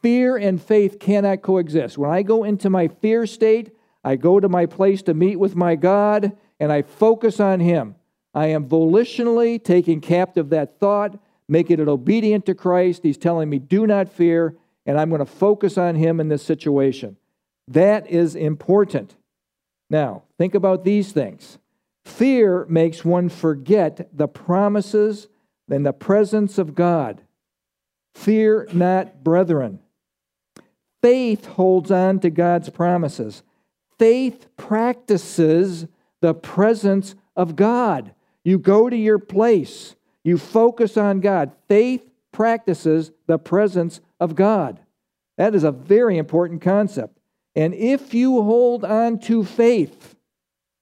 Fear 0.00 0.36
and 0.36 0.62
faith 0.62 1.00
cannot 1.00 1.42
coexist. 1.42 1.98
When 1.98 2.10
I 2.10 2.22
go 2.22 2.44
into 2.44 2.70
my 2.70 2.86
fear 2.86 3.26
state, 3.26 3.74
I 4.04 4.14
go 4.14 4.38
to 4.38 4.48
my 4.48 4.66
place 4.66 5.02
to 5.02 5.12
meet 5.12 5.36
with 5.36 5.56
my 5.56 5.74
God 5.74 6.36
and 6.60 6.70
I 6.70 6.82
focus 6.82 7.40
on 7.40 7.58
Him. 7.58 7.96
I 8.32 8.46
am 8.46 8.68
volitionally 8.68 9.62
taking 9.62 10.00
captive 10.00 10.50
that 10.50 10.78
thought, 10.78 11.18
making 11.48 11.80
it 11.80 11.88
obedient 11.88 12.46
to 12.46 12.54
Christ. 12.54 13.02
He's 13.02 13.18
telling 13.18 13.50
me, 13.50 13.58
do 13.58 13.88
not 13.88 14.08
fear 14.08 14.56
and 14.86 14.98
I'm 15.00 15.08
going 15.08 15.18
to 15.20 15.26
focus 15.26 15.76
on 15.76 15.96
him 15.96 16.20
in 16.20 16.28
this 16.28 16.44
situation. 16.44 17.16
That 17.68 18.08
is 18.08 18.36
important. 18.36 19.16
Now, 19.90 20.22
think 20.38 20.54
about 20.54 20.84
these 20.84 21.10
things. 21.10 21.58
Fear 22.04 22.66
makes 22.68 23.04
one 23.04 23.28
forget 23.28 24.08
the 24.12 24.28
promises 24.28 25.28
and 25.70 25.84
the 25.84 25.92
presence 25.92 26.58
of 26.58 26.74
God. 26.74 27.22
Fear 28.14 28.68
not, 28.72 29.24
brethren. 29.24 29.80
Faith 31.02 31.46
holds 31.46 31.90
on 31.90 32.20
to 32.20 32.30
God's 32.30 32.70
promises. 32.70 33.42
Faith 33.98 34.46
practices 34.56 35.86
the 36.20 36.34
presence 36.34 37.14
of 37.36 37.56
God. 37.56 38.14
You 38.44 38.58
go 38.58 38.88
to 38.88 38.96
your 38.96 39.18
place, 39.18 39.96
you 40.22 40.38
focus 40.38 40.96
on 40.96 41.20
God. 41.20 41.52
Faith 41.68 42.08
practices 42.32 43.12
the 43.26 43.38
presence 43.38 44.00
of 44.20 44.34
God. 44.34 44.80
That 45.36 45.54
is 45.54 45.64
a 45.64 45.72
very 45.72 46.18
important 46.18 46.62
concept. 46.62 47.18
And 47.54 47.74
if 47.74 48.14
you 48.14 48.42
hold 48.42 48.84
on 48.84 49.18
to 49.20 49.44
faith, 49.44 50.14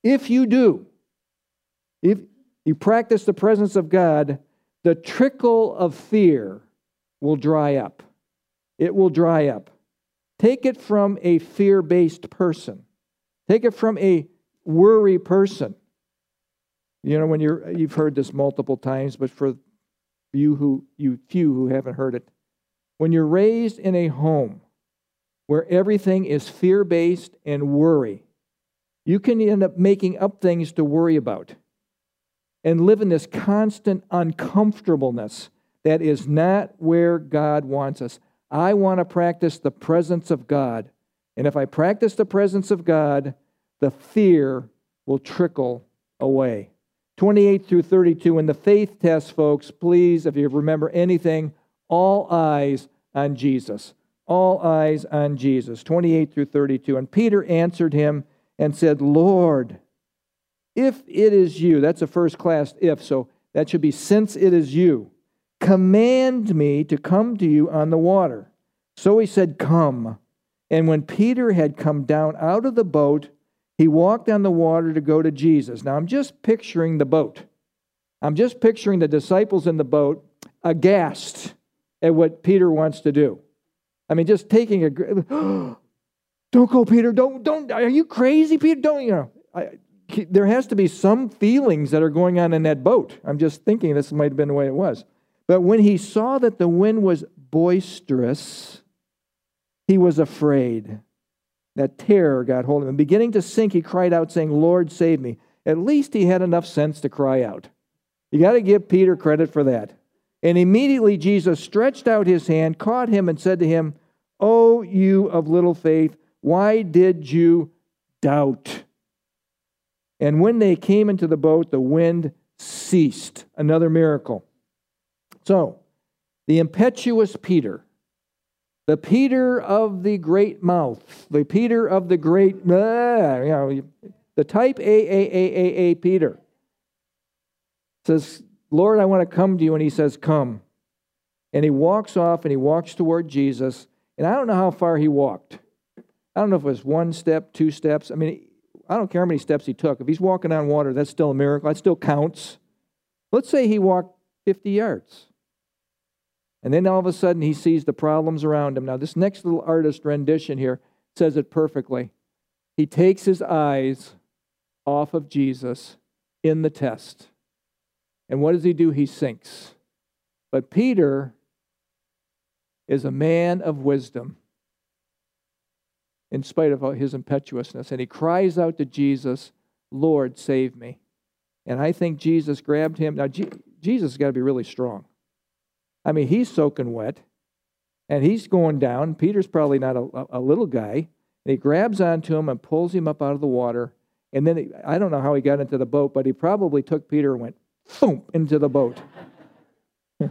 if 0.02 0.30
you 0.30 0.46
do, 0.46 0.86
if 2.02 2.18
you 2.64 2.74
practice 2.74 3.24
the 3.24 3.32
presence 3.32 3.76
of 3.76 3.88
God, 3.88 4.38
the 4.82 4.94
trickle 4.94 5.74
of 5.74 5.94
fear 5.94 6.62
will 7.20 7.36
dry 7.36 7.76
up. 7.76 8.02
It 8.78 8.94
will 8.94 9.10
dry 9.10 9.48
up. 9.48 9.70
Take 10.38 10.66
it 10.66 10.80
from 10.80 11.18
a 11.22 11.38
fear 11.38 11.82
based 11.82 12.28
person, 12.28 12.84
take 13.48 13.64
it 13.64 13.74
from 13.74 13.96
a 13.98 14.26
worry 14.64 15.18
person. 15.18 15.74
You 17.04 17.18
know, 17.18 17.26
when 17.26 17.40
you're, 17.40 17.70
you've 17.70 17.94
heard 17.94 18.14
this 18.14 18.32
multiple 18.32 18.76
times, 18.76 19.16
but 19.16 19.30
for 19.30 19.54
you 20.32 20.56
who 20.56 20.84
you 20.96 21.18
few 21.28 21.52
who 21.52 21.68
haven't 21.68 21.94
heard 21.94 22.14
it. 22.14 22.28
When 22.98 23.12
you're 23.12 23.26
raised 23.26 23.78
in 23.78 23.94
a 23.94 24.08
home 24.08 24.60
where 25.46 25.68
everything 25.68 26.24
is 26.24 26.48
fear-based 26.48 27.36
and 27.44 27.70
worry, 27.70 28.24
you 29.04 29.18
can 29.18 29.40
end 29.40 29.62
up 29.62 29.76
making 29.76 30.18
up 30.18 30.40
things 30.40 30.72
to 30.72 30.84
worry 30.84 31.16
about 31.16 31.54
and 32.64 32.86
live 32.86 33.00
in 33.00 33.08
this 33.08 33.26
constant 33.26 34.04
uncomfortableness 34.10 35.50
that 35.84 36.00
is 36.00 36.28
not 36.28 36.72
where 36.78 37.18
God 37.18 37.64
wants 37.64 38.00
us. 38.00 38.20
I 38.50 38.74
want 38.74 38.98
to 38.98 39.04
practice 39.04 39.58
the 39.58 39.70
presence 39.70 40.30
of 40.30 40.46
God. 40.46 40.90
And 41.36 41.46
if 41.46 41.56
I 41.56 41.64
practice 41.64 42.14
the 42.14 42.26
presence 42.26 42.70
of 42.70 42.84
God, 42.84 43.34
the 43.80 43.90
fear 43.90 44.68
will 45.06 45.18
trickle 45.18 45.84
away. 46.20 46.70
28 47.16 47.66
through 47.66 47.82
32. 47.82 48.38
In 48.38 48.46
the 48.46 48.54
faith 48.54 48.98
test, 49.00 49.32
folks, 49.32 49.70
please, 49.70 50.26
if 50.26 50.36
you 50.36 50.48
remember 50.48 50.90
anything, 50.90 51.52
all 51.88 52.26
eyes 52.30 52.88
on 53.14 53.36
Jesus. 53.36 53.94
All 54.26 54.60
eyes 54.60 55.04
on 55.06 55.36
Jesus. 55.36 55.82
28 55.82 56.32
through 56.32 56.46
32. 56.46 56.96
And 56.96 57.10
Peter 57.10 57.44
answered 57.44 57.92
him 57.92 58.24
and 58.58 58.76
said, 58.76 59.00
Lord, 59.00 59.78
if 60.74 61.02
it 61.06 61.32
is 61.32 61.60
you, 61.60 61.80
that's 61.80 62.02
a 62.02 62.06
first 62.06 62.38
class 62.38 62.74
if, 62.80 63.02
so 63.02 63.28
that 63.54 63.68
should 63.68 63.80
be 63.80 63.90
since 63.90 64.36
it 64.36 64.52
is 64.52 64.74
you, 64.74 65.10
command 65.60 66.54
me 66.54 66.84
to 66.84 66.96
come 66.96 67.36
to 67.36 67.46
you 67.46 67.70
on 67.70 67.90
the 67.90 67.98
water. 67.98 68.50
So 68.96 69.18
he 69.18 69.26
said, 69.26 69.58
Come. 69.58 70.18
And 70.70 70.88
when 70.88 71.02
Peter 71.02 71.52
had 71.52 71.76
come 71.76 72.04
down 72.04 72.34
out 72.40 72.64
of 72.64 72.74
the 72.74 72.84
boat, 72.84 73.28
he 73.76 73.86
walked 73.86 74.28
on 74.30 74.42
the 74.42 74.50
water 74.50 74.94
to 74.94 75.00
go 75.02 75.20
to 75.20 75.30
Jesus. 75.30 75.82
Now, 75.84 75.96
I'm 75.96 76.06
just 76.06 76.42
picturing 76.42 76.96
the 76.96 77.04
boat. 77.04 77.42
I'm 78.22 78.34
just 78.34 78.60
picturing 78.60 79.00
the 79.00 79.08
disciples 79.08 79.66
in 79.66 79.76
the 79.76 79.84
boat 79.84 80.24
aghast 80.62 81.54
at 82.00 82.14
what 82.14 82.42
Peter 82.42 82.70
wants 82.70 83.00
to 83.00 83.12
do. 83.12 83.40
I 84.08 84.14
mean, 84.14 84.26
just 84.26 84.48
taking 84.48 84.84
a. 84.84 84.90
don't 86.52 86.70
go, 86.70 86.84
Peter. 86.84 87.12
Don't, 87.12 87.42
don't. 87.42 87.70
Are 87.70 87.88
you 87.88 88.04
crazy, 88.04 88.56
Peter? 88.58 88.80
Don't, 88.80 89.02
you 89.02 89.10
know. 89.10 89.30
I, 89.54 89.70
there 90.30 90.46
has 90.46 90.66
to 90.68 90.76
be 90.76 90.88
some 90.88 91.28
feelings 91.28 91.90
that 91.90 92.02
are 92.02 92.10
going 92.10 92.38
on 92.38 92.52
in 92.52 92.62
that 92.64 92.84
boat. 92.84 93.18
I'm 93.24 93.38
just 93.38 93.64
thinking 93.64 93.94
this 93.94 94.12
might 94.12 94.32
have 94.32 94.36
been 94.36 94.48
the 94.48 94.54
way 94.54 94.66
it 94.66 94.74
was. 94.74 95.04
But 95.46 95.60
when 95.60 95.80
he 95.80 95.96
saw 95.96 96.38
that 96.38 96.58
the 96.58 96.68
wind 96.68 97.02
was 97.02 97.24
boisterous, 97.36 98.82
he 99.86 99.98
was 99.98 100.18
afraid 100.18 101.00
that 101.76 101.98
terror 101.98 102.44
got 102.44 102.64
hold 102.64 102.82
of 102.82 102.88
him. 102.88 102.96
Beginning 102.96 103.32
to 103.32 103.42
sink, 103.42 103.72
he 103.72 103.82
cried 103.82 104.12
out, 104.12 104.30
saying, 104.30 104.50
Lord, 104.50 104.92
save 104.92 105.20
me. 105.20 105.38
At 105.64 105.78
least 105.78 106.14
he 106.14 106.26
had 106.26 106.42
enough 106.42 106.66
sense 106.66 107.00
to 107.00 107.08
cry 107.08 107.42
out. 107.42 107.68
You 108.30 108.40
got 108.40 108.52
to 108.52 108.62
give 108.62 108.88
Peter 108.88 109.16
credit 109.16 109.52
for 109.52 109.64
that. 109.64 109.92
And 110.42 110.58
immediately 110.58 111.16
Jesus 111.16 111.60
stretched 111.60 112.08
out 112.08 112.26
his 112.26 112.46
hand, 112.46 112.78
caught 112.78 113.08
him, 113.08 113.28
and 113.28 113.38
said 113.38 113.60
to 113.60 113.68
him, 113.68 113.94
O 114.40 114.82
you 114.82 115.26
of 115.26 115.48
little 115.48 115.74
faith, 115.74 116.16
why 116.40 116.82
did 116.82 117.30
you 117.30 117.70
doubt? 118.20 118.81
And 120.22 120.40
when 120.40 120.60
they 120.60 120.76
came 120.76 121.10
into 121.10 121.26
the 121.26 121.36
boat, 121.36 121.70
the 121.70 121.80
wind 121.80 122.32
ceased. 122.58 123.44
Another 123.56 123.90
miracle. 123.90 124.44
So, 125.44 125.80
the 126.46 126.60
impetuous 126.60 127.36
Peter 127.36 127.84
the 128.86 128.96
Peter 128.96 129.60
of 129.60 130.02
the 130.02 130.18
great 130.18 130.62
mouth, 130.62 131.26
the 131.30 131.44
Peter 131.44 131.86
of 131.86 132.08
the 132.08 132.16
great, 132.16 132.56
uh, 132.56 133.40
you 133.42 133.48
know, 133.48 133.82
the 134.34 134.44
type 134.44 134.78
A, 134.80 134.82
A, 134.82 135.30
A, 135.30 135.54
A, 135.54 135.76
A 135.90 135.94
Peter 135.94 136.38
says, 138.04 138.42
Lord, 138.70 138.98
I 138.98 139.04
want 139.04 139.20
to 139.28 139.36
come 139.36 139.56
to 139.58 139.64
you. 139.64 139.74
And 139.74 139.82
he 139.82 139.90
says, 139.90 140.16
Come. 140.16 140.62
And 141.52 141.64
he 141.64 141.70
walks 141.70 142.16
off 142.16 142.44
and 142.44 142.50
he 142.50 142.56
walks 142.56 142.94
toward 142.94 143.28
Jesus. 143.28 143.86
And 144.18 144.26
I 144.26 144.34
don't 144.34 144.46
know 144.46 144.54
how 144.54 144.70
far 144.70 144.96
he 144.96 145.08
walked. 145.08 145.58
I 146.34 146.40
don't 146.40 146.50
know 146.50 146.56
if 146.56 146.62
it 146.62 146.66
was 146.66 146.84
one 146.84 147.12
step, 147.12 147.52
two 147.52 147.70
steps. 147.70 148.10
I 148.10 148.14
mean, 148.14 148.48
I 148.92 148.98
don't 148.98 149.10
care 149.10 149.22
how 149.22 149.26
many 149.26 149.38
steps 149.38 149.64
he 149.64 149.72
took. 149.72 150.00
If 150.00 150.06
he's 150.06 150.20
walking 150.20 150.52
on 150.52 150.66
water, 150.66 150.92
that's 150.92 151.10
still 151.10 151.30
a 151.30 151.34
miracle. 151.34 151.70
That 151.70 151.78
still 151.78 151.96
counts. 151.96 152.58
Let's 153.30 153.48
say 153.48 153.66
he 153.66 153.78
walked 153.78 154.18
50 154.44 154.70
yards. 154.70 155.28
And 156.62 156.74
then 156.74 156.86
all 156.86 156.98
of 156.98 157.06
a 157.06 157.12
sudden 157.12 157.40
he 157.40 157.54
sees 157.54 157.86
the 157.86 157.94
problems 157.94 158.44
around 158.44 158.76
him. 158.76 158.84
Now, 158.84 158.98
this 158.98 159.16
next 159.16 159.46
little 159.46 159.64
artist 159.66 160.04
rendition 160.04 160.58
here 160.58 160.78
says 161.16 161.38
it 161.38 161.50
perfectly. 161.50 162.10
He 162.76 162.86
takes 162.86 163.24
his 163.24 163.40
eyes 163.40 164.12
off 164.84 165.14
of 165.14 165.30
Jesus 165.30 165.96
in 166.42 166.60
the 166.60 166.70
test. 166.70 167.28
And 168.28 168.42
what 168.42 168.52
does 168.52 168.64
he 168.64 168.74
do? 168.74 168.90
He 168.90 169.06
sinks. 169.06 169.74
But 170.50 170.70
Peter 170.70 171.32
is 172.86 173.06
a 173.06 173.10
man 173.10 173.62
of 173.62 173.78
wisdom 173.78 174.36
in 176.32 176.42
spite 176.42 176.72
of 176.72 176.80
his 176.96 177.12
impetuousness. 177.12 177.92
And 177.92 178.00
he 178.00 178.06
cries 178.06 178.58
out 178.58 178.78
to 178.78 178.86
Jesus, 178.86 179.52
Lord, 179.90 180.38
save 180.38 180.74
me. 180.74 180.98
And 181.66 181.78
I 181.78 181.92
think 181.92 182.18
Jesus 182.18 182.62
grabbed 182.62 182.96
him. 182.96 183.16
Now, 183.16 183.28
G- 183.28 183.50
Jesus 183.82 184.12
has 184.12 184.16
got 184.16 184.28
to 184.28 184.32
be 184.32 184.40
really 184.40 184.64
strong. 184.64 185.04
I 186.06 186.12
mean, 186.12 186.28
he's 186.28 186.50
soaking 186.50 186.94
wet 186.94 187.20
and 188.08 188.24
he's 188.24 188.48
going 188.48 188.78
down. 188.78 189.14
Peter's 189.14 189.46
probably 189.46 189.78
not 189.78 189.94
a, 189.94 190.08
a 190.30 190.40
little 190.40 190.66
guy. 190.66 191.08
And 191.44 191.50
he 191.50 191.56
grabs 191.56 192.00
onto 192.00 192.34
him 192.34 192.48
and 192.48 192.60
pulls 192.62 192.94
him 192.94 193.06
up 193.06 193.20
out 193.20 193.34
of 193.34 193.42
the 193.42 193.46
water. 193.46 193.92
And 194.32 194.46
then 194.46 194.56
he, 194.56 194.68
I 194.86 194.96
don't 194.96 195.10
know 195.10 195.20
how 195.20 195.34
he 195.34 195.42
got 195.42 195.60
into 195.60 195.76
the 195.76 195.84
boat, 195.84 196.14
but 196.14 196.24
he 196.24 196.32
probably 196.32 196.82
took 196.82 197.08
Peter 197.08 197.32
and 197.32 197.42
went 197.42 197.56
boom 198.00 198.22
into 198.32 198.58
the 198.58 198.70
boat. 198.70 198.98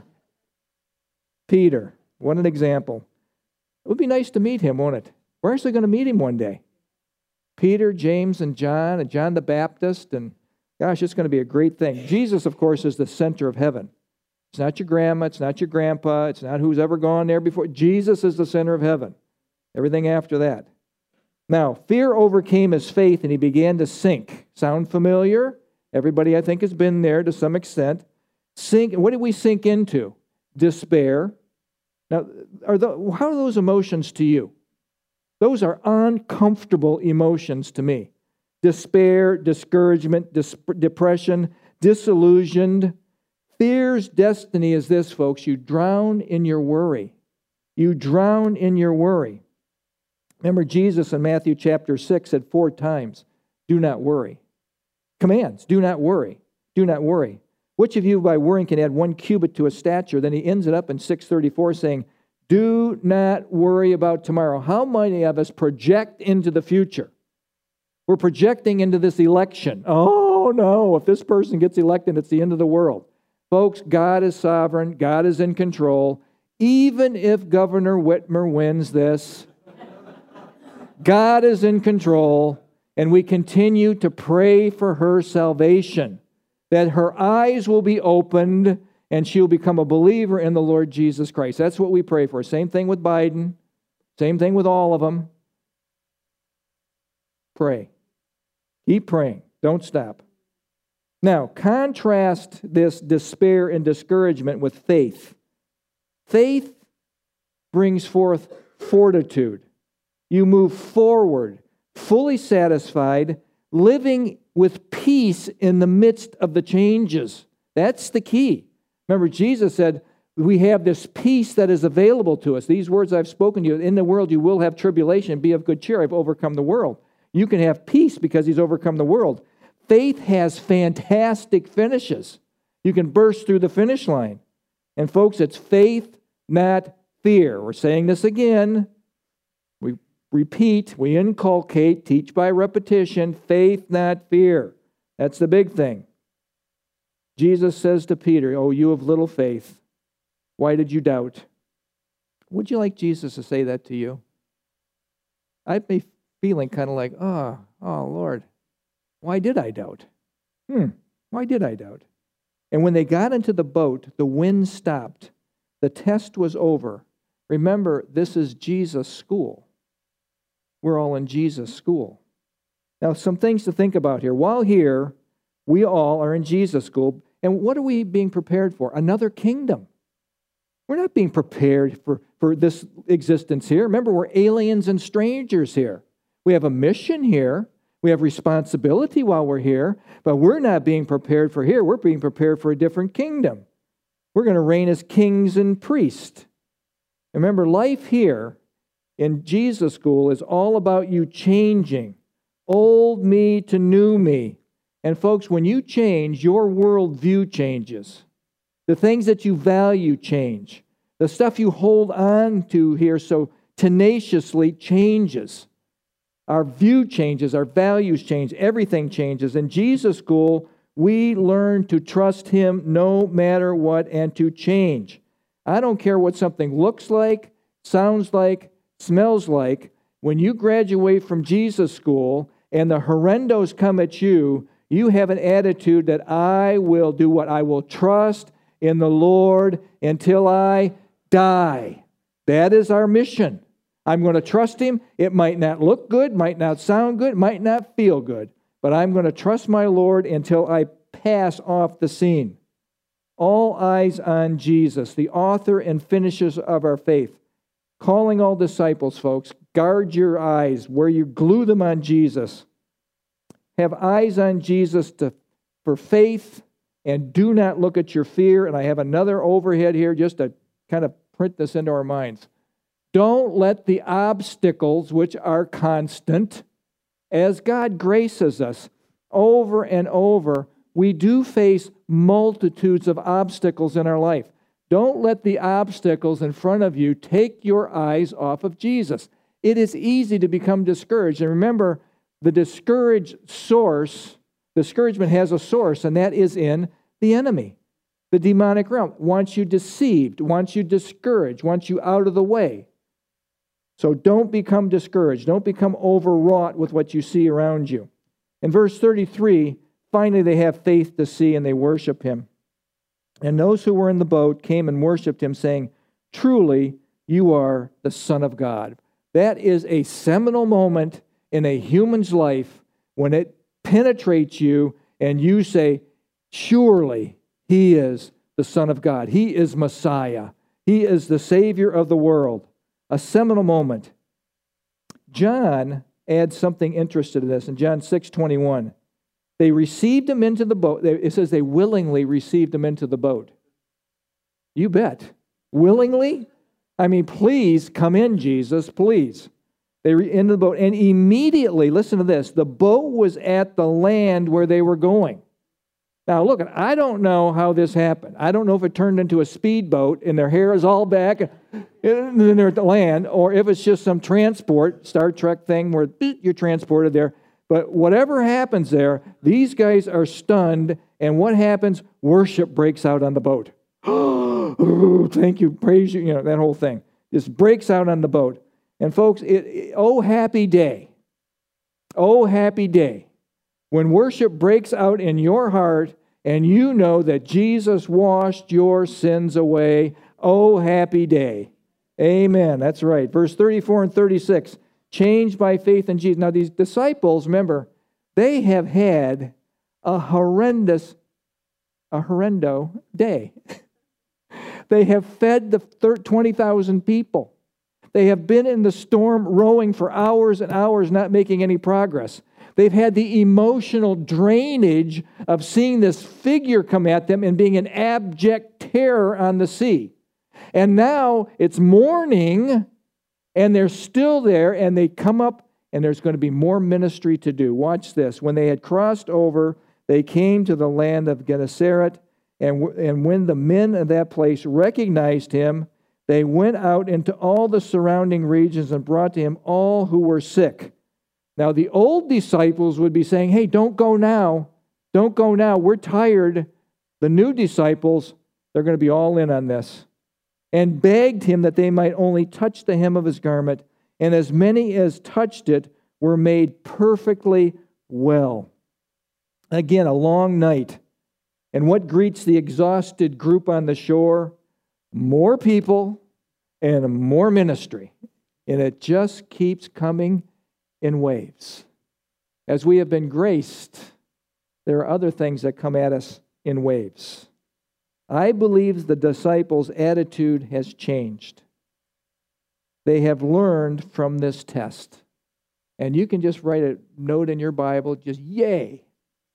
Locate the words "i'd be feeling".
155.66-156.70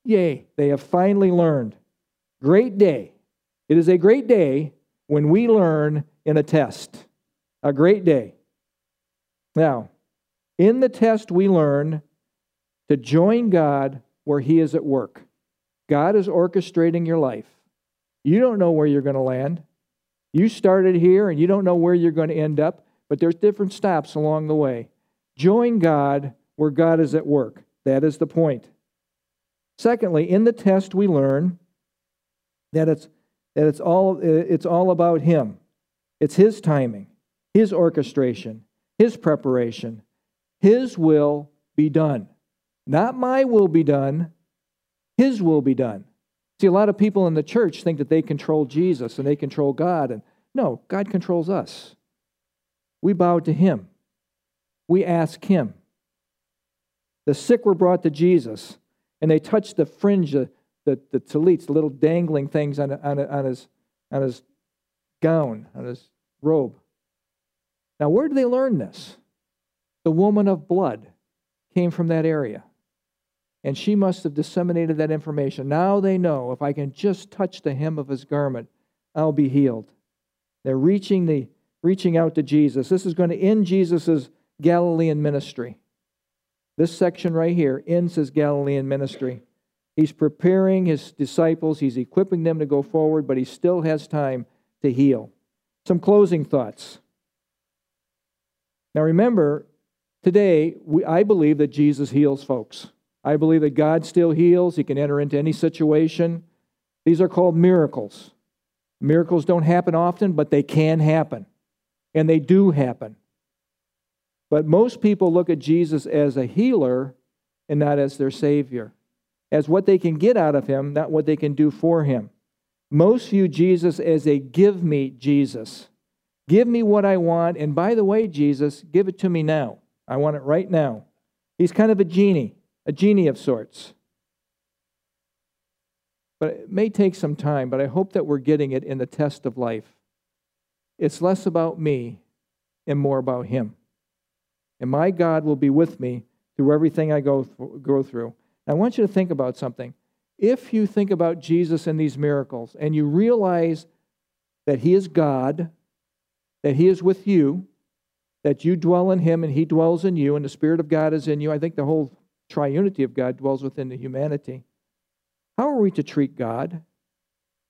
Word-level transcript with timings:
yay. 0.04 0.46
They 0.56 0.68
have 0.68 0.82
finally 0.82 1.30
learned. 1.30 1.74
Great 2.42 2.76
day. 2.76 3.12
It 3.68 3.78
is 3.78 3.88
a 3.88 3.98
great 3.98 4.26
day 4.26 4.72
when 5.06 5.28
we 5.28 5.48
learn 5.48 6.04
in 6.24 6.36
a 6.36 6.42
test. 6.42 7.06
A 7.62 7.72
great 7.72 8.04
day. 8.04 8.34
Now, 9.54 9.90
in 10.58 10.80
the 10.80 10.88
test, 10.88 11.30
we 11.30 11.48
learn 11.48 12.02
to 12.88 12.96
join 12.96 13.50
God 13.50 14.02
where 14.24 14.40
He 14.40 14.60
is 14.60 14.74
at 14.74 14.84
work. 14.84 15.22
God 15.88 16.16
is 16.16 16.28
orchestrating 16.28 17.06
your 17.06 17.18
life. 17.18 17.46
You 18.24 18.40
don't 18.40 18.58
know 18.58 18.72
where 18.72 18.86
you're 18.86 19.02
going 19.02 19.14
to 19.14 19.20
land. 19.20 19.62
You 20.32 20.48
started 20.48 20.96
here 20.96 21.30
and 21.30 21.38
you 21.38 21.46
don't 21.46 21.64
know 21.64 21.76
where 21.76 21.94
you're 21.94 22.12
going 22.12 22.28
to 22.28 22.34
end 22.34 22.60
up, 22.60 22.84
but 23.08 23.20
there's 23.20 23.36
different 23.36 23.72
stops 23.72 24.14
along 24.14 24.48
the 24.48 24.54
way. 24.54 24.88
Join 25.36 25.78
God 25.78 26.34
where 26.56 26.70
God 26.70 27.00
is 27.00 27.14
at 27.14 27.26
work. 27.26 27.62
That 27.84 28.02
is 28.04 28.18
the 28.18 28.26
point. 28.26 28.68
Secondly, 29.78 30.28
in 30.28 30.44
the 30.44 30.52
test, 30.52 30.94
we 30.94 31.06
learn 31.06 31.58
that 32.72 32.88
it's 32.88 33.08
that 33.56 33.66
it's 33.66 33.80
all, 33.80 34.18
uh, 34.18 34.20
it's 34.22 34.66
all 34.66 34.92
about 34.92 35.22
Him. 35.22 35.58
It's 36.20 36.36
His 36.36 36.60
timing, 36.60 37.08
His 37.52 37.72
orchestration, 37.72 38.62
His 38.98 39.16
preparation. 39.16 40.02
His 40.60 40.96
will 40.96 41.50
be 41.74 41.90
done. 41.90 42.28
Not 42.86 43.16
my 43.16 43.42
will 43.42 43.68
be 43.68 43.82
done, 43.82 44.30
His 45.16 45.42
will 45.42 45.60
be 45.62 45.74
done. 45.74 46.04
See, 46.60 46.68
a 46.68 46.72
lot 46.72 46.88
of 46.88 46.96
people 46.96 47.26
in 47.26 47.34
the 47.34 47.42
church 47.42 47.82
think 47.82 47.98
that 47.98 48.08
they 48.08 48.22
control 48.22 48.64
Jesus 48.64 49.18
and 49.18 49.26
they 49.26 49.36
control 49.36 49.72
God. 49.72 50.10
And 50.10 50.22
no, 50.54 50.80
God 50.88 51.10
controls 51.10 51.50
us. 51.50 51.96
We 53.02 53.12
bow 53.12 53.40
to 53.40 53.52
Him. 53.52 53.88
we 54.88 55.04
ask 55.04 55.44
him. 55.44 55.74
The 57.26 57.34
sick 57.34 57.66
were 57.66 57.74
brought 57.74 58.02
to 58.04 58.10
Jesus, 58.10 58.78
and 59.20 59.30
they 59.30 59.40
touched 59.40 59.76
the 59.76 59.86
fringe, 59.86 60.32
the, 60.32 60.48
the, 60.86 60.98
the 61.12 61.20
tallits, 61.20 61.66
the 61.66 61.72
little 61.72 61.90
dangling 61.90 62.48
things 62.48 62.78
on, 62.78 62.92
on, 62.92 63.18
on, 63.18 63.44
his, 63.44 63.68
on 64.10 64.22
his 64.22 64.42
gown, 65.20 65.66
on 65.74 65.84
his 65.84 66.08
robe. 66.40 66.78
Now, 68.00 68.08
where 68.08 68.28
did 68.28 68.36
they 68.36 68.44
learn 68.46 68.78
this? 68.78 69.16
The 70.04 70.10
woman 70.10 70.48
of 70.48 70.68
blood 70.68 71.08
came 71.74 71.90
from 71.90 72.06
that 72.06 72.24
area. 72.24 72.64
And 73.64 73.76
she 73.76 73.96
must 73.96 74.22
have 74.22 74.32
disseminated 74.34 74.98
that 74.98 75.10
information. 75.10 75.68
Now 75.68 75.98
they 75.98 76.18
know 76.18 76.52
if 76.52 76.62
I 76.62 76.72
can 76.72 76.92
just 76.92 77.32
touch 77.32 77.62
the 77.62 77.74
hem 77.74 77.98
of 77.98 78.06
his 78.06 78.24
garment, 78.24 78.68
I'll 79.14 79.32
be 79.32 79.48
healed. 79.48 79.90
They're 80.64 80.78
reaching, 80.78 81.26
the, 81.26 81.48
reaching 81.82 82.16
out 82.16 82.36
to 82.36 82.44
Jesus. 82.44 82.88
This 82.88 83.04
is 83.04 83.14
going 83.14 83.30
to 83.30 83.38
end 83.38 83.66
Jesus' 83.66 84.30
Galilean 84.62 85.20
ministry. 85.20 85.78
This 86.76 86.96
section 86.96 87.34
right 87.34 87.56
here 87.56 87.82
ends 87.86 88.14
his 88.14 88.30
Galilean 88.30 88.86
ministry. 88.86 89.42
He's 89.96 90.12
preparing 90.12 90.86
his 90.86 91.10
disciples, 91.12 91.80
he's 91.80 91.96
equipping 91.96 92.42
them 92.42 92.58
to 92.58 92.66
go 92.66 92.82
forward, 92.82 93.26
but 93.26 93.38
he 93.38 93.44
still 93.44 93.82
has 93.82 94.06
time 94.06 94.46
to 94.82 94.92
heal. 94.92 95.30
Some 95.86 95.98
closing 95.98 96.44
thoughts. 96.44 96.98
Now 98.94 99.02
remember, 99.02 99.66
today, 100.22 100.76
we, 100.84 101.04
I 101.04 101.22
believe 101.22 101.58
that 101.58 101.68
Jesus 101.68 102.10
heals 102.10 102.44
folks. 102.44 102.88
I 103.24 103.36
believe 103.36 103.62
that 103.62 103.74
God 103.74 104.06
still 104.06 104.30
heals. 104.30 104.76
He 104.76 104.84
can 104.84 104.98
enter 104.98 105.20
into 105.20 105.38
any 105.38 105.52
situation. 105.52 106.44
These 107.04 107.20
are 107.20 107.28
called 107.28 107.56
miracles. 107.56 108.30
Miracles 109.00 109.44
don't 109.44 109.64
happen 109.64 109.94
often, 109.94 110.32
but 110.32 110.50
they 110.50 110.62
can 110.62 111.00
happen. 111.00 111.46
And 112.14 112.28
they 112.28 112.38
do 112.38 112.70
happen. 112.70 113.16
But 114.48 114.66
most 114.66 115.00
people 115.00 115.32
look 115.32 115.50
at 115.50 115.58
Jesus 115.58 116.06
as 116.06 116.36
a 116.36 116.46
healer 116.46 117.14
and 117.68 117.80
not 117.80 117.98
as 117.98 118.16
their 118.16 118.30
Savior, 118.30 118.92
as 119.52 119.68
what 119.68 119.86
they 119.86 119.98
can 119.98 120.16
get 120.16 120.36
out 120.36 120.54
of 120.54 120.66
Him, 120.66 120.92
not 120.92 121.10
what 121.10 121.26
they 121.26 121.36
can 121.36 121.54
do 121.54 121.70
for 121.70 122.04
Him. 122.04 122.30
Most 122.90 123.30
view 123.30 123.48
Jesus 123.48 123.98
as 123.98 124.26
a 124.26 124.38
give 124.38 124.82
me 124.82 125.10
Jesus. 125.10 125.88
Give 126.48 126.68
me 126.68 126.82
what 126.82 127.04
I 127.04 127.16
want. 127.16 127.56
And 127.56 127.74
by 127.74 127.94
the 127.94 128.04
way, 128.04 128.28
Jesus, 128.28 128.84
give 128.92 129.08
it 129.08 129.18
to 129.18 129.28
me 129.28 129.42
now. 129.42 129.78
I 130.06 130.16
want 130.16 130.36
it 130.36 130.42
right 130.42 130.70
now. 130.70 131.04
He's 131.58 131.72
kind 131.72 131.90
of 131.90 131.98
a 131.98 132.04
genie 132.04 132.56
a 132.86 132.92
genie 132.92 133.26
of 133.26 133.36
sorts. 133.36 133.92
But 136.38 136.50
it 136.50 136.72
may 136.72 136.88
take 136.88 137.14
some 137.14 137.34
time, 137.34 137.68
but 137.68 137.80
I 137.80 137.86
hope 137.86 138.12
that 138.12 138.26
we're 138.26 138.38
getting 138.38 138.72
it 138.72 138.84
in 138.84 138.98
the 138.98 139.06
test 139.06 139.44
of 139.44 139.58
life. 139.58 139.96
It's 140.98 141.20
less 141.20 141.46
about 141.46 141.80
me 141.80 142.20
and 142.86 142.98
more 142.98 143.18
about 143.18 143.46
Him. 143.46 143.74
And 144.80 144.90
my 144.90 145.10
God 145.10 145.44
will 145.44 145.56
be 145.56 145.70
with 145.70 145.98
me 145.98 146.24
through 146.56 146.72
everything 146.72 147.12
I 147.12 147.20
go, 147.20 147.44
th- 147.44 147.82
go 147.82 148.02
through. 148.02 148.34
I 148.66 148.74
want 148.74 148.98
you 148.98 149.06
to 149.06 149.12
think 149.12 149.30
about 149.30 149.56
something. 149.56 149.94
If 150.38 150.72
you 150.72 150.86
think 150.86 151.10
about 151.10 151.40
Jesus 151.40 151.86
and 151.86 151.98
these 151.98 152.18
miracles 152.18 152.76
and 152.78 152.94
you 152.94 153.06
realize 153.06 153.86
that 154.66 154.80
He 154.80 154.94
is 154.94 155.08
God, 155.08 155.70
that 156.62 156.76
He 156.76 156.88
is 156.88 157.02
with 157.02 157.26
you, 157.26 157.66
that 158.44 158.64
you 158.64 158.76
dwell 158.76 159.10
in 159.10 159.20
Him 159.20 159.44
and 159.44 159.52
He 159.52 159.64
dwells 159.64 160.04
in 160.04 160.16
you, 160.16 160.36
and 160.36 160.44
the 160.44 160.50
Spirit 160.50 160.80
of 160.80 160.88
God 160.88 161.14
is 161.14 161.28
in 161.28 161.40
you, 161.40 161.50
I 161.52 161.58
think 161.58 161.76
the 161.76 161.84
whole 161.84 162.12
triunity 162.50 163.04
of 163.04 163.14
God 163.14 163.38
dwells 163.38 163.62
within 163.62 163.88
the 163.88 163.96
humanity. 163.96 164.64
How 165.56 165.68
are 165.68 165.80
we 165.80 165.90
to 165.92 166.02
treat 166.02 166.36
God? 166.36 166.82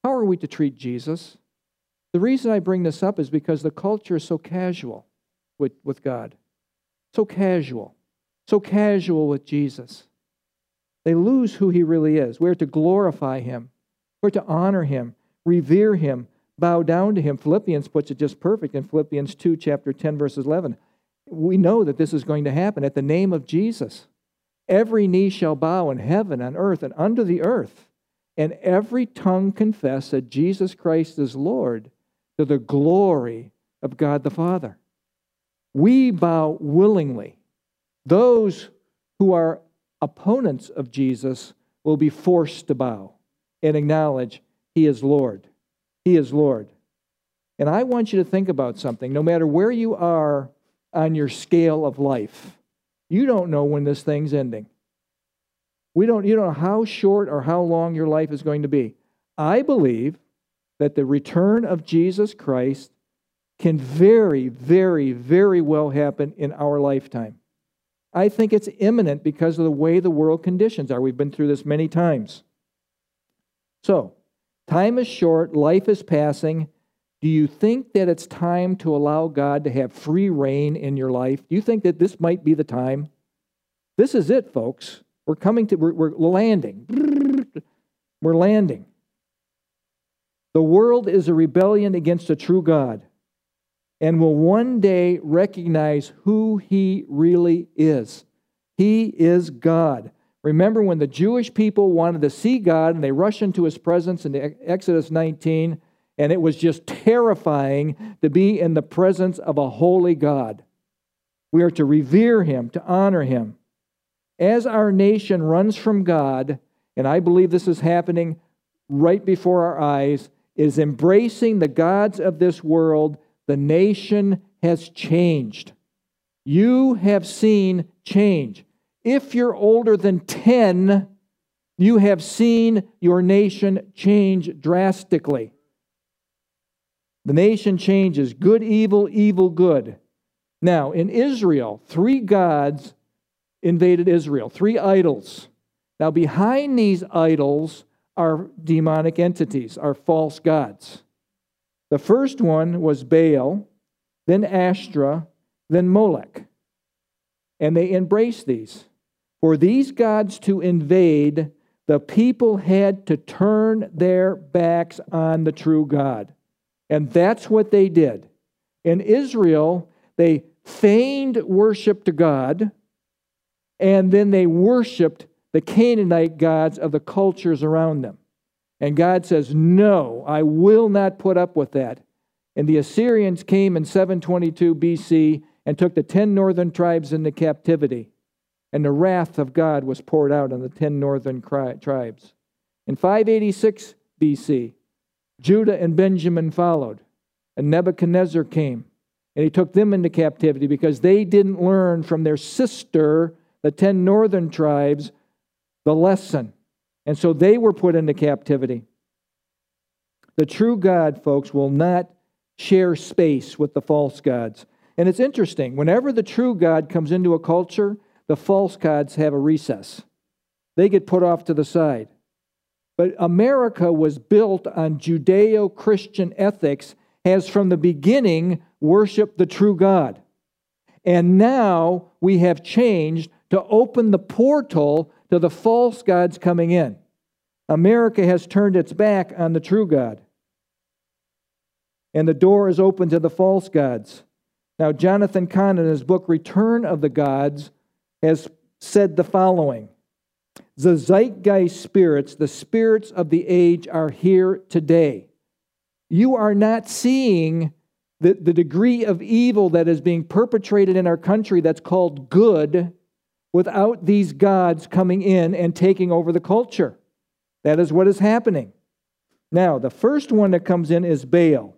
How 0.02 0.12
are 0.12 0.24
we 0.24 0.36
to 0.38 0.46
treat 0.46 0.76
Jesus? 0.76 1.36
The 2.12 2.20
reason 2.20 2.50
I 2.50 2.58
bring 2.58 2.82
this 2.82 3.02
up 3.02 3.18
is 3.18 3.30
because 3.30 3.62
the 3.62 3.70
culture 3.70 4.16
is 4.16 4.24
so 4.24 4.38
casual 4.38 5.06
with, 5.58 5.72
with 5.84 6.02
God, 6.02 6.34
so 7.14 7.24
casual, 7.24 7.94
so 8.48 8.60
casual 8.60 9.28
with 9.28 9.44
Jesus. 9.44 10.04
They 11.06 11.14
lose 11.14 11.54
who 11.54 11.70
he 11.70 11.84
really 11.84 12.18
is. 12.18 12.40
We're 12.40 12.56
to 12.56 12.66
glorify 12.66 13.38
him, 13.38 13.70
we're 14.22 14.30
to 14.30 14.44
honor 14.44 14.82
him, 14.82 15.14
revere 15.44 15.94
him, 15.94 16.26
bow 16.58 16.82
down 16.82 17.14
to 17.14 17.22
him. 17.22 17.36
Philippians 17.36 17.86
puts 17.86 18.10
it 18.10 18.18
just 18.18 18.40
perfect 18.40 18.74
in 18.74 18.82
Philippians 18.82 19.36
2, 19.36 19.56
chapter 19.56 19.92
10, 19.92 20.18
verses 20.18 20.46
11. 20.46 20.76
We 21.30 21.58
know 21.58 21.84
that 21.84 21.96
this 21.96 22.12
is 22.12 22.24
going 22.24 22.42
to 22.42 22.50
happen 22.50 22.82
at 22.82 22.96
the 22.96 23.02
name 23.02 23.32
of 23.32 23.46
Jesus. 23.46 24.08
Every 24.68 25.06
knee 25.06 25.30
shall 25.30 25.54
bow 25.54 25.90
in 25.90 25.98
heaven, 25.98 26.42
on 26.42 26.56
earth, 26.56 26.82
and 26.82 26.92
under 26.96 27.22
the 27.22 27.40
earth, 27.42 27.86
and 28.36 28.54
every 28.54 29.06
tongue 29.06 29.52
confess 29.52 30.10
that 30.10 30.28
Jesus 30.28 30.74
Christ 30.74 31.20
is 31.20 31.36
Lord 31.36 31.88
to 32.36 32.44
the 32.44 32.58
glory 32.58 33.52
of 33.80 33.96
God 33.96 34.24
the 34.24 34.30
Father. 34.30 34.76
We 35.72 36.10
bow 36.10 36.58
willingly. 36.58 37.36
Those 38.04 38.70
who 39.20 39.34
are 39.34 39.60
opponents 40.00 40.68
of 40.68 40.90
Jesus 40.90 41.52
will 41.84 41.96
be 41.96 42.08
forced 42.08 42.66
to 42.68 42.74
bow 42.74 43.12
and 43.62 43.76
acknowledge 43.76 44.42
He 44.74 44.86
is 44.86 45.02
Lord. 45.02 45.46
He 46.04 46.16
is 46.16 46.32
Lord. 46.32 46.68
And 47.58 47.68
I 47.68 47.84
want 47.84 48.12
you 48.12 48.22
to 48.22 48.28
think 48.28 48.48
about 48.48 48.78
something. 48.78 49.12
No 49.12 49.22
matter 49.22 49.46
where 49.46 49.70
you 49.70 49.94
are 49.94 50.50
on 50.92 51.14
your 51.14 51.28
scale 51.28 51.86
of 51.86 51.98
life, 51.98 52.56
you 53.08 53.26
don't 53.26 53.50
know 53.50 53.64
when 53.64 53.84
this 53.84 54.02
thing's 54.02 54.34
ending. 54.34 54.66
We 55.94 56.04
don't, 56.06 56.26
you 56.26 56.36
don't 56.36 56.46
know 56.46 56.52
how 56.52 56.84
short 56.84 57.28
or 57.28 57.42
how 57.42 57.62
long 57.62 57.94
your 57.94 58.06
life 58.06 58.30
is 58.30 58.42
going 58.42 58.62
to 58.62 58.68
be. 58.68 58.94
I 59.38 59.62
believe 59.62 60.18
that 60.78 60.94
the 60.94 61.06
return 61.06 61.64
of 61.64 61.84
Jesus 61.84 62.34
Christ 62.34 62.90
can 63.58 63.78
very, 63.78 64.48
very, 64.48 65.12
very 65.12 65.62
well 65.62 65.90
happen 65.90 66.34
in 66.36 66.52
our 66.52 66.78
lifetime. 66.78 67.38
I 68.16 68.28
think 68.28 68.52
it's 68.52 68.68
imminent 68.78 69.22
because 69.22 69.58
of 69.58 69.64
the 69.64 69.70
way 69.70 70.00
the 70.00 70.10
world 70.10 70.42
conditions 70.42 70.90
are. 70.90 71.00
We've 71.00 71.16
been 71.16 71.30
through 71.30 71.48
this 71.48 71.64
many 71.64 71.86
times. 71.86 72.42
So, 73.84 74.14
time 74.66 74.98
is 74.98 75.06
short, 75.06 75.54
life 75.54 75.88
is 75.88 76.02
passing, 76.02 76.68
do 77.20 77.28
you 77.28 77.46
think 77.46 77.92
that 77.94 78.08
it's 78.08 78.26
time 78.26 78.76
to 78.76 78.94
allow 78.94 79.28
God 79.28 79.64
to 79.64 79.70
have 79.70 79.92
free 79.92 80.28
reign 80.28 80.76
in 80.76 80.96
your 80.96 81.10
life? 81.10 81.40
Do 81.48 81.54
you 81.54 81.62
think 81.62 81.82
that 81.84 81.98
this 81.98 82.20
might 82.20 82.44
be 82.44 82.54
the 82.54 82.64
time? 82.64 83.08
This 83.96 84.14
is 84.14 84.30
it, 84.30 84.52
folks. 84.52 85.02
We're 85.26 85.36
coming 85.36 85.66
to, 85.68 85.76
we're, 85.76 85.92
we're 85.92 86.10
landing. 86.10 87.46
We're 88.22 88.36
landing. 88.36 88.86
The 90.54 90.62
world 90.62 91.08
is 91.08 91.28
a 91.28 91.34
rebellion 91.34 91.94
against 91.94 92.30
a 92.30 92.36
true 92.36 92.62
God 92.62 93.02
and 94.00 94.20
will 94.20 94.34
one 94.34 94.80
day 94.80 95.18
recognize 95.22 96.12
who 96.24 96.58
he 96.58 97.04
really 97.08 97.68
is. 97.76 98.24
He 98.76 99.04
is 99.06 99.50
God. 99.50 100.10
Remember 100.42 100.82
when 100.82 100.98
the 100.98 101.06
Jewish 101.06 101.52
people 101.52 101.92
wanted 101.92 102.22
to 102.22 102.30
see 102.30 102.58
God 102.58 102.94
and 102.94 103.02
they 103.02 103.12
rushed 103.12 103.42
into 103.42 103.64
his 103.64 103.78
presence 103.78 104.26
in 104.26 104.54
Exodus 104.64 105.10
19 105.10 105.80
and 106.18 106.32
it 106.32 106.40
was 106.40 106.56
just 106.56 106.86
terrifying 106.86 108.16
to 108.22 108.30
be 108.30 108.60
in 108.60 108.74
the 108.74 108.82
presence 108.82 109.38
of 109.38 109.58
a 109.58 109.70
holy 109.70 110.14
God. 110.14 110.62
We 111.52 111.62
are 111.62 111.70
to 111.72 111.84
revere 111.84 112.44
him, 112.44 112.70
to 112.70 112.84
honor 112.84 113.22
him. 113.22 113.56
As 114.38 114.66
our 114.66 114.92
nation 114.92 115.42
runs 115.42 115.76
from 115.76 116.04
God, 116.04 116.58
and 116.96 117.06
I 117.06 117.20
believe 117.20 117.50
this 117.50 117.68
is 117.68 117.80
happening 117.80 118.40
right 118.88 119.24
before 119.24 119.64
our 119.66 119.80
eyes, 119.80 120.28
is 120.54 120.78
embracing 120.78 121.58
the 121.58 121.68
gods 121.68 122.18
of 122.18 122.38
this 122.38 122.64
world, 122.64 123.18
the 123.46 123.56
nation 123.56 124.42
has 124.62 124.88
changed. 124.88 125.72
You 126.44 126.94
have 126.94 127.26
seen 127.26 127.86
change. 128.04 128.64
If 129.04 129.34
you're 129.34 129.54
older 129.54 129.96
than 129.96 130.20
10, 130.20 131.08
you 131.78 131.98
have 131.98 132.22
seen 132.22 132.88
your 133.00 133.22
nation 133.22 133.92
change 133.94 134.60
drastically. 134.60 135.52
The 137.24 137.32
nation 137.32 137.76
changes 137.76 138.32
good, 138.32 138.62
evil, 138.62 139.08
evil, 139.10 139.50
good. 139.50 139.96
Now, 140.62 140.92
in 140.92 141.10
Israel, 141.10 141.82
three 141.86 142.20
gods 142.20 142.94
invaded 143.62 144.08
Israel, 144.08 144.48
three 144.48 144.78
idols. 144.78 145.48
Now, 145.98 146.10
behind 146.10 146.78
these 146.78 147.02
idols 147.10 147.84
are 148.16 148.48
demonic 148.62 149.18
entities, 149.18 149.76
are 149.76 149.94
false 149.94 150.38
gods. 150.38 151.02
The 151.90 151.98
first 151.98 152.40
one 152.40 152.80
was 152.80 153.04
Baal, 153.04 153.68
then 154.26 154.44
Ashtoreth, 154.44 155.24
then 155.68 155.88
Molech. 155.88 156.44
And 157.60 157.76
they 157.76 157.92
embraced 157.92 158.46
these. 158.46 158.84
For 159.40 159.56
these 159.56 159.92
gods 159.92 160.38
to 160.40 160.60
invade, 160.60 161.52
the 161.86 162.00
people 162.00 162.56
had 162.56 163.06
to 163.06 163.16
turn 163.16 163.90
their 163.94 164.34
backs 164.34 165.00
on 165.12 165.44
the 165.44 165.52
true 165.52 165.86
God. 165.86 166.34
And 166.90 167.10
that's 167.10 167.48
what 167.48 167.70
they 167.70 167.88
did. 167.88 168.28
In 168.84 169.00
Israel, 169.00 169.90
they 170.16 170.44
feigned 170.64 171.36
worship 171.44 172.04
to 172.04 172.12
God, 172.12 172.72
and 173.78 174.10
then 174.10 174.30
they 174.30 174.46
worshiped 174.46 175.26
the 175.52 175.60
Canaanite 175.60 176.38
gods 176.38 176.78
of 176.78 176.92
the 176.92 177.00
cultures 177.00 177.62
around 177.62 178.02
them. 178.02 178.18
And 178.80 178.96
God 178.96 179.24
says, 179.24 179.54
No, 179.54 180.24
I 180.26 180.42
will 180.42 180.88
not 180.88 181.18
put 181.18 181.36
up 181.36 181.56
with 181.56 181.72
that. 181.72 182.00
And 182.54 182.68
the 182.68 182.78
Assyrians 182.78 183.42
came 183.42 183.76
in 183.76 183.84
722 183.84 184.74
BC 184.74 185.42
and 185.64 185.78
took 185.78 185.94
the 185.94 186.02
ten 186.02 186.34
northern 186.34 186.70
tribes 186.70 187.12
into 187.12 187.30
captivity. 187.30 188.10
And 188.72 188.84
the 188.84 188.92
wrath 188.92 189.38
of 189.38 189.52
God 189.52 189.84
was 189.84 190.00
poured 190.00 190.32
out 190.32 190.52
on 190.52 190.60
the 190.60 190.68
ten 190.68 191.00
northern 191.00 191.42
tribes. 191.42 192.34
In 192.86 192.96
586 192.96 193.94
BC, 194.20 194.74
Judah 195.40 195.80
and 195.80 195.96
Benjamin 195.96 196.50
followed, 196.50 197.00
and 197.56 197.70
Nebuchadnezzar 197.70 198.44
came, 198.44 198.84
and 199.34 199.44
he 199.44 199.50
took 199.50 199.72
them 199.72 199.92
into 199.92 200.08
captivity 200.08 200.66
because 200.66 201.00
they 201.00 201.24
didn't 201.24 201.60
learn 201.60 202.02
from 202.02 202.22
their 202.22 202.36
sister, 202.36 203.34
the 203.62 203.70
ten 203.70 204.04
northern 204.04 204.50
tribes, 204.50 205.12
the 205.84 205.94
lesson. 205.94 206.52
And 207.06 207.16
so 207.16 207.32
they 207.32 207.56
were 207.56 207.72
put 207.72 207.94
into 207.94 208.12
captivity. 208.12 208.82
The 210.36 210.44
true 210.44 210.76
God, 210.76 211.22
folks, 211.22 211.54
will 211.54 211.70
not 211.70 212.10
share 212.58 212.96
space 212.96 213.58
with 213.58 213.72
the 213.72 213.80
false 213.80 214.20
gods. 214.20 214.66
And 214.98 215.08
it's 215.08 215.20
interesting, 215.20 215.76
whenever 215.76 216.12
the 216.12 216.22
true 216.22 216.54
God 216.54 216.88
comes 216.88 217.12
into 217.12 217.34
a 217.34 217.38
culture, 217.38 217.96
the 218.28 218.36
false 218.36 218.76
gods 218.76 219.14
have 219.14 219.32
a 219.32 219.38
recess. 219.38 220.02
They 220.76 220.88
get 220.88 221.06
put 221.06 221.22
off 221.22 221.44
to 221.44 221.54
the 221.54 221.64
side. 221.64 222.08
But 222.98 223.14
America 223.18 223.92
was 223.92 224.18
built 224.18 224.66
on 224.66 224.98
Judeo 224.98 225.74
Christian 225.74 226.34
ethics, 226.36 226.94
has 227.24 227.48
from 227.48 227.68
the 227.68 227.76
beginning 227.76 228.62
worshiped 228.80 229.38
the 229.38 229.46
true 229.46 229.76
God. 229.76 230.20
And 231.04 231.38
now 231.38 232.12
we 232.20 232.38
have 232.38 232.64
changed 232.64 233.30
to 233.50 233.62
open 233.64 234.10
the 234.10 234.18
portal 234.18 235.12
to 235.30 235.38
the 235.38 235.50
false 235.50 236.02
gods 236.02 236.38
coming 236.38 236.70
in. 236.70 236.96
America 237.68 238.24
has 238.24 238.46
turned 238.46 238.76
its 238.76 238.92
back 238.92 239.32
on 239.36 239.52
the 239.52 239.60
true 239.60 239.86
God. 239.86 240.20
And 242.14 242.26
the 242.26 242.34
door 242.34 242.68
is 242.68 242.80
open 242.80 243.08
to 243.10 243.18
the 243.18 243.30
false 243.30 243.68
gods. 243.68 244.22
Now, 244.78 244.92
Jonathan 244.92 245.46
Cahn, 245.46 245.78
in 245.78 245.86
his 245.86 246.04
book 246.04 246.24
Return 246.28 246.84
of 246.84 247.00
the 247.00 247.08
Gods, 247.08 247.70
has 248.22 248.48
said 248.80 249.16
the 249.16 249.24
following 249.24 249.88
The 250.76 250.96
zeitgeist 250.96 251.80
spirits, 251.80 252.34
the 252.34 252.48
spirits 252.48 253.10
of 253.10 253.30
the 253.30 253.46
age, 253.46 253.88
are 253.88 254.10
here 254.10 254.62
today. 254.68 255.28
You 256.08 256.36
are 256.36 256.54
not 256.54 256.88
seeing 256.88 257.72
the, 258.20 258.34
the 258.34 258.52
degree 258.52 259.04
of 259.04 259.20
evil 259.22 259.70
that 259.70 259.88
is 259.88 260.00
being 260.00 260.24
perpetrated 260.24 260.96
in 260.96 261.06
our 261.06 261.16
country 261.16 261.60
that's 261.60 261.80
called 261.80 262.30
good 262.30 262.92
without 263.56 264.04
these 264.04 264.34
gods 264.34 264.86
coming 264.86 265.22
in 265.22 265.54
and 265.54 265.74
taking 265.74 266.12
over 266.12 266.30
the 266.30 266.40
culture. 266.40 266.98
That 267.64 267.80
is 267.80 267.90
what 267.90 268.06
is 268.06 268.18
happening. 268.18 268.74
Now, 269.50 269.78
the 269.78 269.88
first 269.88 270.30
one 270.30 270.50
that 270.50 270.66
comes 270.66 270.90
in 270.90 271.06
is 271.06 271.24
Baal. 271.24 271.74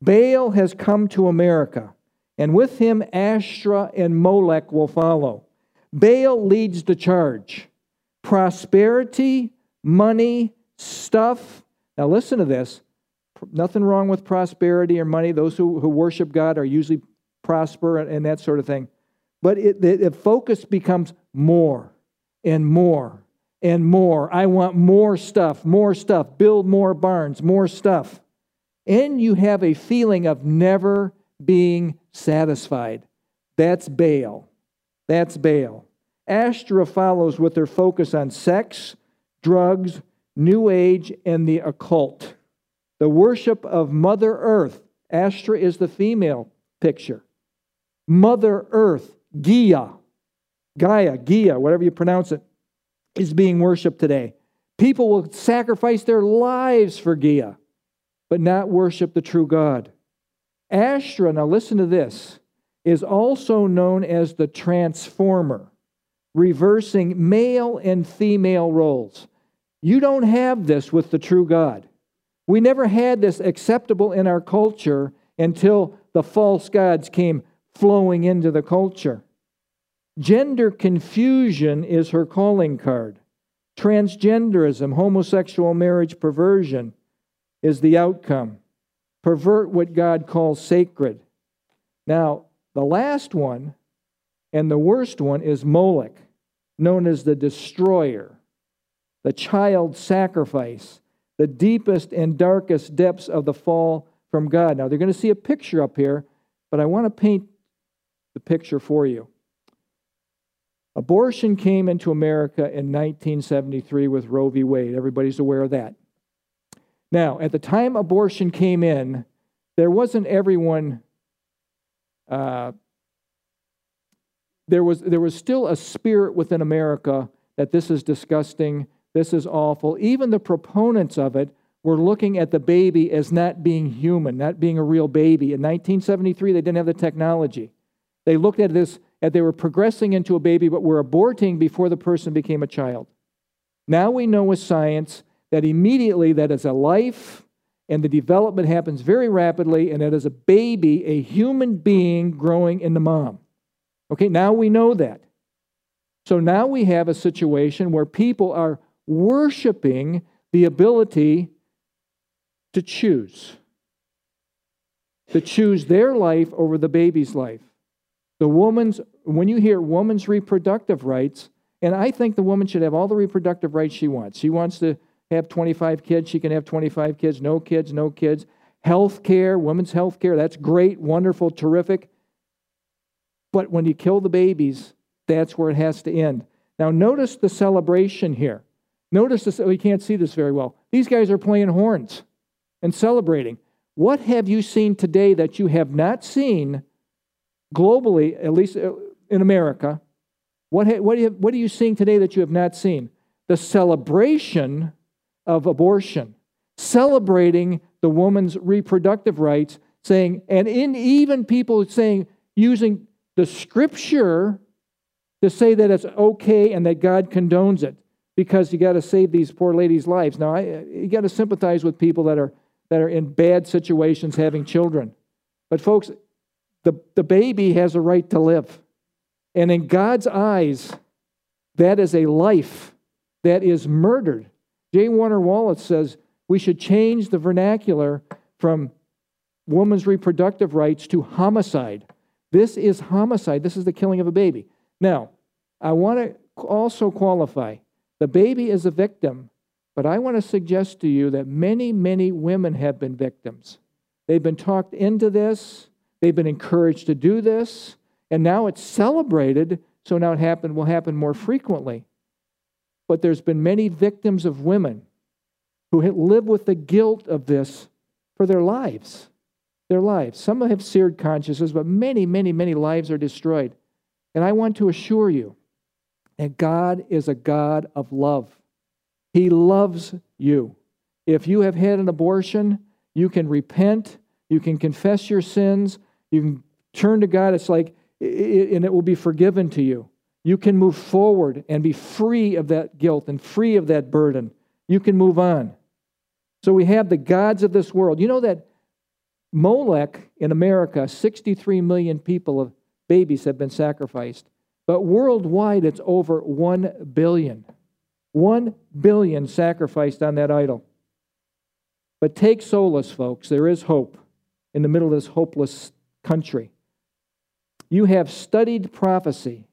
Baal 0.00 0.52
has 0.52 0.72
come 0.72 1.06
to 1.08 1.28
America, 1.28 1.92
and 2.38 2.54
with 2.54 2.78
him, 2.78 3.04
Ashtoreth 3.12 3.90
and 3.94 4.16
Molech 4.16 4.72
will 4.72 4.88
follow. 4.88 5.44
Baal 5.92 6.46
leads 6.46 6.84
the 6.84 6.96
charge. 6.96 7.68
Prosperity, 8.22 9.52
money, 9.84 10.54
stuff. 10.78 11.62
Now, 11.98 12.06
listen 12.06 12.38
to 12.38 12.46
this. 12.46 12.80
Nothing 13.52 13.84
wrong 13.84 14.08
with 14.08 14.24
prosperity 14.24 14.98
or 14.98 15.04
money. 15.04 15.32
Those 15.32 15.58
who, 15.58 15.78
who 15.78 15.90
worship 15.90 16.32
God 16.32 16.56
are 16.56 16.64
usually 16.64 17.02
prosper 17.42 17.98
and 17.98 18.24
that 18.24 18.40
sort 18.40 18.60
of 18.60 18.66
thing. 18.66 18.88
But 19.42 19.58
it, 19.58 19.80
the, 19.80 19.96
the 19.96 20.10
focus 20.10 20.64
becomes 20.64 21.12
more 21.32 21.92
and 22.44 22.66
more 22.66 23.22
and 23.62 23.84
more. 23.84 24.32
I 24.32 24.46
want 24.46 24.76
more 24.76 25.16
stuff, 25.16 25.64
more 25.64 25.94
stuff, 25.94 26.38
build 26.38 26.66
more 26.66 26.94
barns, 26.94 27.42
more 27.42 27.68
stuff. 27.68 28.20
And 28.86 29.20
you 29.20 29.34
have 29.34 29.62
a 29.62 29.74
feeling 29.74 30.26
of 30.26 30.44
never 30.44 31.12
being 31.44 31.98
satisfied. 32.12 33.02
That's 33.56 33.88
Baal. 33.88 34.48
That's 35.08 35.36
Baal. 35.36 35.84
Ashtoreth 36.26 36.90
follows 36.90 37.38
with 37.38 37.54
their 37.54 37.66
focus 37.66 38.14
on 38.14 38.30
sex, 38.30 38.96
drugs, 39.42 40.02
New 40.36 40.68
Age, 40.68 41.12
and 41.24 41.48
the 41.48 41.58
occult. 41.58 42.34
The 43.00 43.08
worship 43.08 43.64
of 43.64 43.92
Mother 43.92 44.36
Earth. 44.36 44.82
Ashtoreth 45.10 45.62
is 45.62 45.76
the 45.78 45.88
female 45.88 46.48
picture. 46.80 47.24
Mother 48.06 48.66
Earth 48.70 49.17
Gaia, 49.38 49.88
Gaia, 50.76 51.18
Gaia, 51.18 51.58
whatever 51.58 51.84
you 51.84 51.90
pronounce 51.90 52.32
it, 52.32 52.42
is 53.16 53.34
being 53.34 53.58
worshiped 53.58 53.98
today. 53.98 54.34
People 54.78 55.08
will 55.08 55.32
sacrifice 55.32 56.04
their 56.04 56.22
lives 56.22 56.98
for 56.98 57.16
Gaia, 57.16 57.54
but 58.30 58.40
not 58.40 58.68
worship 58.68 59.12
the 59.12 59.22
true 59.22 59.46
God. 59.46 59.92
Ashtoreth, 60.70 61.34
now 61.34 61.46
listen 61.46 61.78
to 61.78 61.86
this, 61.86 62.38
is 62.84 63.02
also 63.02 63.66
known 63.66 64.04
as 64.04 64.34
the 64.34 64.46
transformer, 64.46 65.72
reversing 66.34 67.28
male 67.28 67.78
and 67.78 68.06
female 68.06 68.70
roles. 68.70 69.26
You 69.82 70.00
don't 70.00 70.22
have 70.22 70.66
this 70.66 70.92
with 70.92 71.10
the 71.10 71.18
true 71.18 71.46
God. 71.46 71.88
We 72.46 72.60
never 72.60 72.86
had 72.86 73.20
this 73.20 73.40
acceptable 73.40 74.12
in 74.12 74.26
our 74.26 74.40
culture 74.40 75.12
until 75.38 75.98
the 76.14 76.22
false 76.22 76.68
gods 76.68 77.08
came 77.08 77.42
flowing 77.74 78.24
into 78.24 78.50
the 78.50 78.62
culture. 78.62 79.22
Gender 80.18 80.70
confusion 80.70 81.84
is 81.84 82.10
her 82.10 82.26
calling 82.26 82.76
card. 82.76 83.20
Transgenderism, 83.78 84.94
homosexual 84.94 85.74
marriage 85.74 86.18
perversion 86.18 86.92
is 87.62 87.80
the 87.80 87.96
outcome. 87.96 88.58
Pervert 89.22 89.70
what 89.70 89.92
God 89.92 90.26
calls 90.26 90.60
sacred. 90.60 91.20
Now, 92.06 92.46
the 92.74 92.84
last 92.84 93.34
one 93.34 93.74
and 94.52 94.70
the 94.70 94.78
worst 94.78 95.20
one 95.20 95.42
is 95.42 95.64
Moloch, 95.64 96.16
known 96.78 97.06
as 97.06 97.22
the 97.22 97.36
destroyer, 97.36 98.38
the 99.22 99.32
child 99.32 99.96
sacrifice, 99.96 101.00
the 101.36 101.46
deepest 101.46 102.12
and 102.12 102.38
darkest 102.38 102.96
depths 102.96 103.28
of 103.28 103.44
the 103.44 103.54
fall 103.54 104.08
from 104.30 104.48
God. 104.48 104.76
Now, 104.76 104.88
they're 104.88 104.98
going 104.98 105.12
to 105.12 105.18
see 105.18 105.30
a 105.30 105.36
picture 105.36 105.82
up 105.82 105.96
here, 105.96 106.24
but 106.70 106.80
I 106.80 106.86
want 106.86 107.06
to 107.06 107.10
paint 107.10 107.48
the 108.38 108.44
picture 108.44 108.78
for 108.78 109.04
you. 109.04 109.26
Abortion 110.94 111.56
came 111.56 111.88
into 111.88 112.12
America 112.12 112.62
in 112.62 112.92
1973 112.92 114.08
with 114.08 114.26
Roe 114.26 114.48
v. 114.48 114.62
Wade. 114.62 114.94
Everybody's 114.94 115.40
aware 115.40 115.62
of 115.62 115.70
that. 115.70 115.94
Now, 117.10 117.40
at 117.40 117.52
the 117.52 117.58
time 117.58 117.96
abortion 117.96 118.50
came 118.50 118.84
in, 118.84 119.24
there 119.76 119.90
wasn't 119.90 120.26
everyone. 120.26 121.02
Uh, 122.28 122.72
there 124.68 124.84
was 124.84 125.00
there 125.00 125.20
was 125.20 125.34
still 125.34 125.66
a 125.66 125.76
spirit 125.76 126.34
within 126.34 126.60
America 126.60 127.28
that 127.56 127.72
this 127.72 127.90
is 127.90 128.02
disgusting, 128.02 128.86
this 129.14 129.32
is 129.32 129.46
awful. 129.46 129.96
Even 129.98 130.30
the 130.30 130.38
proponents 130.38 131.16
of 131.18 131.34
it 131.34 131.48
were 131.82 131.96
looking 131.96 132.38
at 132.38 132.50
the 132.50 132.60
baby 132.60 133.10
as 133.10 133.32
not 133.32 133.62
being 133.62 133.86
human, 133.86 134.36
not 134.36 134.60
being 134.60 134.78
a 134.78 134.82
real 134.82 135.08
baby. 135.08 135.46
In 135.46 135.62
1973, 135.62 136.52
they 136.52 136.60
didn't 136.60 136.76
have 136.76 136.86
the 136.86 136.94
technology. 136.94 137.72
They 138.28 138.36
looked 138.36 138.60
at 138.60 138.74
this 138.74 138.98
as 139.22 139.32
they 139.32 139.40
were 139.40 139.54
progressing 139.54 140.12
into 140.12 140.36
a 140.36 140.38
baby, 140.38 140.68
but 140.68 140.82
were 140.82 141.02
aborting 141.02 141.58
before 141.58 141.88
the 141.88 141.96
person 141.96 142.34
became 142.34 142.62
a 142.62 142.66
child. 142.66 143.06
Now 143.86 144.10
we 144.10 144.26
know 144.26 144.44
with 144.44 144.58
science 144.58 145.22
that 145.50 145.64
immediately 145.64 146.34
that 146.34 146.50
is 146.50 146.66
a 146.66 146.74
life 146.74 147.42
and 147.88 148.04
the 148.04 148.08
development 148.10 148.68
happens 148.68 149.00
very 149.00 149.30
rapidly, 149.30 149.90
and 149.90 150.02
that 150.02 150.12
is 150.12 150.26
a 150.26 150.30
baby, 150.30 151.06
a 151.06 151.22
human 151.22 151.78
being 151.78 152.32
growing 152.32 152.82
in 152.82 152.92
the 152.92 153.00
mom. 153.00 153.38
Okay, 154.12 154.28
now 154.28 154.52
we 154.52 154.68
know 154.68 154.92
that. 154.92 155.22
So 156.26 156.38
now 156.38 156.66
we 156.66 156.84
have 156.84 157.08
a 157.08 157.14
situation 157.14 157.92
where 157.92 158.04
people 158.04 158.52
are 158.52 158.78
worshiping 159.06 160.20
the 160.52 160.66
ability 160.66 161.48
to 162.74 162.82
choose, 162.82 163.56
to 165.30 165.40
choose 165.40 165.86
their 165.86 166.14
life 166.14 166.52
over 166.52 166.76
the 166.76 166.90
baby's 166.90 167.34
life. 167.34 167.62
The 168.38 168.48
woman's, 168.48 169.00
when 169.24 169.48
you 169.48 169.56
hear 169.56 169.80
woman's 169.80 170.28
reproductive 170.28 171.04
rights, 171.04 171.50
and 171.82 171.94
I 171.94 172.10
think 172.10 172.36
the 172.36 172.42
woman 172.42 172.66
should 172.66 172.82
have 172.82 172.94
all 172.94 173.08
the 173.08 173.16
reproductive 173.16 173.74
rights 173.74 173.94
she 173.94 174.08
wants. 174.08 174.38
She 174.38 174.50
wants 174.50 174.78
to 174.80 174.96
have 175.30 175.48
25 175.48 176.02
kids, 176.02 176.30
she 176.30 176.40
can 176.40 176.52
have 176.52 176.64
25 176.64 177.18
kids, 177.18 177.40
no 177.40 177.60
kids, 177.60 177.92
no 177.92 178.10
kids. 178.10 178.46
Health 178.82 179.22
care, 179.22 179.58
women's 179.58 179.92
health 179.92 180.20
care, 180.20 180.36
that's 180.36 180.56
great, 180.56 181.00
wonderful, 181.00 181.50
terrific. 181.50 182.08
But 183.52 183.70
when 183.70 183.84
you 183.84 183.94
kill 183.94 184.20
the 184.20 184.28
babies, 184.28 184.94
that's 185.26 185.58
where 185.58 185.70
it 185.70 185.76
has 185.76 186.02
to 186.02 186.12
end. 186.12 186.46
Now, 186.78 186.90
notice 186.90 187.36
the 187.36 187.48
celebration 187.48 188.34
here. 188.34 188.62
Notice 189.10 189.44
this, 189.44 189.58
oh, 189.58 189.66
we 189.66 189.78
can't 189.78 190.02
see 190.02 190.16
this 190.16 190.34
very 190.34 190.52
well. 190.52 190.76
These 190.92 191.08
guys 191.08 191.30
are 191.30 191.38
playing 191.38 191.68
horns 191.68 192.22
and 192.82 192.94
celebrating. 192.94 193.58
What 193.94 194.20
have 194.20 194.48
you 194.48 194.62
seen 194.62 194.94
today 194.94 195.34
that 195.34 195.58
you 195.58 195.66
have 195.66 195.90
not 195.90 196.24
seen 196.24 196.82
globally, 197.74 198.42
at 198.42 198.52
least 198.52 198.76
uh, 198.76 198.92
in 199.28 199.42
America, 199.42 200.00
what, 200.70 200.86
what, 201.00 201.18
you, 201.18 201.30
what 201.30 201.54
are 201.54 201.58
you 201.58 201.68
seeing 201.68 201.96
today 201.96 202.18
that 202.18 202.36
you 202.36 202.40
have 202.40 202.50
not 202.50 202.76
seen? 202.76 203.10
The 203.48 203.56
celebration 203.56 204.92
of 205.46 205.66
abortion, 205.66 206.34
celebrating 206.76 207.80
the 208.02 208.10
woman's 208.10 208.56
reproductive 208.58 209.38
rights, 209.38 209.78
saying, 210.04 210.42
and 210.48 210.68
in 210.68 210.94
even 210.94 211.44
people 211.44 211.86
saying, 211.88 212.26
using 212.54 213.06
the 213.36 213.46
scripture 213.46 214.58
to 215.42 215.50
say 215.50 215.74
that 215.74 215.90
it's 215.90 216.04
okay 216.04 216.72
and 216.72 216.84
that 216.86 217.00
God 217.00 217.30
condones 217.30 217.82
it 217.82 217.96
because 218.36 218.72
you 218.72 218.78
got 218.78 218.92
to 218.92 219.02
save 219.02 219.30
these 219.30 219.50
poor 219.50 219.74
ladies' 219.74 220.06
lives. 220.06 220.38
Now, 220.38 220.54
I, 220.54 220.60
you 220.60 221.08
got 221.08 221.22
to 221.22 221.28
sympathize 221.28 221.84
with 221.84 221.98
people 221.98 222.24
that 222.24 222.38
are 222.38 222.52
that 222.90 223.00
are 223.00 223.08
in 223.08 223.32
bad 223.32 223.66
situations 223.66 224.36
having 224.36 224.64
children. 224.64 225.12
But 225.70 225.80
folks, 225.80 226.10
the, 226.84 227.00
the 227.14 227.24
baby 227.24 227.74
has 227.74 227.94
a 227.94 228.00
right 228.00 228.28
to 228.30 228.38
live. 228.38 228.80
And 229.54 229.70
in 229.70 229.86
God's 229.86 230.26
eyes, 230.26 230.92
that 231.76 231.98
is 231.98 232.14
a 232.14 232.26
life 232.26 232.94
that 233.44 233.62
is 233.62 233.88
murdered. 233.88 234.50
J. 234.94 235.08
Warner 235.08 235.40
Wallace 235.40 235.82
says 235.82 236.16
we 236.48 236.58
should 236.58 236.78
change 236.78 237.28
the 237.28 237.38
vernacular 237.38 238.22
from 238.58 238.90
woman's 239.66 240.06
reproductive 240.06 240.74
rights 240.74 241.06
to 241.08 241.22
homicide. 241.22 242.06
This 242.52 242.76
is 242.76 243.00
homicide. 243.00 243.62
This 243.62 243.76
is 243.76 243.84
the 243.84 243.92
killing 243.92 244.20
of 244.20 244.26
a 244.26 244.32
baby. 244.32 244.66
Now, 245.00 245.30
I 245.80 245.92
want 245.92 246.18
to 246.18 246.62
also 246.62 247.10
qualify 247.10 247.76
the 248.18 248.26
baby 248.26 248.70
is 248.70 248.84
a 248.84 248.90
victim, 248.90 249.50
but 249.94 250.04
I 250.06 250.18
want 250.18 250.36
to 250.36 250.42
suggest 250.42 251.00
to 251.00 251.08
you 251.08 251.30
that 251.30 251.46
many, 251.46 251.92
many 251.92 252.32
women 252.32 252.74
have 252.74 252.98
been 252.98 253.14
victims. 253.14 253.78
They've 254.26 254.42
been 254.42 254.56
talked 254.56 254.92
into 254.92 255.30
this, 255.30 255.88
they've 256.20 256.34
been 256.34 256.46
encouraged 256.46 257.06
to 257.06 257.14
do 257.14 257.40
this, 257.40 257.96
and 258.30 258.42
now 258.42 258.66
it's 258.66 258.82
celebrated, 258.82 259.82
so 260.04 260.18
now 260.18 260.32
it 260.32 260.38
happen, 260.38 260.74
will 260.74 260.84
happen 260.84 261.16
more 261.16 261.34
frequently. 261.34 262.04
But 263.06 263.22
there's 263.22 263.40
been 263.40 263.62
many 263.62 263.88
victims 263.88 264.44
of 264.44 264.60
women 264.60 265.02
who 265.90 266.02
live 266.02 266.44
with 266.44 266.66
the 266.66 266.74
guilt 266.74 267.26
of 267.26 267.46
this 267.46 267.88
for 268.36 268.46
their 268.46 268.62
lives. 268.62 269.28
Their 269.88 270.00
lives. 270.00 270.38
Some 270.38 270.60
have 270.60 270.84
seared 270.84 271.16
consciences, 271.16 271.72
but 271.72 271.86
many, 271.86 272.26
many, 272.26 272.52
many 272.52 272.74
lives 272.74 273.10
are 273.10 273.16
destroyed. 273.16 273.74
And 274.34 274.44
I 274.44 274.52
want 274.52 274.76
to 274.76 274.90
assure 274.90 275.30
you 275.30 275.56
that 276.36 276.58
God 276.58 277.06
is 277.08 277.28
a 277.28 277.34
God 277.34 277.90
of 277.94 278.12
love. 278.12 278.54
He 279.32 279.48
loves 279.48 280.14
you. 280.36 280.76
If 281.26 281.48
you 281.48 281.60
have 281.60 281.74
had 281.74 281.98
an 281.98 282.08
abortion, 282.08 282.80
you 283.14 283.28
can 283.28 283.48
repent, 283.48 284.18
you 284.48 284.60
can 284.60 284.78
confess 284.78 285.30
your 285.30 285.42
sins, 285.42 285.98
you 286.30 286.40
can 286.42 286.62
turn 286.92 287.20
to 287.20 287.26
God. 287.26 287.54
It's 287.54 287.68
like, 287.68 287.94
and 288.20 288.84
it 288.84 288.92
will 288.92 289.02
be 289.02 289.14
forgiven 289.14 289.70
to 289.70 289.82
you. 289.82 290.08
You 290.44 290.56
can 290.56 290.76
move 290.76 290.96
forward 290.96 291.64
and 291.68 291.82
be 291.82 291.92
free 291.92 292.56
of 292.56 292.68
that 292.68 292.98
guilt 292.98 293.28
and 293.28 293.40
free 293.40 293.76
of 293.76 293.88
that 293.88 294.10
burden. 294.10 294.50
You 294.86 295.00
can 295.00 295.16
move 295.16 295.38
on. 295.38 295.74
So 296.62 296.72
we 296.72 296.86
have 296.86 297.08
the 297.08 297.16
gods 297.16 297.62
of 297.62 297.72
this 297.72 297.92
world. 297.94 298.18
You 298.18 298.28
know 298.28 298.40
that 298.40 298.66
Molech 299.52 300.30
in 300.38 300.52
America, 300.52 301.08
63 301.08 301.80
million 301.80 302.18
people 302.18 302.60
of 302.60 302.72
babies 303.08 303.44
have 303.44 303.58
been 303.58 303.70
sacrificed. 303.70 304.48
But 304.86 305.02
worldwide, 305.02 305.84
it's 305.84 306.00
over 306.04 306.40
1 306.40 307.10
billion. 307.12 307.64
1 308.32 308.74
billion 308.98 309.46
sacrificed 309.46 310.22
on 310.22 310.34
that 310.36 310.50
idol. 310.50 310.84
But 312.20 312.34
take 312.34 312.62
solace, 312.62 313.10
folks. 313.10 313.48
There 313.48 313.68
is 313.68 313.82
hope 313.82 314.18
in 314.74 314.82
the 314.82 314.88
middle 314.88 315.08
of 315.08 315.14
this 315.14 315.28
hopeless 315.28 315.92
country. 316.24 316.70
You 317.90 318.04
have 318.04 318.30
studied 318.30 318.92
prophecy. 318.92 319.66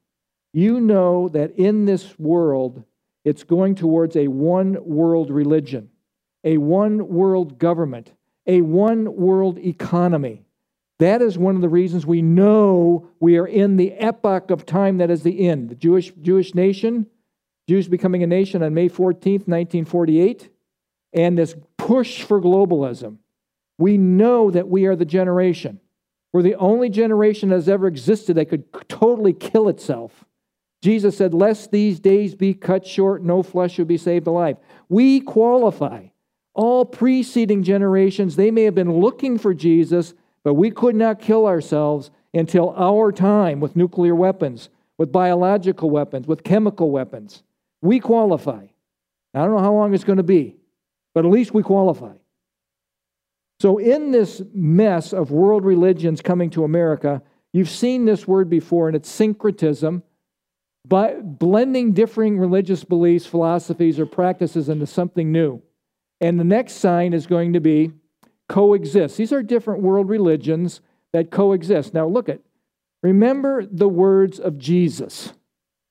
You 0.52 0.80
know 0.80 1.28
that 1.28 1.52
in 1.56 1.84
this 1.84 2.18
world, 2.18 2.82
it's 3.24 3.44
going 3.44 3.74
towards 3.74 4.16
a 4.16 4.28
one 4.28 4.76
world 4.84 5.30
religion, 5.30 5.90
a 6.44 6.56
one 6.56 7.08
world 7.08 7.58
government, 7.58 8.12
a 8.46 8.62
one 8.62 9.14
world 9.14 9.58
economy. 9.58 10.46
That 10.98 11.20
is 11.20 11.36
one 11.36 11.56
of 11.56 11.60
the 11.60 11.68
reasons 11.68 12.06
we 12.06 12.22
know 12.22 13.10
we 13.20 13.36
are 13.36 13.46
in 13.46 13.76
the 13.76 13.92
epoch 13.92 14.50
of 14.50 14.64
time 14.64 14.98
that 14.98 15.10
is 15.10 15.22
the 15.22 15.46
end. 15.46 15.68
The 15.68 15.74
Jewish, 15.74 16.12
Jewish 16.22 16.54
nation, 16.54 17.06
Jews 17.68 17.88
becoming 17.88 18.22
a 18.22 18.26
nation 18.26 18.62
on 18.62 18.72
May 18.72 18.88
14th, 18.88 19.46
1948, 19.46 20.48
and 21.12 21.36
this 21.36 21.54
push 21.76 22.22
for 22.22 22.40
globalism. 22.40 23.18
We 23.78 23.98
know 23.98 24.50
that 24.50 24.68
we 24.68 24.86
are 24.86 24.96
the 24.96 25.04
generation. 25.04 25.80
We're 26.36 26.42
the 26.42 26.56
only 26.56 26.90
generation 26.90 27.48
that 27.48 27.54
has 27.54 27.66
ever 27.66 27.86
existed 27.86 28.36
that 28.36 28.50
could 28.50 28.70
totally 28.90 29.32
kill 29.32 29.70
itself. 29.70 30.26
Jesus 30.82 31.16
said, 31.16 31.32
Lest 31.32 31.70
these 31.70 31.98
days 31.98 32.34
be 32.34 32.52
cut 32.52 32.86
short, 32.86 33.22
no 33.22 33.42
flesh 33.42 33.72
should 33.72 33.88
be 33.88 33.96
saved 33.96 34.26
alive. 34.26 34.58
We 34.90 35.22
qualify. 35.22 36.08
All 36.52 36.84
preceding 36.84 37.62
generations, 37.62 38.36
they 38.36 38.50
may 38.50 38.64
have 38.64 38.74
been 38.74 39.00
looking 39.00 39.38
for 39.38 39.54
Jesus, 39.54 40.12
but 40.44 40.52
we 40.52 40.70
could 40.70 40.94
not 40.94 41.20
kill 41.20 41.46
ourselves 41.46 42.10
until 42.34 42.74
our 42.76 43.12
time 43.12 43.58
with 43.58 43.74
nuclear 43.74 44.14
weapons, 44.14 44.68
with 44.98 45.10
biological 45.10 45.88
weapons, 45.88 46.26
with 46.26 46.44
chemical 46.44 46.90
weapons. 46.90 47.44
We 47.80 47.98
qualify. 47.98 48.66
I 49.32 49.38
don't 49.38 49.52
know 49.52 49.62
how 49.62 49.72
long 49.72 49.94
it's 49.94 50.04
going 50.04 50.18
to 50.18 50.22
be, 50.22 50.56
but 51.14 51.24
at 51.24 51.30
least 51.30 51.54
we 51.54 51.62
qualify. 51.62 52.12
So, 53.58 53.78
in 53.78 54.10
this 54.10 54.42
mess 54.52 55.12
of 55.12 55.30
world 55.30 55.64
religions 55.64 56.20
coming 56.20 56.50
to 56.50 56.64
America, 56.64 57.22
you've 57.52 57.70
seen 57.70 58.04
this 58.04 58.28
word 58.28 58.50
before, 58.50 58.88
and 58.88 58.96
it's 58.96 59.10
syncretism, 59.10 60.02
but 60.84 61.38
blending 61.38 61.92
differing 61.92 62.38
religious 62.38 62.84
beliefs, 62.84 63.26
philosophies, 63.26 63.98
or 63.98 64.06
practices 64.06 64.68
into 64.68 64.86
something 64.86 65.32
new. 65.32 65.62
And 66.20 66.38
the 66.38 66.44
next 66.44 66.74
sign 66.74 67.12
is 67.12 67.26
going 67.26 67.54
to 67.54 67.60
be 67.60 67.92
coexist. 68.48 69.16
These 69.16 69.32
are 69.32 69.42
different 69.42 69.82
world 69.82 70.08
religions 70.08 70.80
that 71.12 71.30
coexist. 71.30 71.94
Now, 71.94 72.06
look 72.06 72.28
at, 72.28 72.40
remember 73.02 73.64
the 73.64 73.88
words 73.88 74.38
of 74.38 74.58
Jesus. 74.58 75.32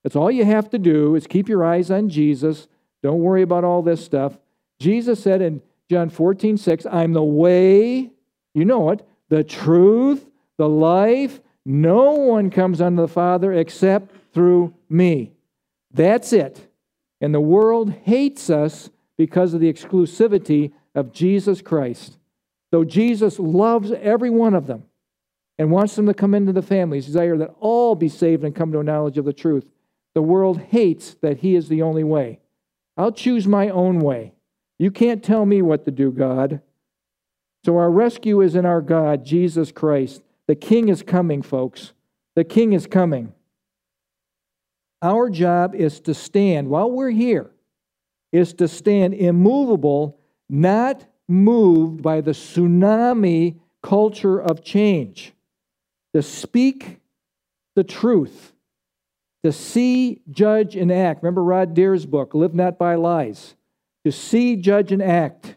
That's 0.03 0.15
all 0.15 0.29
you 0.29 0.45
have 0.45 0.69
to 0.69 0.77
do 0.77 1.15
is 1.15 1.25
keep 1.25 1.49
your 1.49 1.65
eyes 1.65 1.89
on 1.89 2.09
Jesus. 2.09 2.67
Don't 3.01 3.21
worry 3.21 3.41
about 3.41 3.63
all 3.63 3.81
this 3.81 4.05
stuff. 4.05 4.37
Jesus 4.79 5.21
said 5.21 5.41
in 5.41 5.61
John 5.89 6.09
14, 6.09 6.57
6, 6.57 6.85
I'm 6.87 7.13
the 7.13 7.23
way, 7.23 8.11
you 8.53 8.65
know 8.65 8.89
it, 8.89 9.07
the 9.29 9.43
truth, 9.43 10.25
the 10.57 10.69
life. 10.69 11.39
No 11.65 12.11
one 12.11 12.49
comes 12.49 12.81
unto 12.81 13.01
the 13.01 13.07
Father 13.07 13.53
except 13.53 14.15
through 14.33 14.73
me. 14.89 15.33
That's 15.91 16.33
it. 16.33 16.67
And 17.21 17.33
the 17.33 17.41
world 17.41 17.91
hates 18.03 18.49
us 18.49 18.89
because 19.17 19.53
of 19.53 19.61
the 19.61 19.71
exclusivity 19.71 20.73
of 20.93 21.11
Jesus 21.11 21.61
Christ. 21.61 22.17
Though 22.71 22.83
Jesus 22.83 23.39
loves 23.39 23.91
every 23.91 24.29
one 24.29 24.53
of 24.53 24.67
them 24.67 24.83
and 25.57 25.71
wants 25.71 25.95
them 25.95 26.07
to 26.07 26.13
come 26.13 26.33
into 26.33 26.51
the 26.51 26.61
family, 26.61 26.99
desire 26.99 27.37
that 27.37 27.55
all 27.59 27.95
be 27.95 28.09
saved 28.09 28.43
and 28.43 28.55
come 28.55 28.71
to 28.73 28.79
a 28.79 28.83
knowledge 28.83 29.17
of 29.17 29.25
the 29.25 29.33
truth, 29.33 29.69
the 30.13 30.21
world 30.21 30.59
hates 30.59 31.15
that 31.21 31.39
he 31.39 31.55
is 31.55 31.69
the 31.69 31.81
only 31.81 32.03
way. 32.03 32.39
I'll 32.97 33.11
choose 33.11 33.47
my 33.47 33.69
own 33.69 33.99
way. 33.99 34.34
You 34.77 34.91
can't 34.91 35.23
tell 35.23 35.45
me 35.45 35.61
what 35.61 35.85
to 35.85 35.91
do, 35.91 36.11
God. 36.11 36.61
So 37.63 37.77
our 37.77 37.89
rescue 37.89 38.41
is 38.41 38.55
in 38.55 38.65
our 38.65 38.81
God, 38.81 39.25
Jesus 39.25 39.71
Christ. 39.71 40.21
The 40.47 40.55
King 40.55 40.89
is 40.89 41.01
coming, 41.01 41.41
folks. 41.41 41.93
The 42.35 42.43
King 42.43 42.73
is 42.73 42.85
coming. 42.85 43.33
Our 45.01 45.29
job 45.29 45.75
is 45.75 45.99
to 46.01 46.13
stand 46.13 46.67
while 46.67 46.91
we're 46.91 47.11
here, 47.11 47.51
is 48.31 48.53
to 48.55 48.67
stand 48.67 49.13
immovable, 49.13 50.19
not 50.49 51.05
moved 51.27 52.01
by 52.01 52.21
the 52.21 52.31
tsunami 52.31 53.59
culture 53.81 54.39
of 54.39 54.63
change, 54.63 55.33
to 56.13 56.21
speak 56.21 56.99
the 57.75 57.83
truth, 57.83 58.53
to 59.43 59.51
see, 59.51 60.21
judge, 60.29 60.75
and 60.75 60.91
act. 60.91 61.23
Remember 61.23 61.43
Rod 61.43 61.75
Dreher's 61.75 62.05
book, 62.05 62.33
Live 62.33 62.53
Not 62.53 62.77
by 62.77 62.95
Lies 62.95 63.54
to 64.05 64.11
see, 64.11 64.55
judge, 64.55 64.91
and 64.91 65.01
act. 65.01 65.55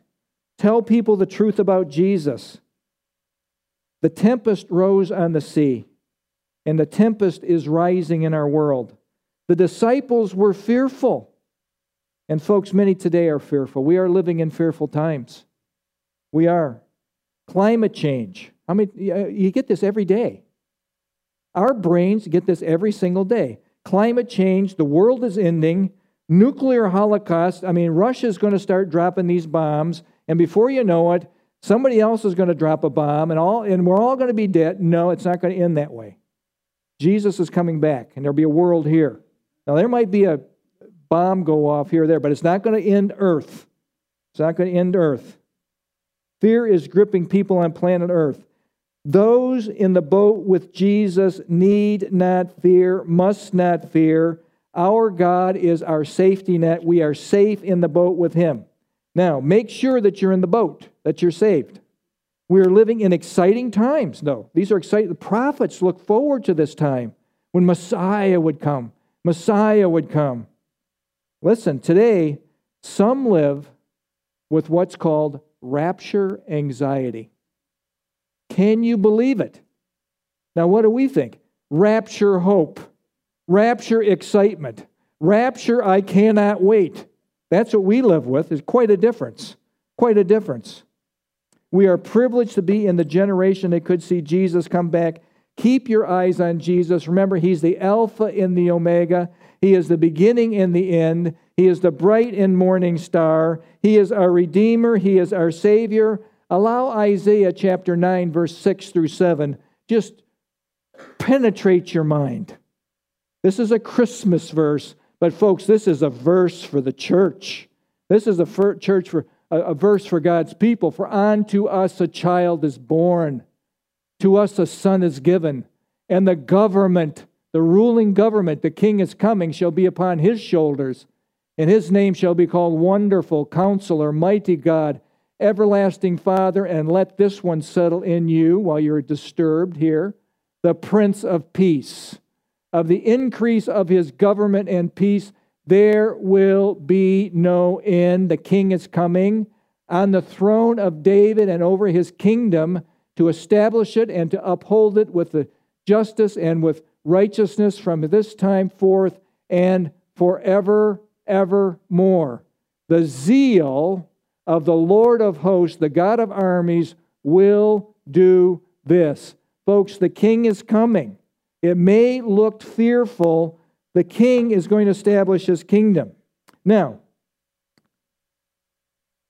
Tell 0.57 0.80
people 0.80 1.16
the 1.16 1.26
truth 1.26 1.59
about 1.59 1.88
Jesus. 1.88 2.59
The 4.01 4.09
tempest 4.09 4.66
rose 4.70 5.12
on 5.12 5.32
the 5.32 5.40
sea, 5.42 5.84
and 6.64 6.78
the 6.78 6.86
tempest 6.86 7.44
is 7.44 7.68
rising 7.68 8.22
in 8.22 8.32
our 8.32 8.49
world. 8.49 8.96
The 9.49 9.57
disciples 9.57 10.34
were 10.34 10.55
fearful. 10.55 11.30
And 12.30 12.42
folks, 12.42 12.72
many 12.72 12.94
today 12.94 13.28
are 13.28 13.38
fearful. 13.38 13.84
We 13.84 13.99
are 13.99 14.09
living 14.09 14.40
in 14.40 14.51
fearful 14.51 14.88
times. 14.88 15.44
We 16.32 16.46
are. 16.46 16.80
Climate 17.46 17.92
change. 17.92 18.51
I 18.66 18.74
mean, 18.74 18.90
uh, 18.99 19.26
you 19.26 19.51
get 19.51 19.66
this 19.66 19.82
every 19.82 20.05
day. 20.07 20.42
Our 21.55 21.74
brains 21.74 22.26
get 22.28 22.46
this 22.46 22.62
every 22.62 22.92
single 22.92 23.24
day. 23.24 23.59
Climate 23.84 24.28
change, 24.28 24.76
the 24.76 24.84
world 24.84 25.22
is 25.24 25.36
ending, 25.36 25.92
nuclear 26.28 26.88
holocaust. 26.88 27.64
I 27.64 27.72
mean, 27.72 27.90
Russia's 27.90 28.38
going 28.38 28.52
to 28.52 28.58
start 28.58 28.90
dropping 28.90 29.26
these 29.26 29.46
bombs, 29.46 30.02
and 30.26 30.38
before 30.38 30.70
you 30.70 30.84
know 30.84 31.12
it, 31.12 31.30
somebody 31.62 32.00
else 32.00 32.24
is 32.24 32.34
going 32.34 32.48
to 32.48 32.54
drop 32.54 32.84
a 32.84 32.90
bomb, 32.90 33.30
and 33.30 33.40
all 33.40 33.62
and 33.62 33.86
we're 33.86 34.00
all 34.00 34.16
going 34.16 34.28
to 34.28 34.34
be 34.34 34.46
dead. 34.46 34.80
No, 34.80 35.10
it's 35.10 35.24
not 35.24 35.40
going 35.40 35.56
to 35.56 35.62
end 35.62 35.78
that 35.78 35.92
way. 35.92 36.18
Jesus 36.98 37.40
is 37.40 37.50
coming 37.50 37.80
back, 37.80 38.12
and 38.14 38.24
there'll 38.24 38.34
be 38.34 38.42
a 38.42 38.48
world 38.48 38.86
here. 38.86 39.20
Now 39.66 39.74
there 39.74 39.88
might 39.88 40.10
be 40.10 40.24
a 40.24 40.40
bomb 41.08 41.44
go 41.44 41.68
off 41.68 41.90
here 41.90 42.04
or 42.04 42.06
there, 42.06 42.20
but 42.20 42.32
it's 42.32 42.42
not 42.42 42.62
going 42.62 42.80
to 42.80 42.88
end 42.88 43.14
Earth. 43.16 43.66
It's 44.32 44.40
not 44.40 44.56
going 44.56 44.72
to 44.72 44.78
end 44.78 44.94
Earth. 44.96 45.38
Fear 46.40 46.66
is 46.66 46.86
gripping 46.86 47.26
people 47.26 47.58
on 47.58 47.72
planet 47.72 48.10
Earth. 48.10 48.44
Those 49.04 49.68
in 49.68 49.94
the 49.94 50.02
boat 50.02 50.44
with 50.44 50.72
Jesus 50.72 51.40
need 51.48 52.12
not 52.12 52.60
fear, 52.60 53.02
must 53.04 53.54
not 53.54 53.90
fear. 53.90 54.40
Our 54.78 55.10
God 55.10 55.56
is 55.56 55.82
our 55.82 56.04
safety 56.04 56.56
net. 56.56 56.84
We 56.84 57.02
are 57.02 57.12
safe 57.12 57.64
in 57.64 57.80
the 57.80 57.88
boat 57.88 58.16
with 58.16 58.34
Him. 58.34 58.64
Now, 59.12 59.40
make 59.40 59.68
sure 59.68 60.00
that 60.00 60.22
you're 60.22 60.30
in 60.30 60.40
the 60.40 60.46
boat, 60.46 60.86
that 61.02 61.20
you're 61.20 61.32
saved. 61.32 61.80
We 62.48 62.60
are 62.60 62.70
living 62.70 63.00
in 63.00 63.12
exciting 63.12 63.72
times. 63.72 64.22
No, 64.22 64.50
these 64.54 64.70
are 64.70 64.76
exciting. 64.76 65.08
The 65.08 65.16
prophets 65.16 65.82
look 65.82 65.98
forward 65.98 66.44
to 66.44 66.54
this 66.54 66.76
time 66.76 67.16
when 67.50 67.66
Messiah 67.66 68.40
would 68.40 68.60
come. 68.60 68.92
Messiah 69.24 69.88
would 69.88 70.10
come. 70.10 70.46
Listen, 71.42 71.80
today, 71.80 72.38
some 72.84 73.28
live 73.28 73.68
with 74.48 74.70
what's 74.70 74.94
called 74.94 75.40
rapture 75.60 76.40
anxiety. 76.48 77.30
Can 78.48 78.84
you 78.84 78.96
believe 78.96 79.40
it? 79.40 79.60
Now, 80.54 80.68
what 80.68 80.82
do 80.82 80.90
we 80.90 81.08
think? 81.08 81.40
Rapture 81.68 82.38
hope, 82.38 82.78
rapture 83.49 84.03
excitement, 84.03 84.86
rapture 85.18 85.84
I 85.84 86.01
cannot 86.01 86.62
wait. 86.62 87.07
That's 87.51 87.72
what 87.72 87.82
we 87.82 88.03
live 88.03 88.26
with. 88.26 88.51
There's 88.51 88.61
quite 88.61 88.90
a 88.90 88.96
difference. 88.96 89.57
Quite 89.96 90.18
a 90.18 90.24
difference. 90.24 90.84
We 91.72 91.86
are 91.86 91.99
privileged 91.99 92.55
to 92.55 92.62
be 92.62 92.86
in 92.86 92.96
the 92.96 93.05
generation 93.05 93.72
that 93.72 93.84
could 93.84 94.03
see 94.03 94.20
Jesus 94.20 94.68
come 94.68 94.90
back. 94.90 95.22
Keep 95.57 95.88
your 95.88 96.07
eyes 96.07 96.40
on 96.40 96.61
Jesus. 96.61 97.09
Remember, 97.09 97.36
He's 97.36 97.62
the 97.62 97.78
Alpha 97.78 98.24
and 98.24 98.57
the 98.57 98.70
Omega. 98.70 99.30
He 99.61 99.74
is 99.74 99.88
the 99.88 99.99
beginning 99.99 100.55
and 100.55 100.74
the 100.74 100.96
end. 100.96 101.34
He 101.57 101.66
is 101.66 101.80
the 101.80 101.90
bright 101.90 102.32
and 102.32 102.57
morning 102.57 102.96
star. 102.96 103.61
He 103.82 103.96
is 103.96 104.12
our 104.12 104.30
Redeemer. 104.30 104.99
He 104.99 105.18
is 105.18 105.32
our 105.32 105.51
Savior. 105.51 106.20
Allow 106.51 106.88
Isaiah 106.90 107.53
chapter 107.53 107.96
9, 107.96 108.30
verse 108.30 108.57
6 108.57 108.90
through 108.90 109.09
7, 109.09 109.59
just 109.88 110.22
penetrate 111.18 111.92
your 111.92 112.05
mind. 112.05 112.57
This 113.43 113.59
is 113.59 113.70
a 113.70 113.78
Christmas 113.78 114.51
verse, 114.51 114.95
but 115.20 115.32
folks, 115.32 115.66
this 115.66 115.86
is 115.86 116.03
a 116.03 116.11
verse 116.11 116.62
for 116.62 116.80
the 116.80 116.93
church. 116.93 117.68
This 118.09 118.26
is 118.26 118.41
a 118.41 118.76
church 118.76 119.09
for 119.09 119.26
a 119.51 119.74
verse 119.74 120.05
for 120.05 120.20
God's 120.20 120.55
people. 120.55 120.91
For 120.91 121.12
unto 121.12 121.66
us 121.66 122.01
a 122.01 122.09
child 122.09 122.64
is 122.64 122.78
born, 122.78 123.45
to 124.20 124.36
us 124.36 124.59
a 124.59 124.66
son 124.66 125.03
is 125.03 125.20
given, 125.20 125.64
and 126.09 126.26
the 126.26 126.36
government, 126.36 127.26
the 127.53 127.62
ruling 127.62 128.14
government, 128.14 128.62
the 128.62 128.70
king 128.70 129.01
is 129.01 129.14
coming, 129.14 129.53
shall 129.53 129.70
be 129.70 129.86
upon 129.86 130.18
his 130.18 130.41
shoulders, 130.41 131.07
and 131.57 131.70
his 131.70 131.91
name 131.91 132.14
shall 132.14 132.34
be 132.34 132.47
called 132.47 132.78
Wonderful, 132.78 133.47
Counselor, 133.47 134.12
Mighty 134.12 134.57
God 134.57 135.01
everlasting 135.41 136.18
Father, 136.18 136.64
and 136.64 136.91
let 136.91 137.16
this 137.16 137.43
one 137.43 137.62
settle 137.62 138.03
in 138.03 138.28
you 138.28 138.59
while 138.59 138.80
you're 138.80 139.03
disturbed 139.03 139.76
here, 139.76 140.14
the 140.62 140.74
Prince 140.74 141.24
of 141.24 141.53
Peace. 141.53 142.18
Of 142.72 142.88
the 142.88 143.06
increase 143.06 143.68
of 143.68 143.88
his 143.88 144.10
government 144.10 144.68
and 144.68 144.94
peace, 144.94 145.32
there 145.66 146.14
will 146.14 146.74
be 146.74 147.30
no 147.32 147.78
end. 147.78 148.30
The 148.30 148.36
king 148.36 148.72
is 148.72 148.86
coming 148.86 149.46
on 149.88 150.10
the 150.10 150.22
throne 150.22 150.78
of 150.78 151.02
David 151.02 151.48
and 151.48 151.62
over 151.62 151.88
his 151.88 152.10
kingdom 152.10 152.82
to 153.16 153.28
establish 153.28 153.96
it 153.96 154.10
and 154.10 154.30
to 154.30 154.44
uphold 154.44 154.96
it 154.98 155.10
with 155.10 155.32
the 155.32 155.48
justice 155.86 156.36
and 156.36 156.62
with 156.62 156.82
righteousness 157.04 157.78
from 157.78 158.02
this 158.02 158.34
time 158.34 158.68
forth 158.68 159.18
and 159.50 159.90
forever, 160.14 161.00
evermore. 161.26 162.44
The 162.88 163.04
zeal 163.04 164.08
of 164.46 164.64
the 164.64 164.74
Lord 164.74 165.20
of 165.20 165.38
hosts, 165.38 165.76
the 165.76 165.88
God 165.88 166.20
of 166.20 166.32
armies, 166.32 166.94
will 167.22 167.94
do 168.10 168.62
this. 168.84 169.34
Folks, 169.66 169.98
the 169.98 170.08
king 170.08 170.46
is 170.46 170.62
coming. 170.62 171.17
It 171.62 171.76
may 171.76 172.20
look 172.20 172.62
fearful. 172.62 173.59
The 173.94 174.04
king 174.04 174.50
is 174.50 174.66
going 174.66 174.86
to 174.86 174.92
establish 174.92 175.46
his 175.46 175.64
kingdom. 175.64 176.12
Now, 176.64 177.00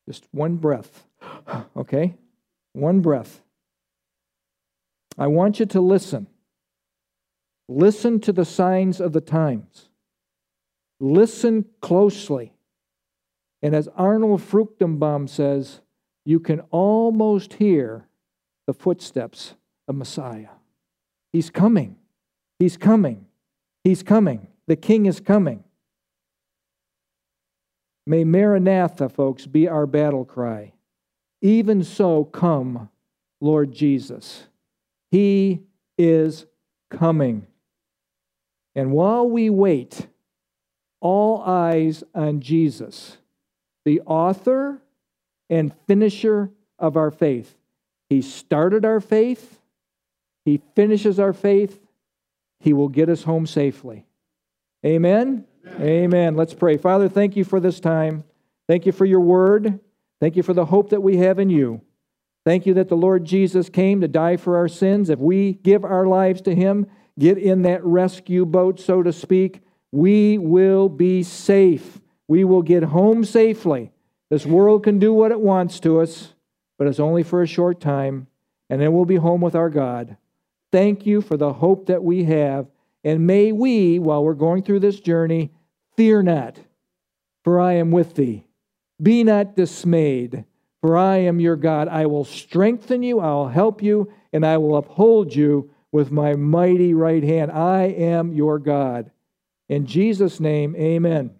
just 0.09 0.25
one 0.33 0.57
breath, 0.57 1.07
okay? 1.77 2.15
One 2.73 3.01
breath. 3.01 3.43
I 5.19 5.27
want 5.27 5.61
you 5.61 5.67
to 5.67 5.81
listen. 5.81 6.29
Listen 7.69 8.19
to 8.21 8.33
the 8.33 8.45
signs 8.45 9.01
of 9.01 9.13
the 9.13 9.21
times. 9.21 9.89
Listen 11.01 11.67
closely. 11.81 12.55
And 13.63 13.75
as 13.75 13.89
Arnold 13.97 14.41
Fruchtenbaum 14.41 15.29
says, 15.29 15.81
you 16.25 16.41
can 16.41 16.61
almost 16.71 17.55
hear 17.55 18.07
the 18.67 18.73
footsteps 18.73 19.55
of 19.87 19.97
Messiah. 19.97 20.49
He's 21.33 21.51
coming. 21.51 21.97
He's 22.59 22.77
coming. 22.77 23.27
He's 23.85 24.03
coming. 24.03 24.49
The 24.67 24.77
King 24.77 25.07
is 25.07 25.21
coming. 25.21 25.65
May 28.07 28.25
Maranatha, 28.25 29.09
folks, 29.09 29.47
be 29.47 29.69
our 29.69 29.87
battle 29.87 30.25
cry. 30.25 30.73
Even 31.41 31.85
so, 31.85 32.25
come, 32.25 32.89
Lord 33.41 33.73
Jesus. 33.73 34.45
He 35.11 35.61
is 35.97 36.47
coming. 36.91 37.47
And 38.75 38.93
while 38.93 39.29
we 39.29 39.51
wait, 39.51 40.09
all 41.01 41.43
eyes 41.43 42.03
on 42.15 42.41
Jesus 42.41 43.19
the 43.85 44.03
author 44.03 44.83
and 45.49 45.73
finisher 45.87 46.51
of 46.79 46.95
our 46.95 47.11
faith. 47.11 47.57
He 48.11 48.21
started 48.21 48.85
our 48.85 49.01
faith, 49.01 49.61
He 50.45 50.61
finishes 50.75 51.19
our 51.19 51.33
faith, 51.33 51.81
He 52.61 52.73
will 52.73 52.89
get 52.89 53.09
us 53.09 53.23
home 53.23 53.47
safely. 53.47 54.07
Amen? 54.85 55.45
Amen? 55.67 55.81
Amen. 55.81 56.37
Let's 56.37 56.55
pray. 56.55 56.77
Father, 56.77 57.09
thank 57.09 57.37
you 57.37 57.45
for 57.45 57.61
this 57.61 57.81
time. 57.81 58.25
Thank 58.67 58.87
you 58.87 58.93
for 58.93 59.05
your 59.05 59.21
word. 59.21 59.81
Thank 60.21 60.37
you 60.37 60.43
for 60.43 60.55
the 60.55 60.67
hope 60.67 60.91
that 60.91 61.03
we 61.03 61.19
have 61.19 61.39
in 61.39 61.51
you. 61.51 61.81
Thank 62.45 62.67
you 62.67 62.75
that 62.75 62.89
the 62.89 62.97
Lord 62.97 63.25
Jesus 63.25 63.69
came 63.69 64.01
to 64.01 64.09
die 64.09 64.37
for 64.37 64.57
our 64.57 64.69
sins. 64.69 65.11
If 65.11 65.19
we 65.19 65.55
give 65.55 65.85
our 65.85 66.07
lives 66.07 66.41
to 66.43 66.55
Him, 66.55 66.87
get 67.19 67.39
in 67.39 67.63
that 67.63 67.85
rescue 67.85 68.47
boat, 68.47 68.81
so 68.81 69.03
to 69.03 69.13
speak, 69.13 69.61
we 69.93 70.39
will 70.39 70.89
be 70.89 71.23
safe. 71.23 72.01
We 72.27 72.45
will 72.45 72.63
get 72.63 72.85
home 72.85 73.25
safely. 73.25 73.93
This 74.31 74.47
world 74.47 74.85
can 74.85 74.99
do 74.99 75.13
what 75.13 75.31
it 75.31 75.41
wants 75.41 75.81
to 75.81 76.01
us, 76.01 76.35
but 76.79 76.87
it's 76.87 77.01
only 77.01 77.23
for 77.23 77.43
a 77.43 77.47
short 77.47 77.81
time, 77.81 78.27
and 78.69 78.81
then 78.81 78.93
we'll 78.93 79.05
be 79.05 79.17
home 79.17 79.41
with 79.41 79.55
our 79.55 79.71
God. 79.71 80.17
Thank 80.71 81.07
you 81.07 81.21
for 81.23 81.37
the 81.37 81.53
hope 81.53 81.87
that 81.87 82.03
we 82.03 82.25
have, 82.25 82.67
and 83.05 83.27
may 83.27 83.53
we, 83.53 83.99
while 83.99 84.23
we're 84.23 84.35
going 84.35 84.63
through 84.63 84.81
this 84.81 85.01
journey, 85.01 85.51
fear 85.97 86.23
not, 86.23 86.59
for 87.45 87.61
I 87.61 87.75
am 87.75 87.91
with 87.91 88.15
thee. 88.15 88.45
Be 89.03 89.25
not 89.25 89.57
dismayed, 89.57 90.45
for 90.81 90.97
I 90.97 91.19
am 91.19 91.41
your 91.41 91.57
God. 91.57 91.89
I 91.89 92.07
will 92.07 92.25
strengthen 92.25 93.03
you, 93.03 93.21
I'll 93.21 93.49
help 93.49 93.83
you, 93.83 94.13
and 94.33 94.45
I 94.45 94.59
will 94.59 94.77
uphold 94.77 95.35
you 95.35 95.71
with 95.91 96.11
my 96.11 96.35
mighty 96.35 96.93
right 96.93 97.23
hand. 97.23 97.51
I 97.51 97.85
am 97.85 98.33
your 98.33 98.59
God. 98.59 99.11
In 99.69 99.87
Jesus' 99.87 100.41
name, 100.41 100.77
amen. 100.77 101.38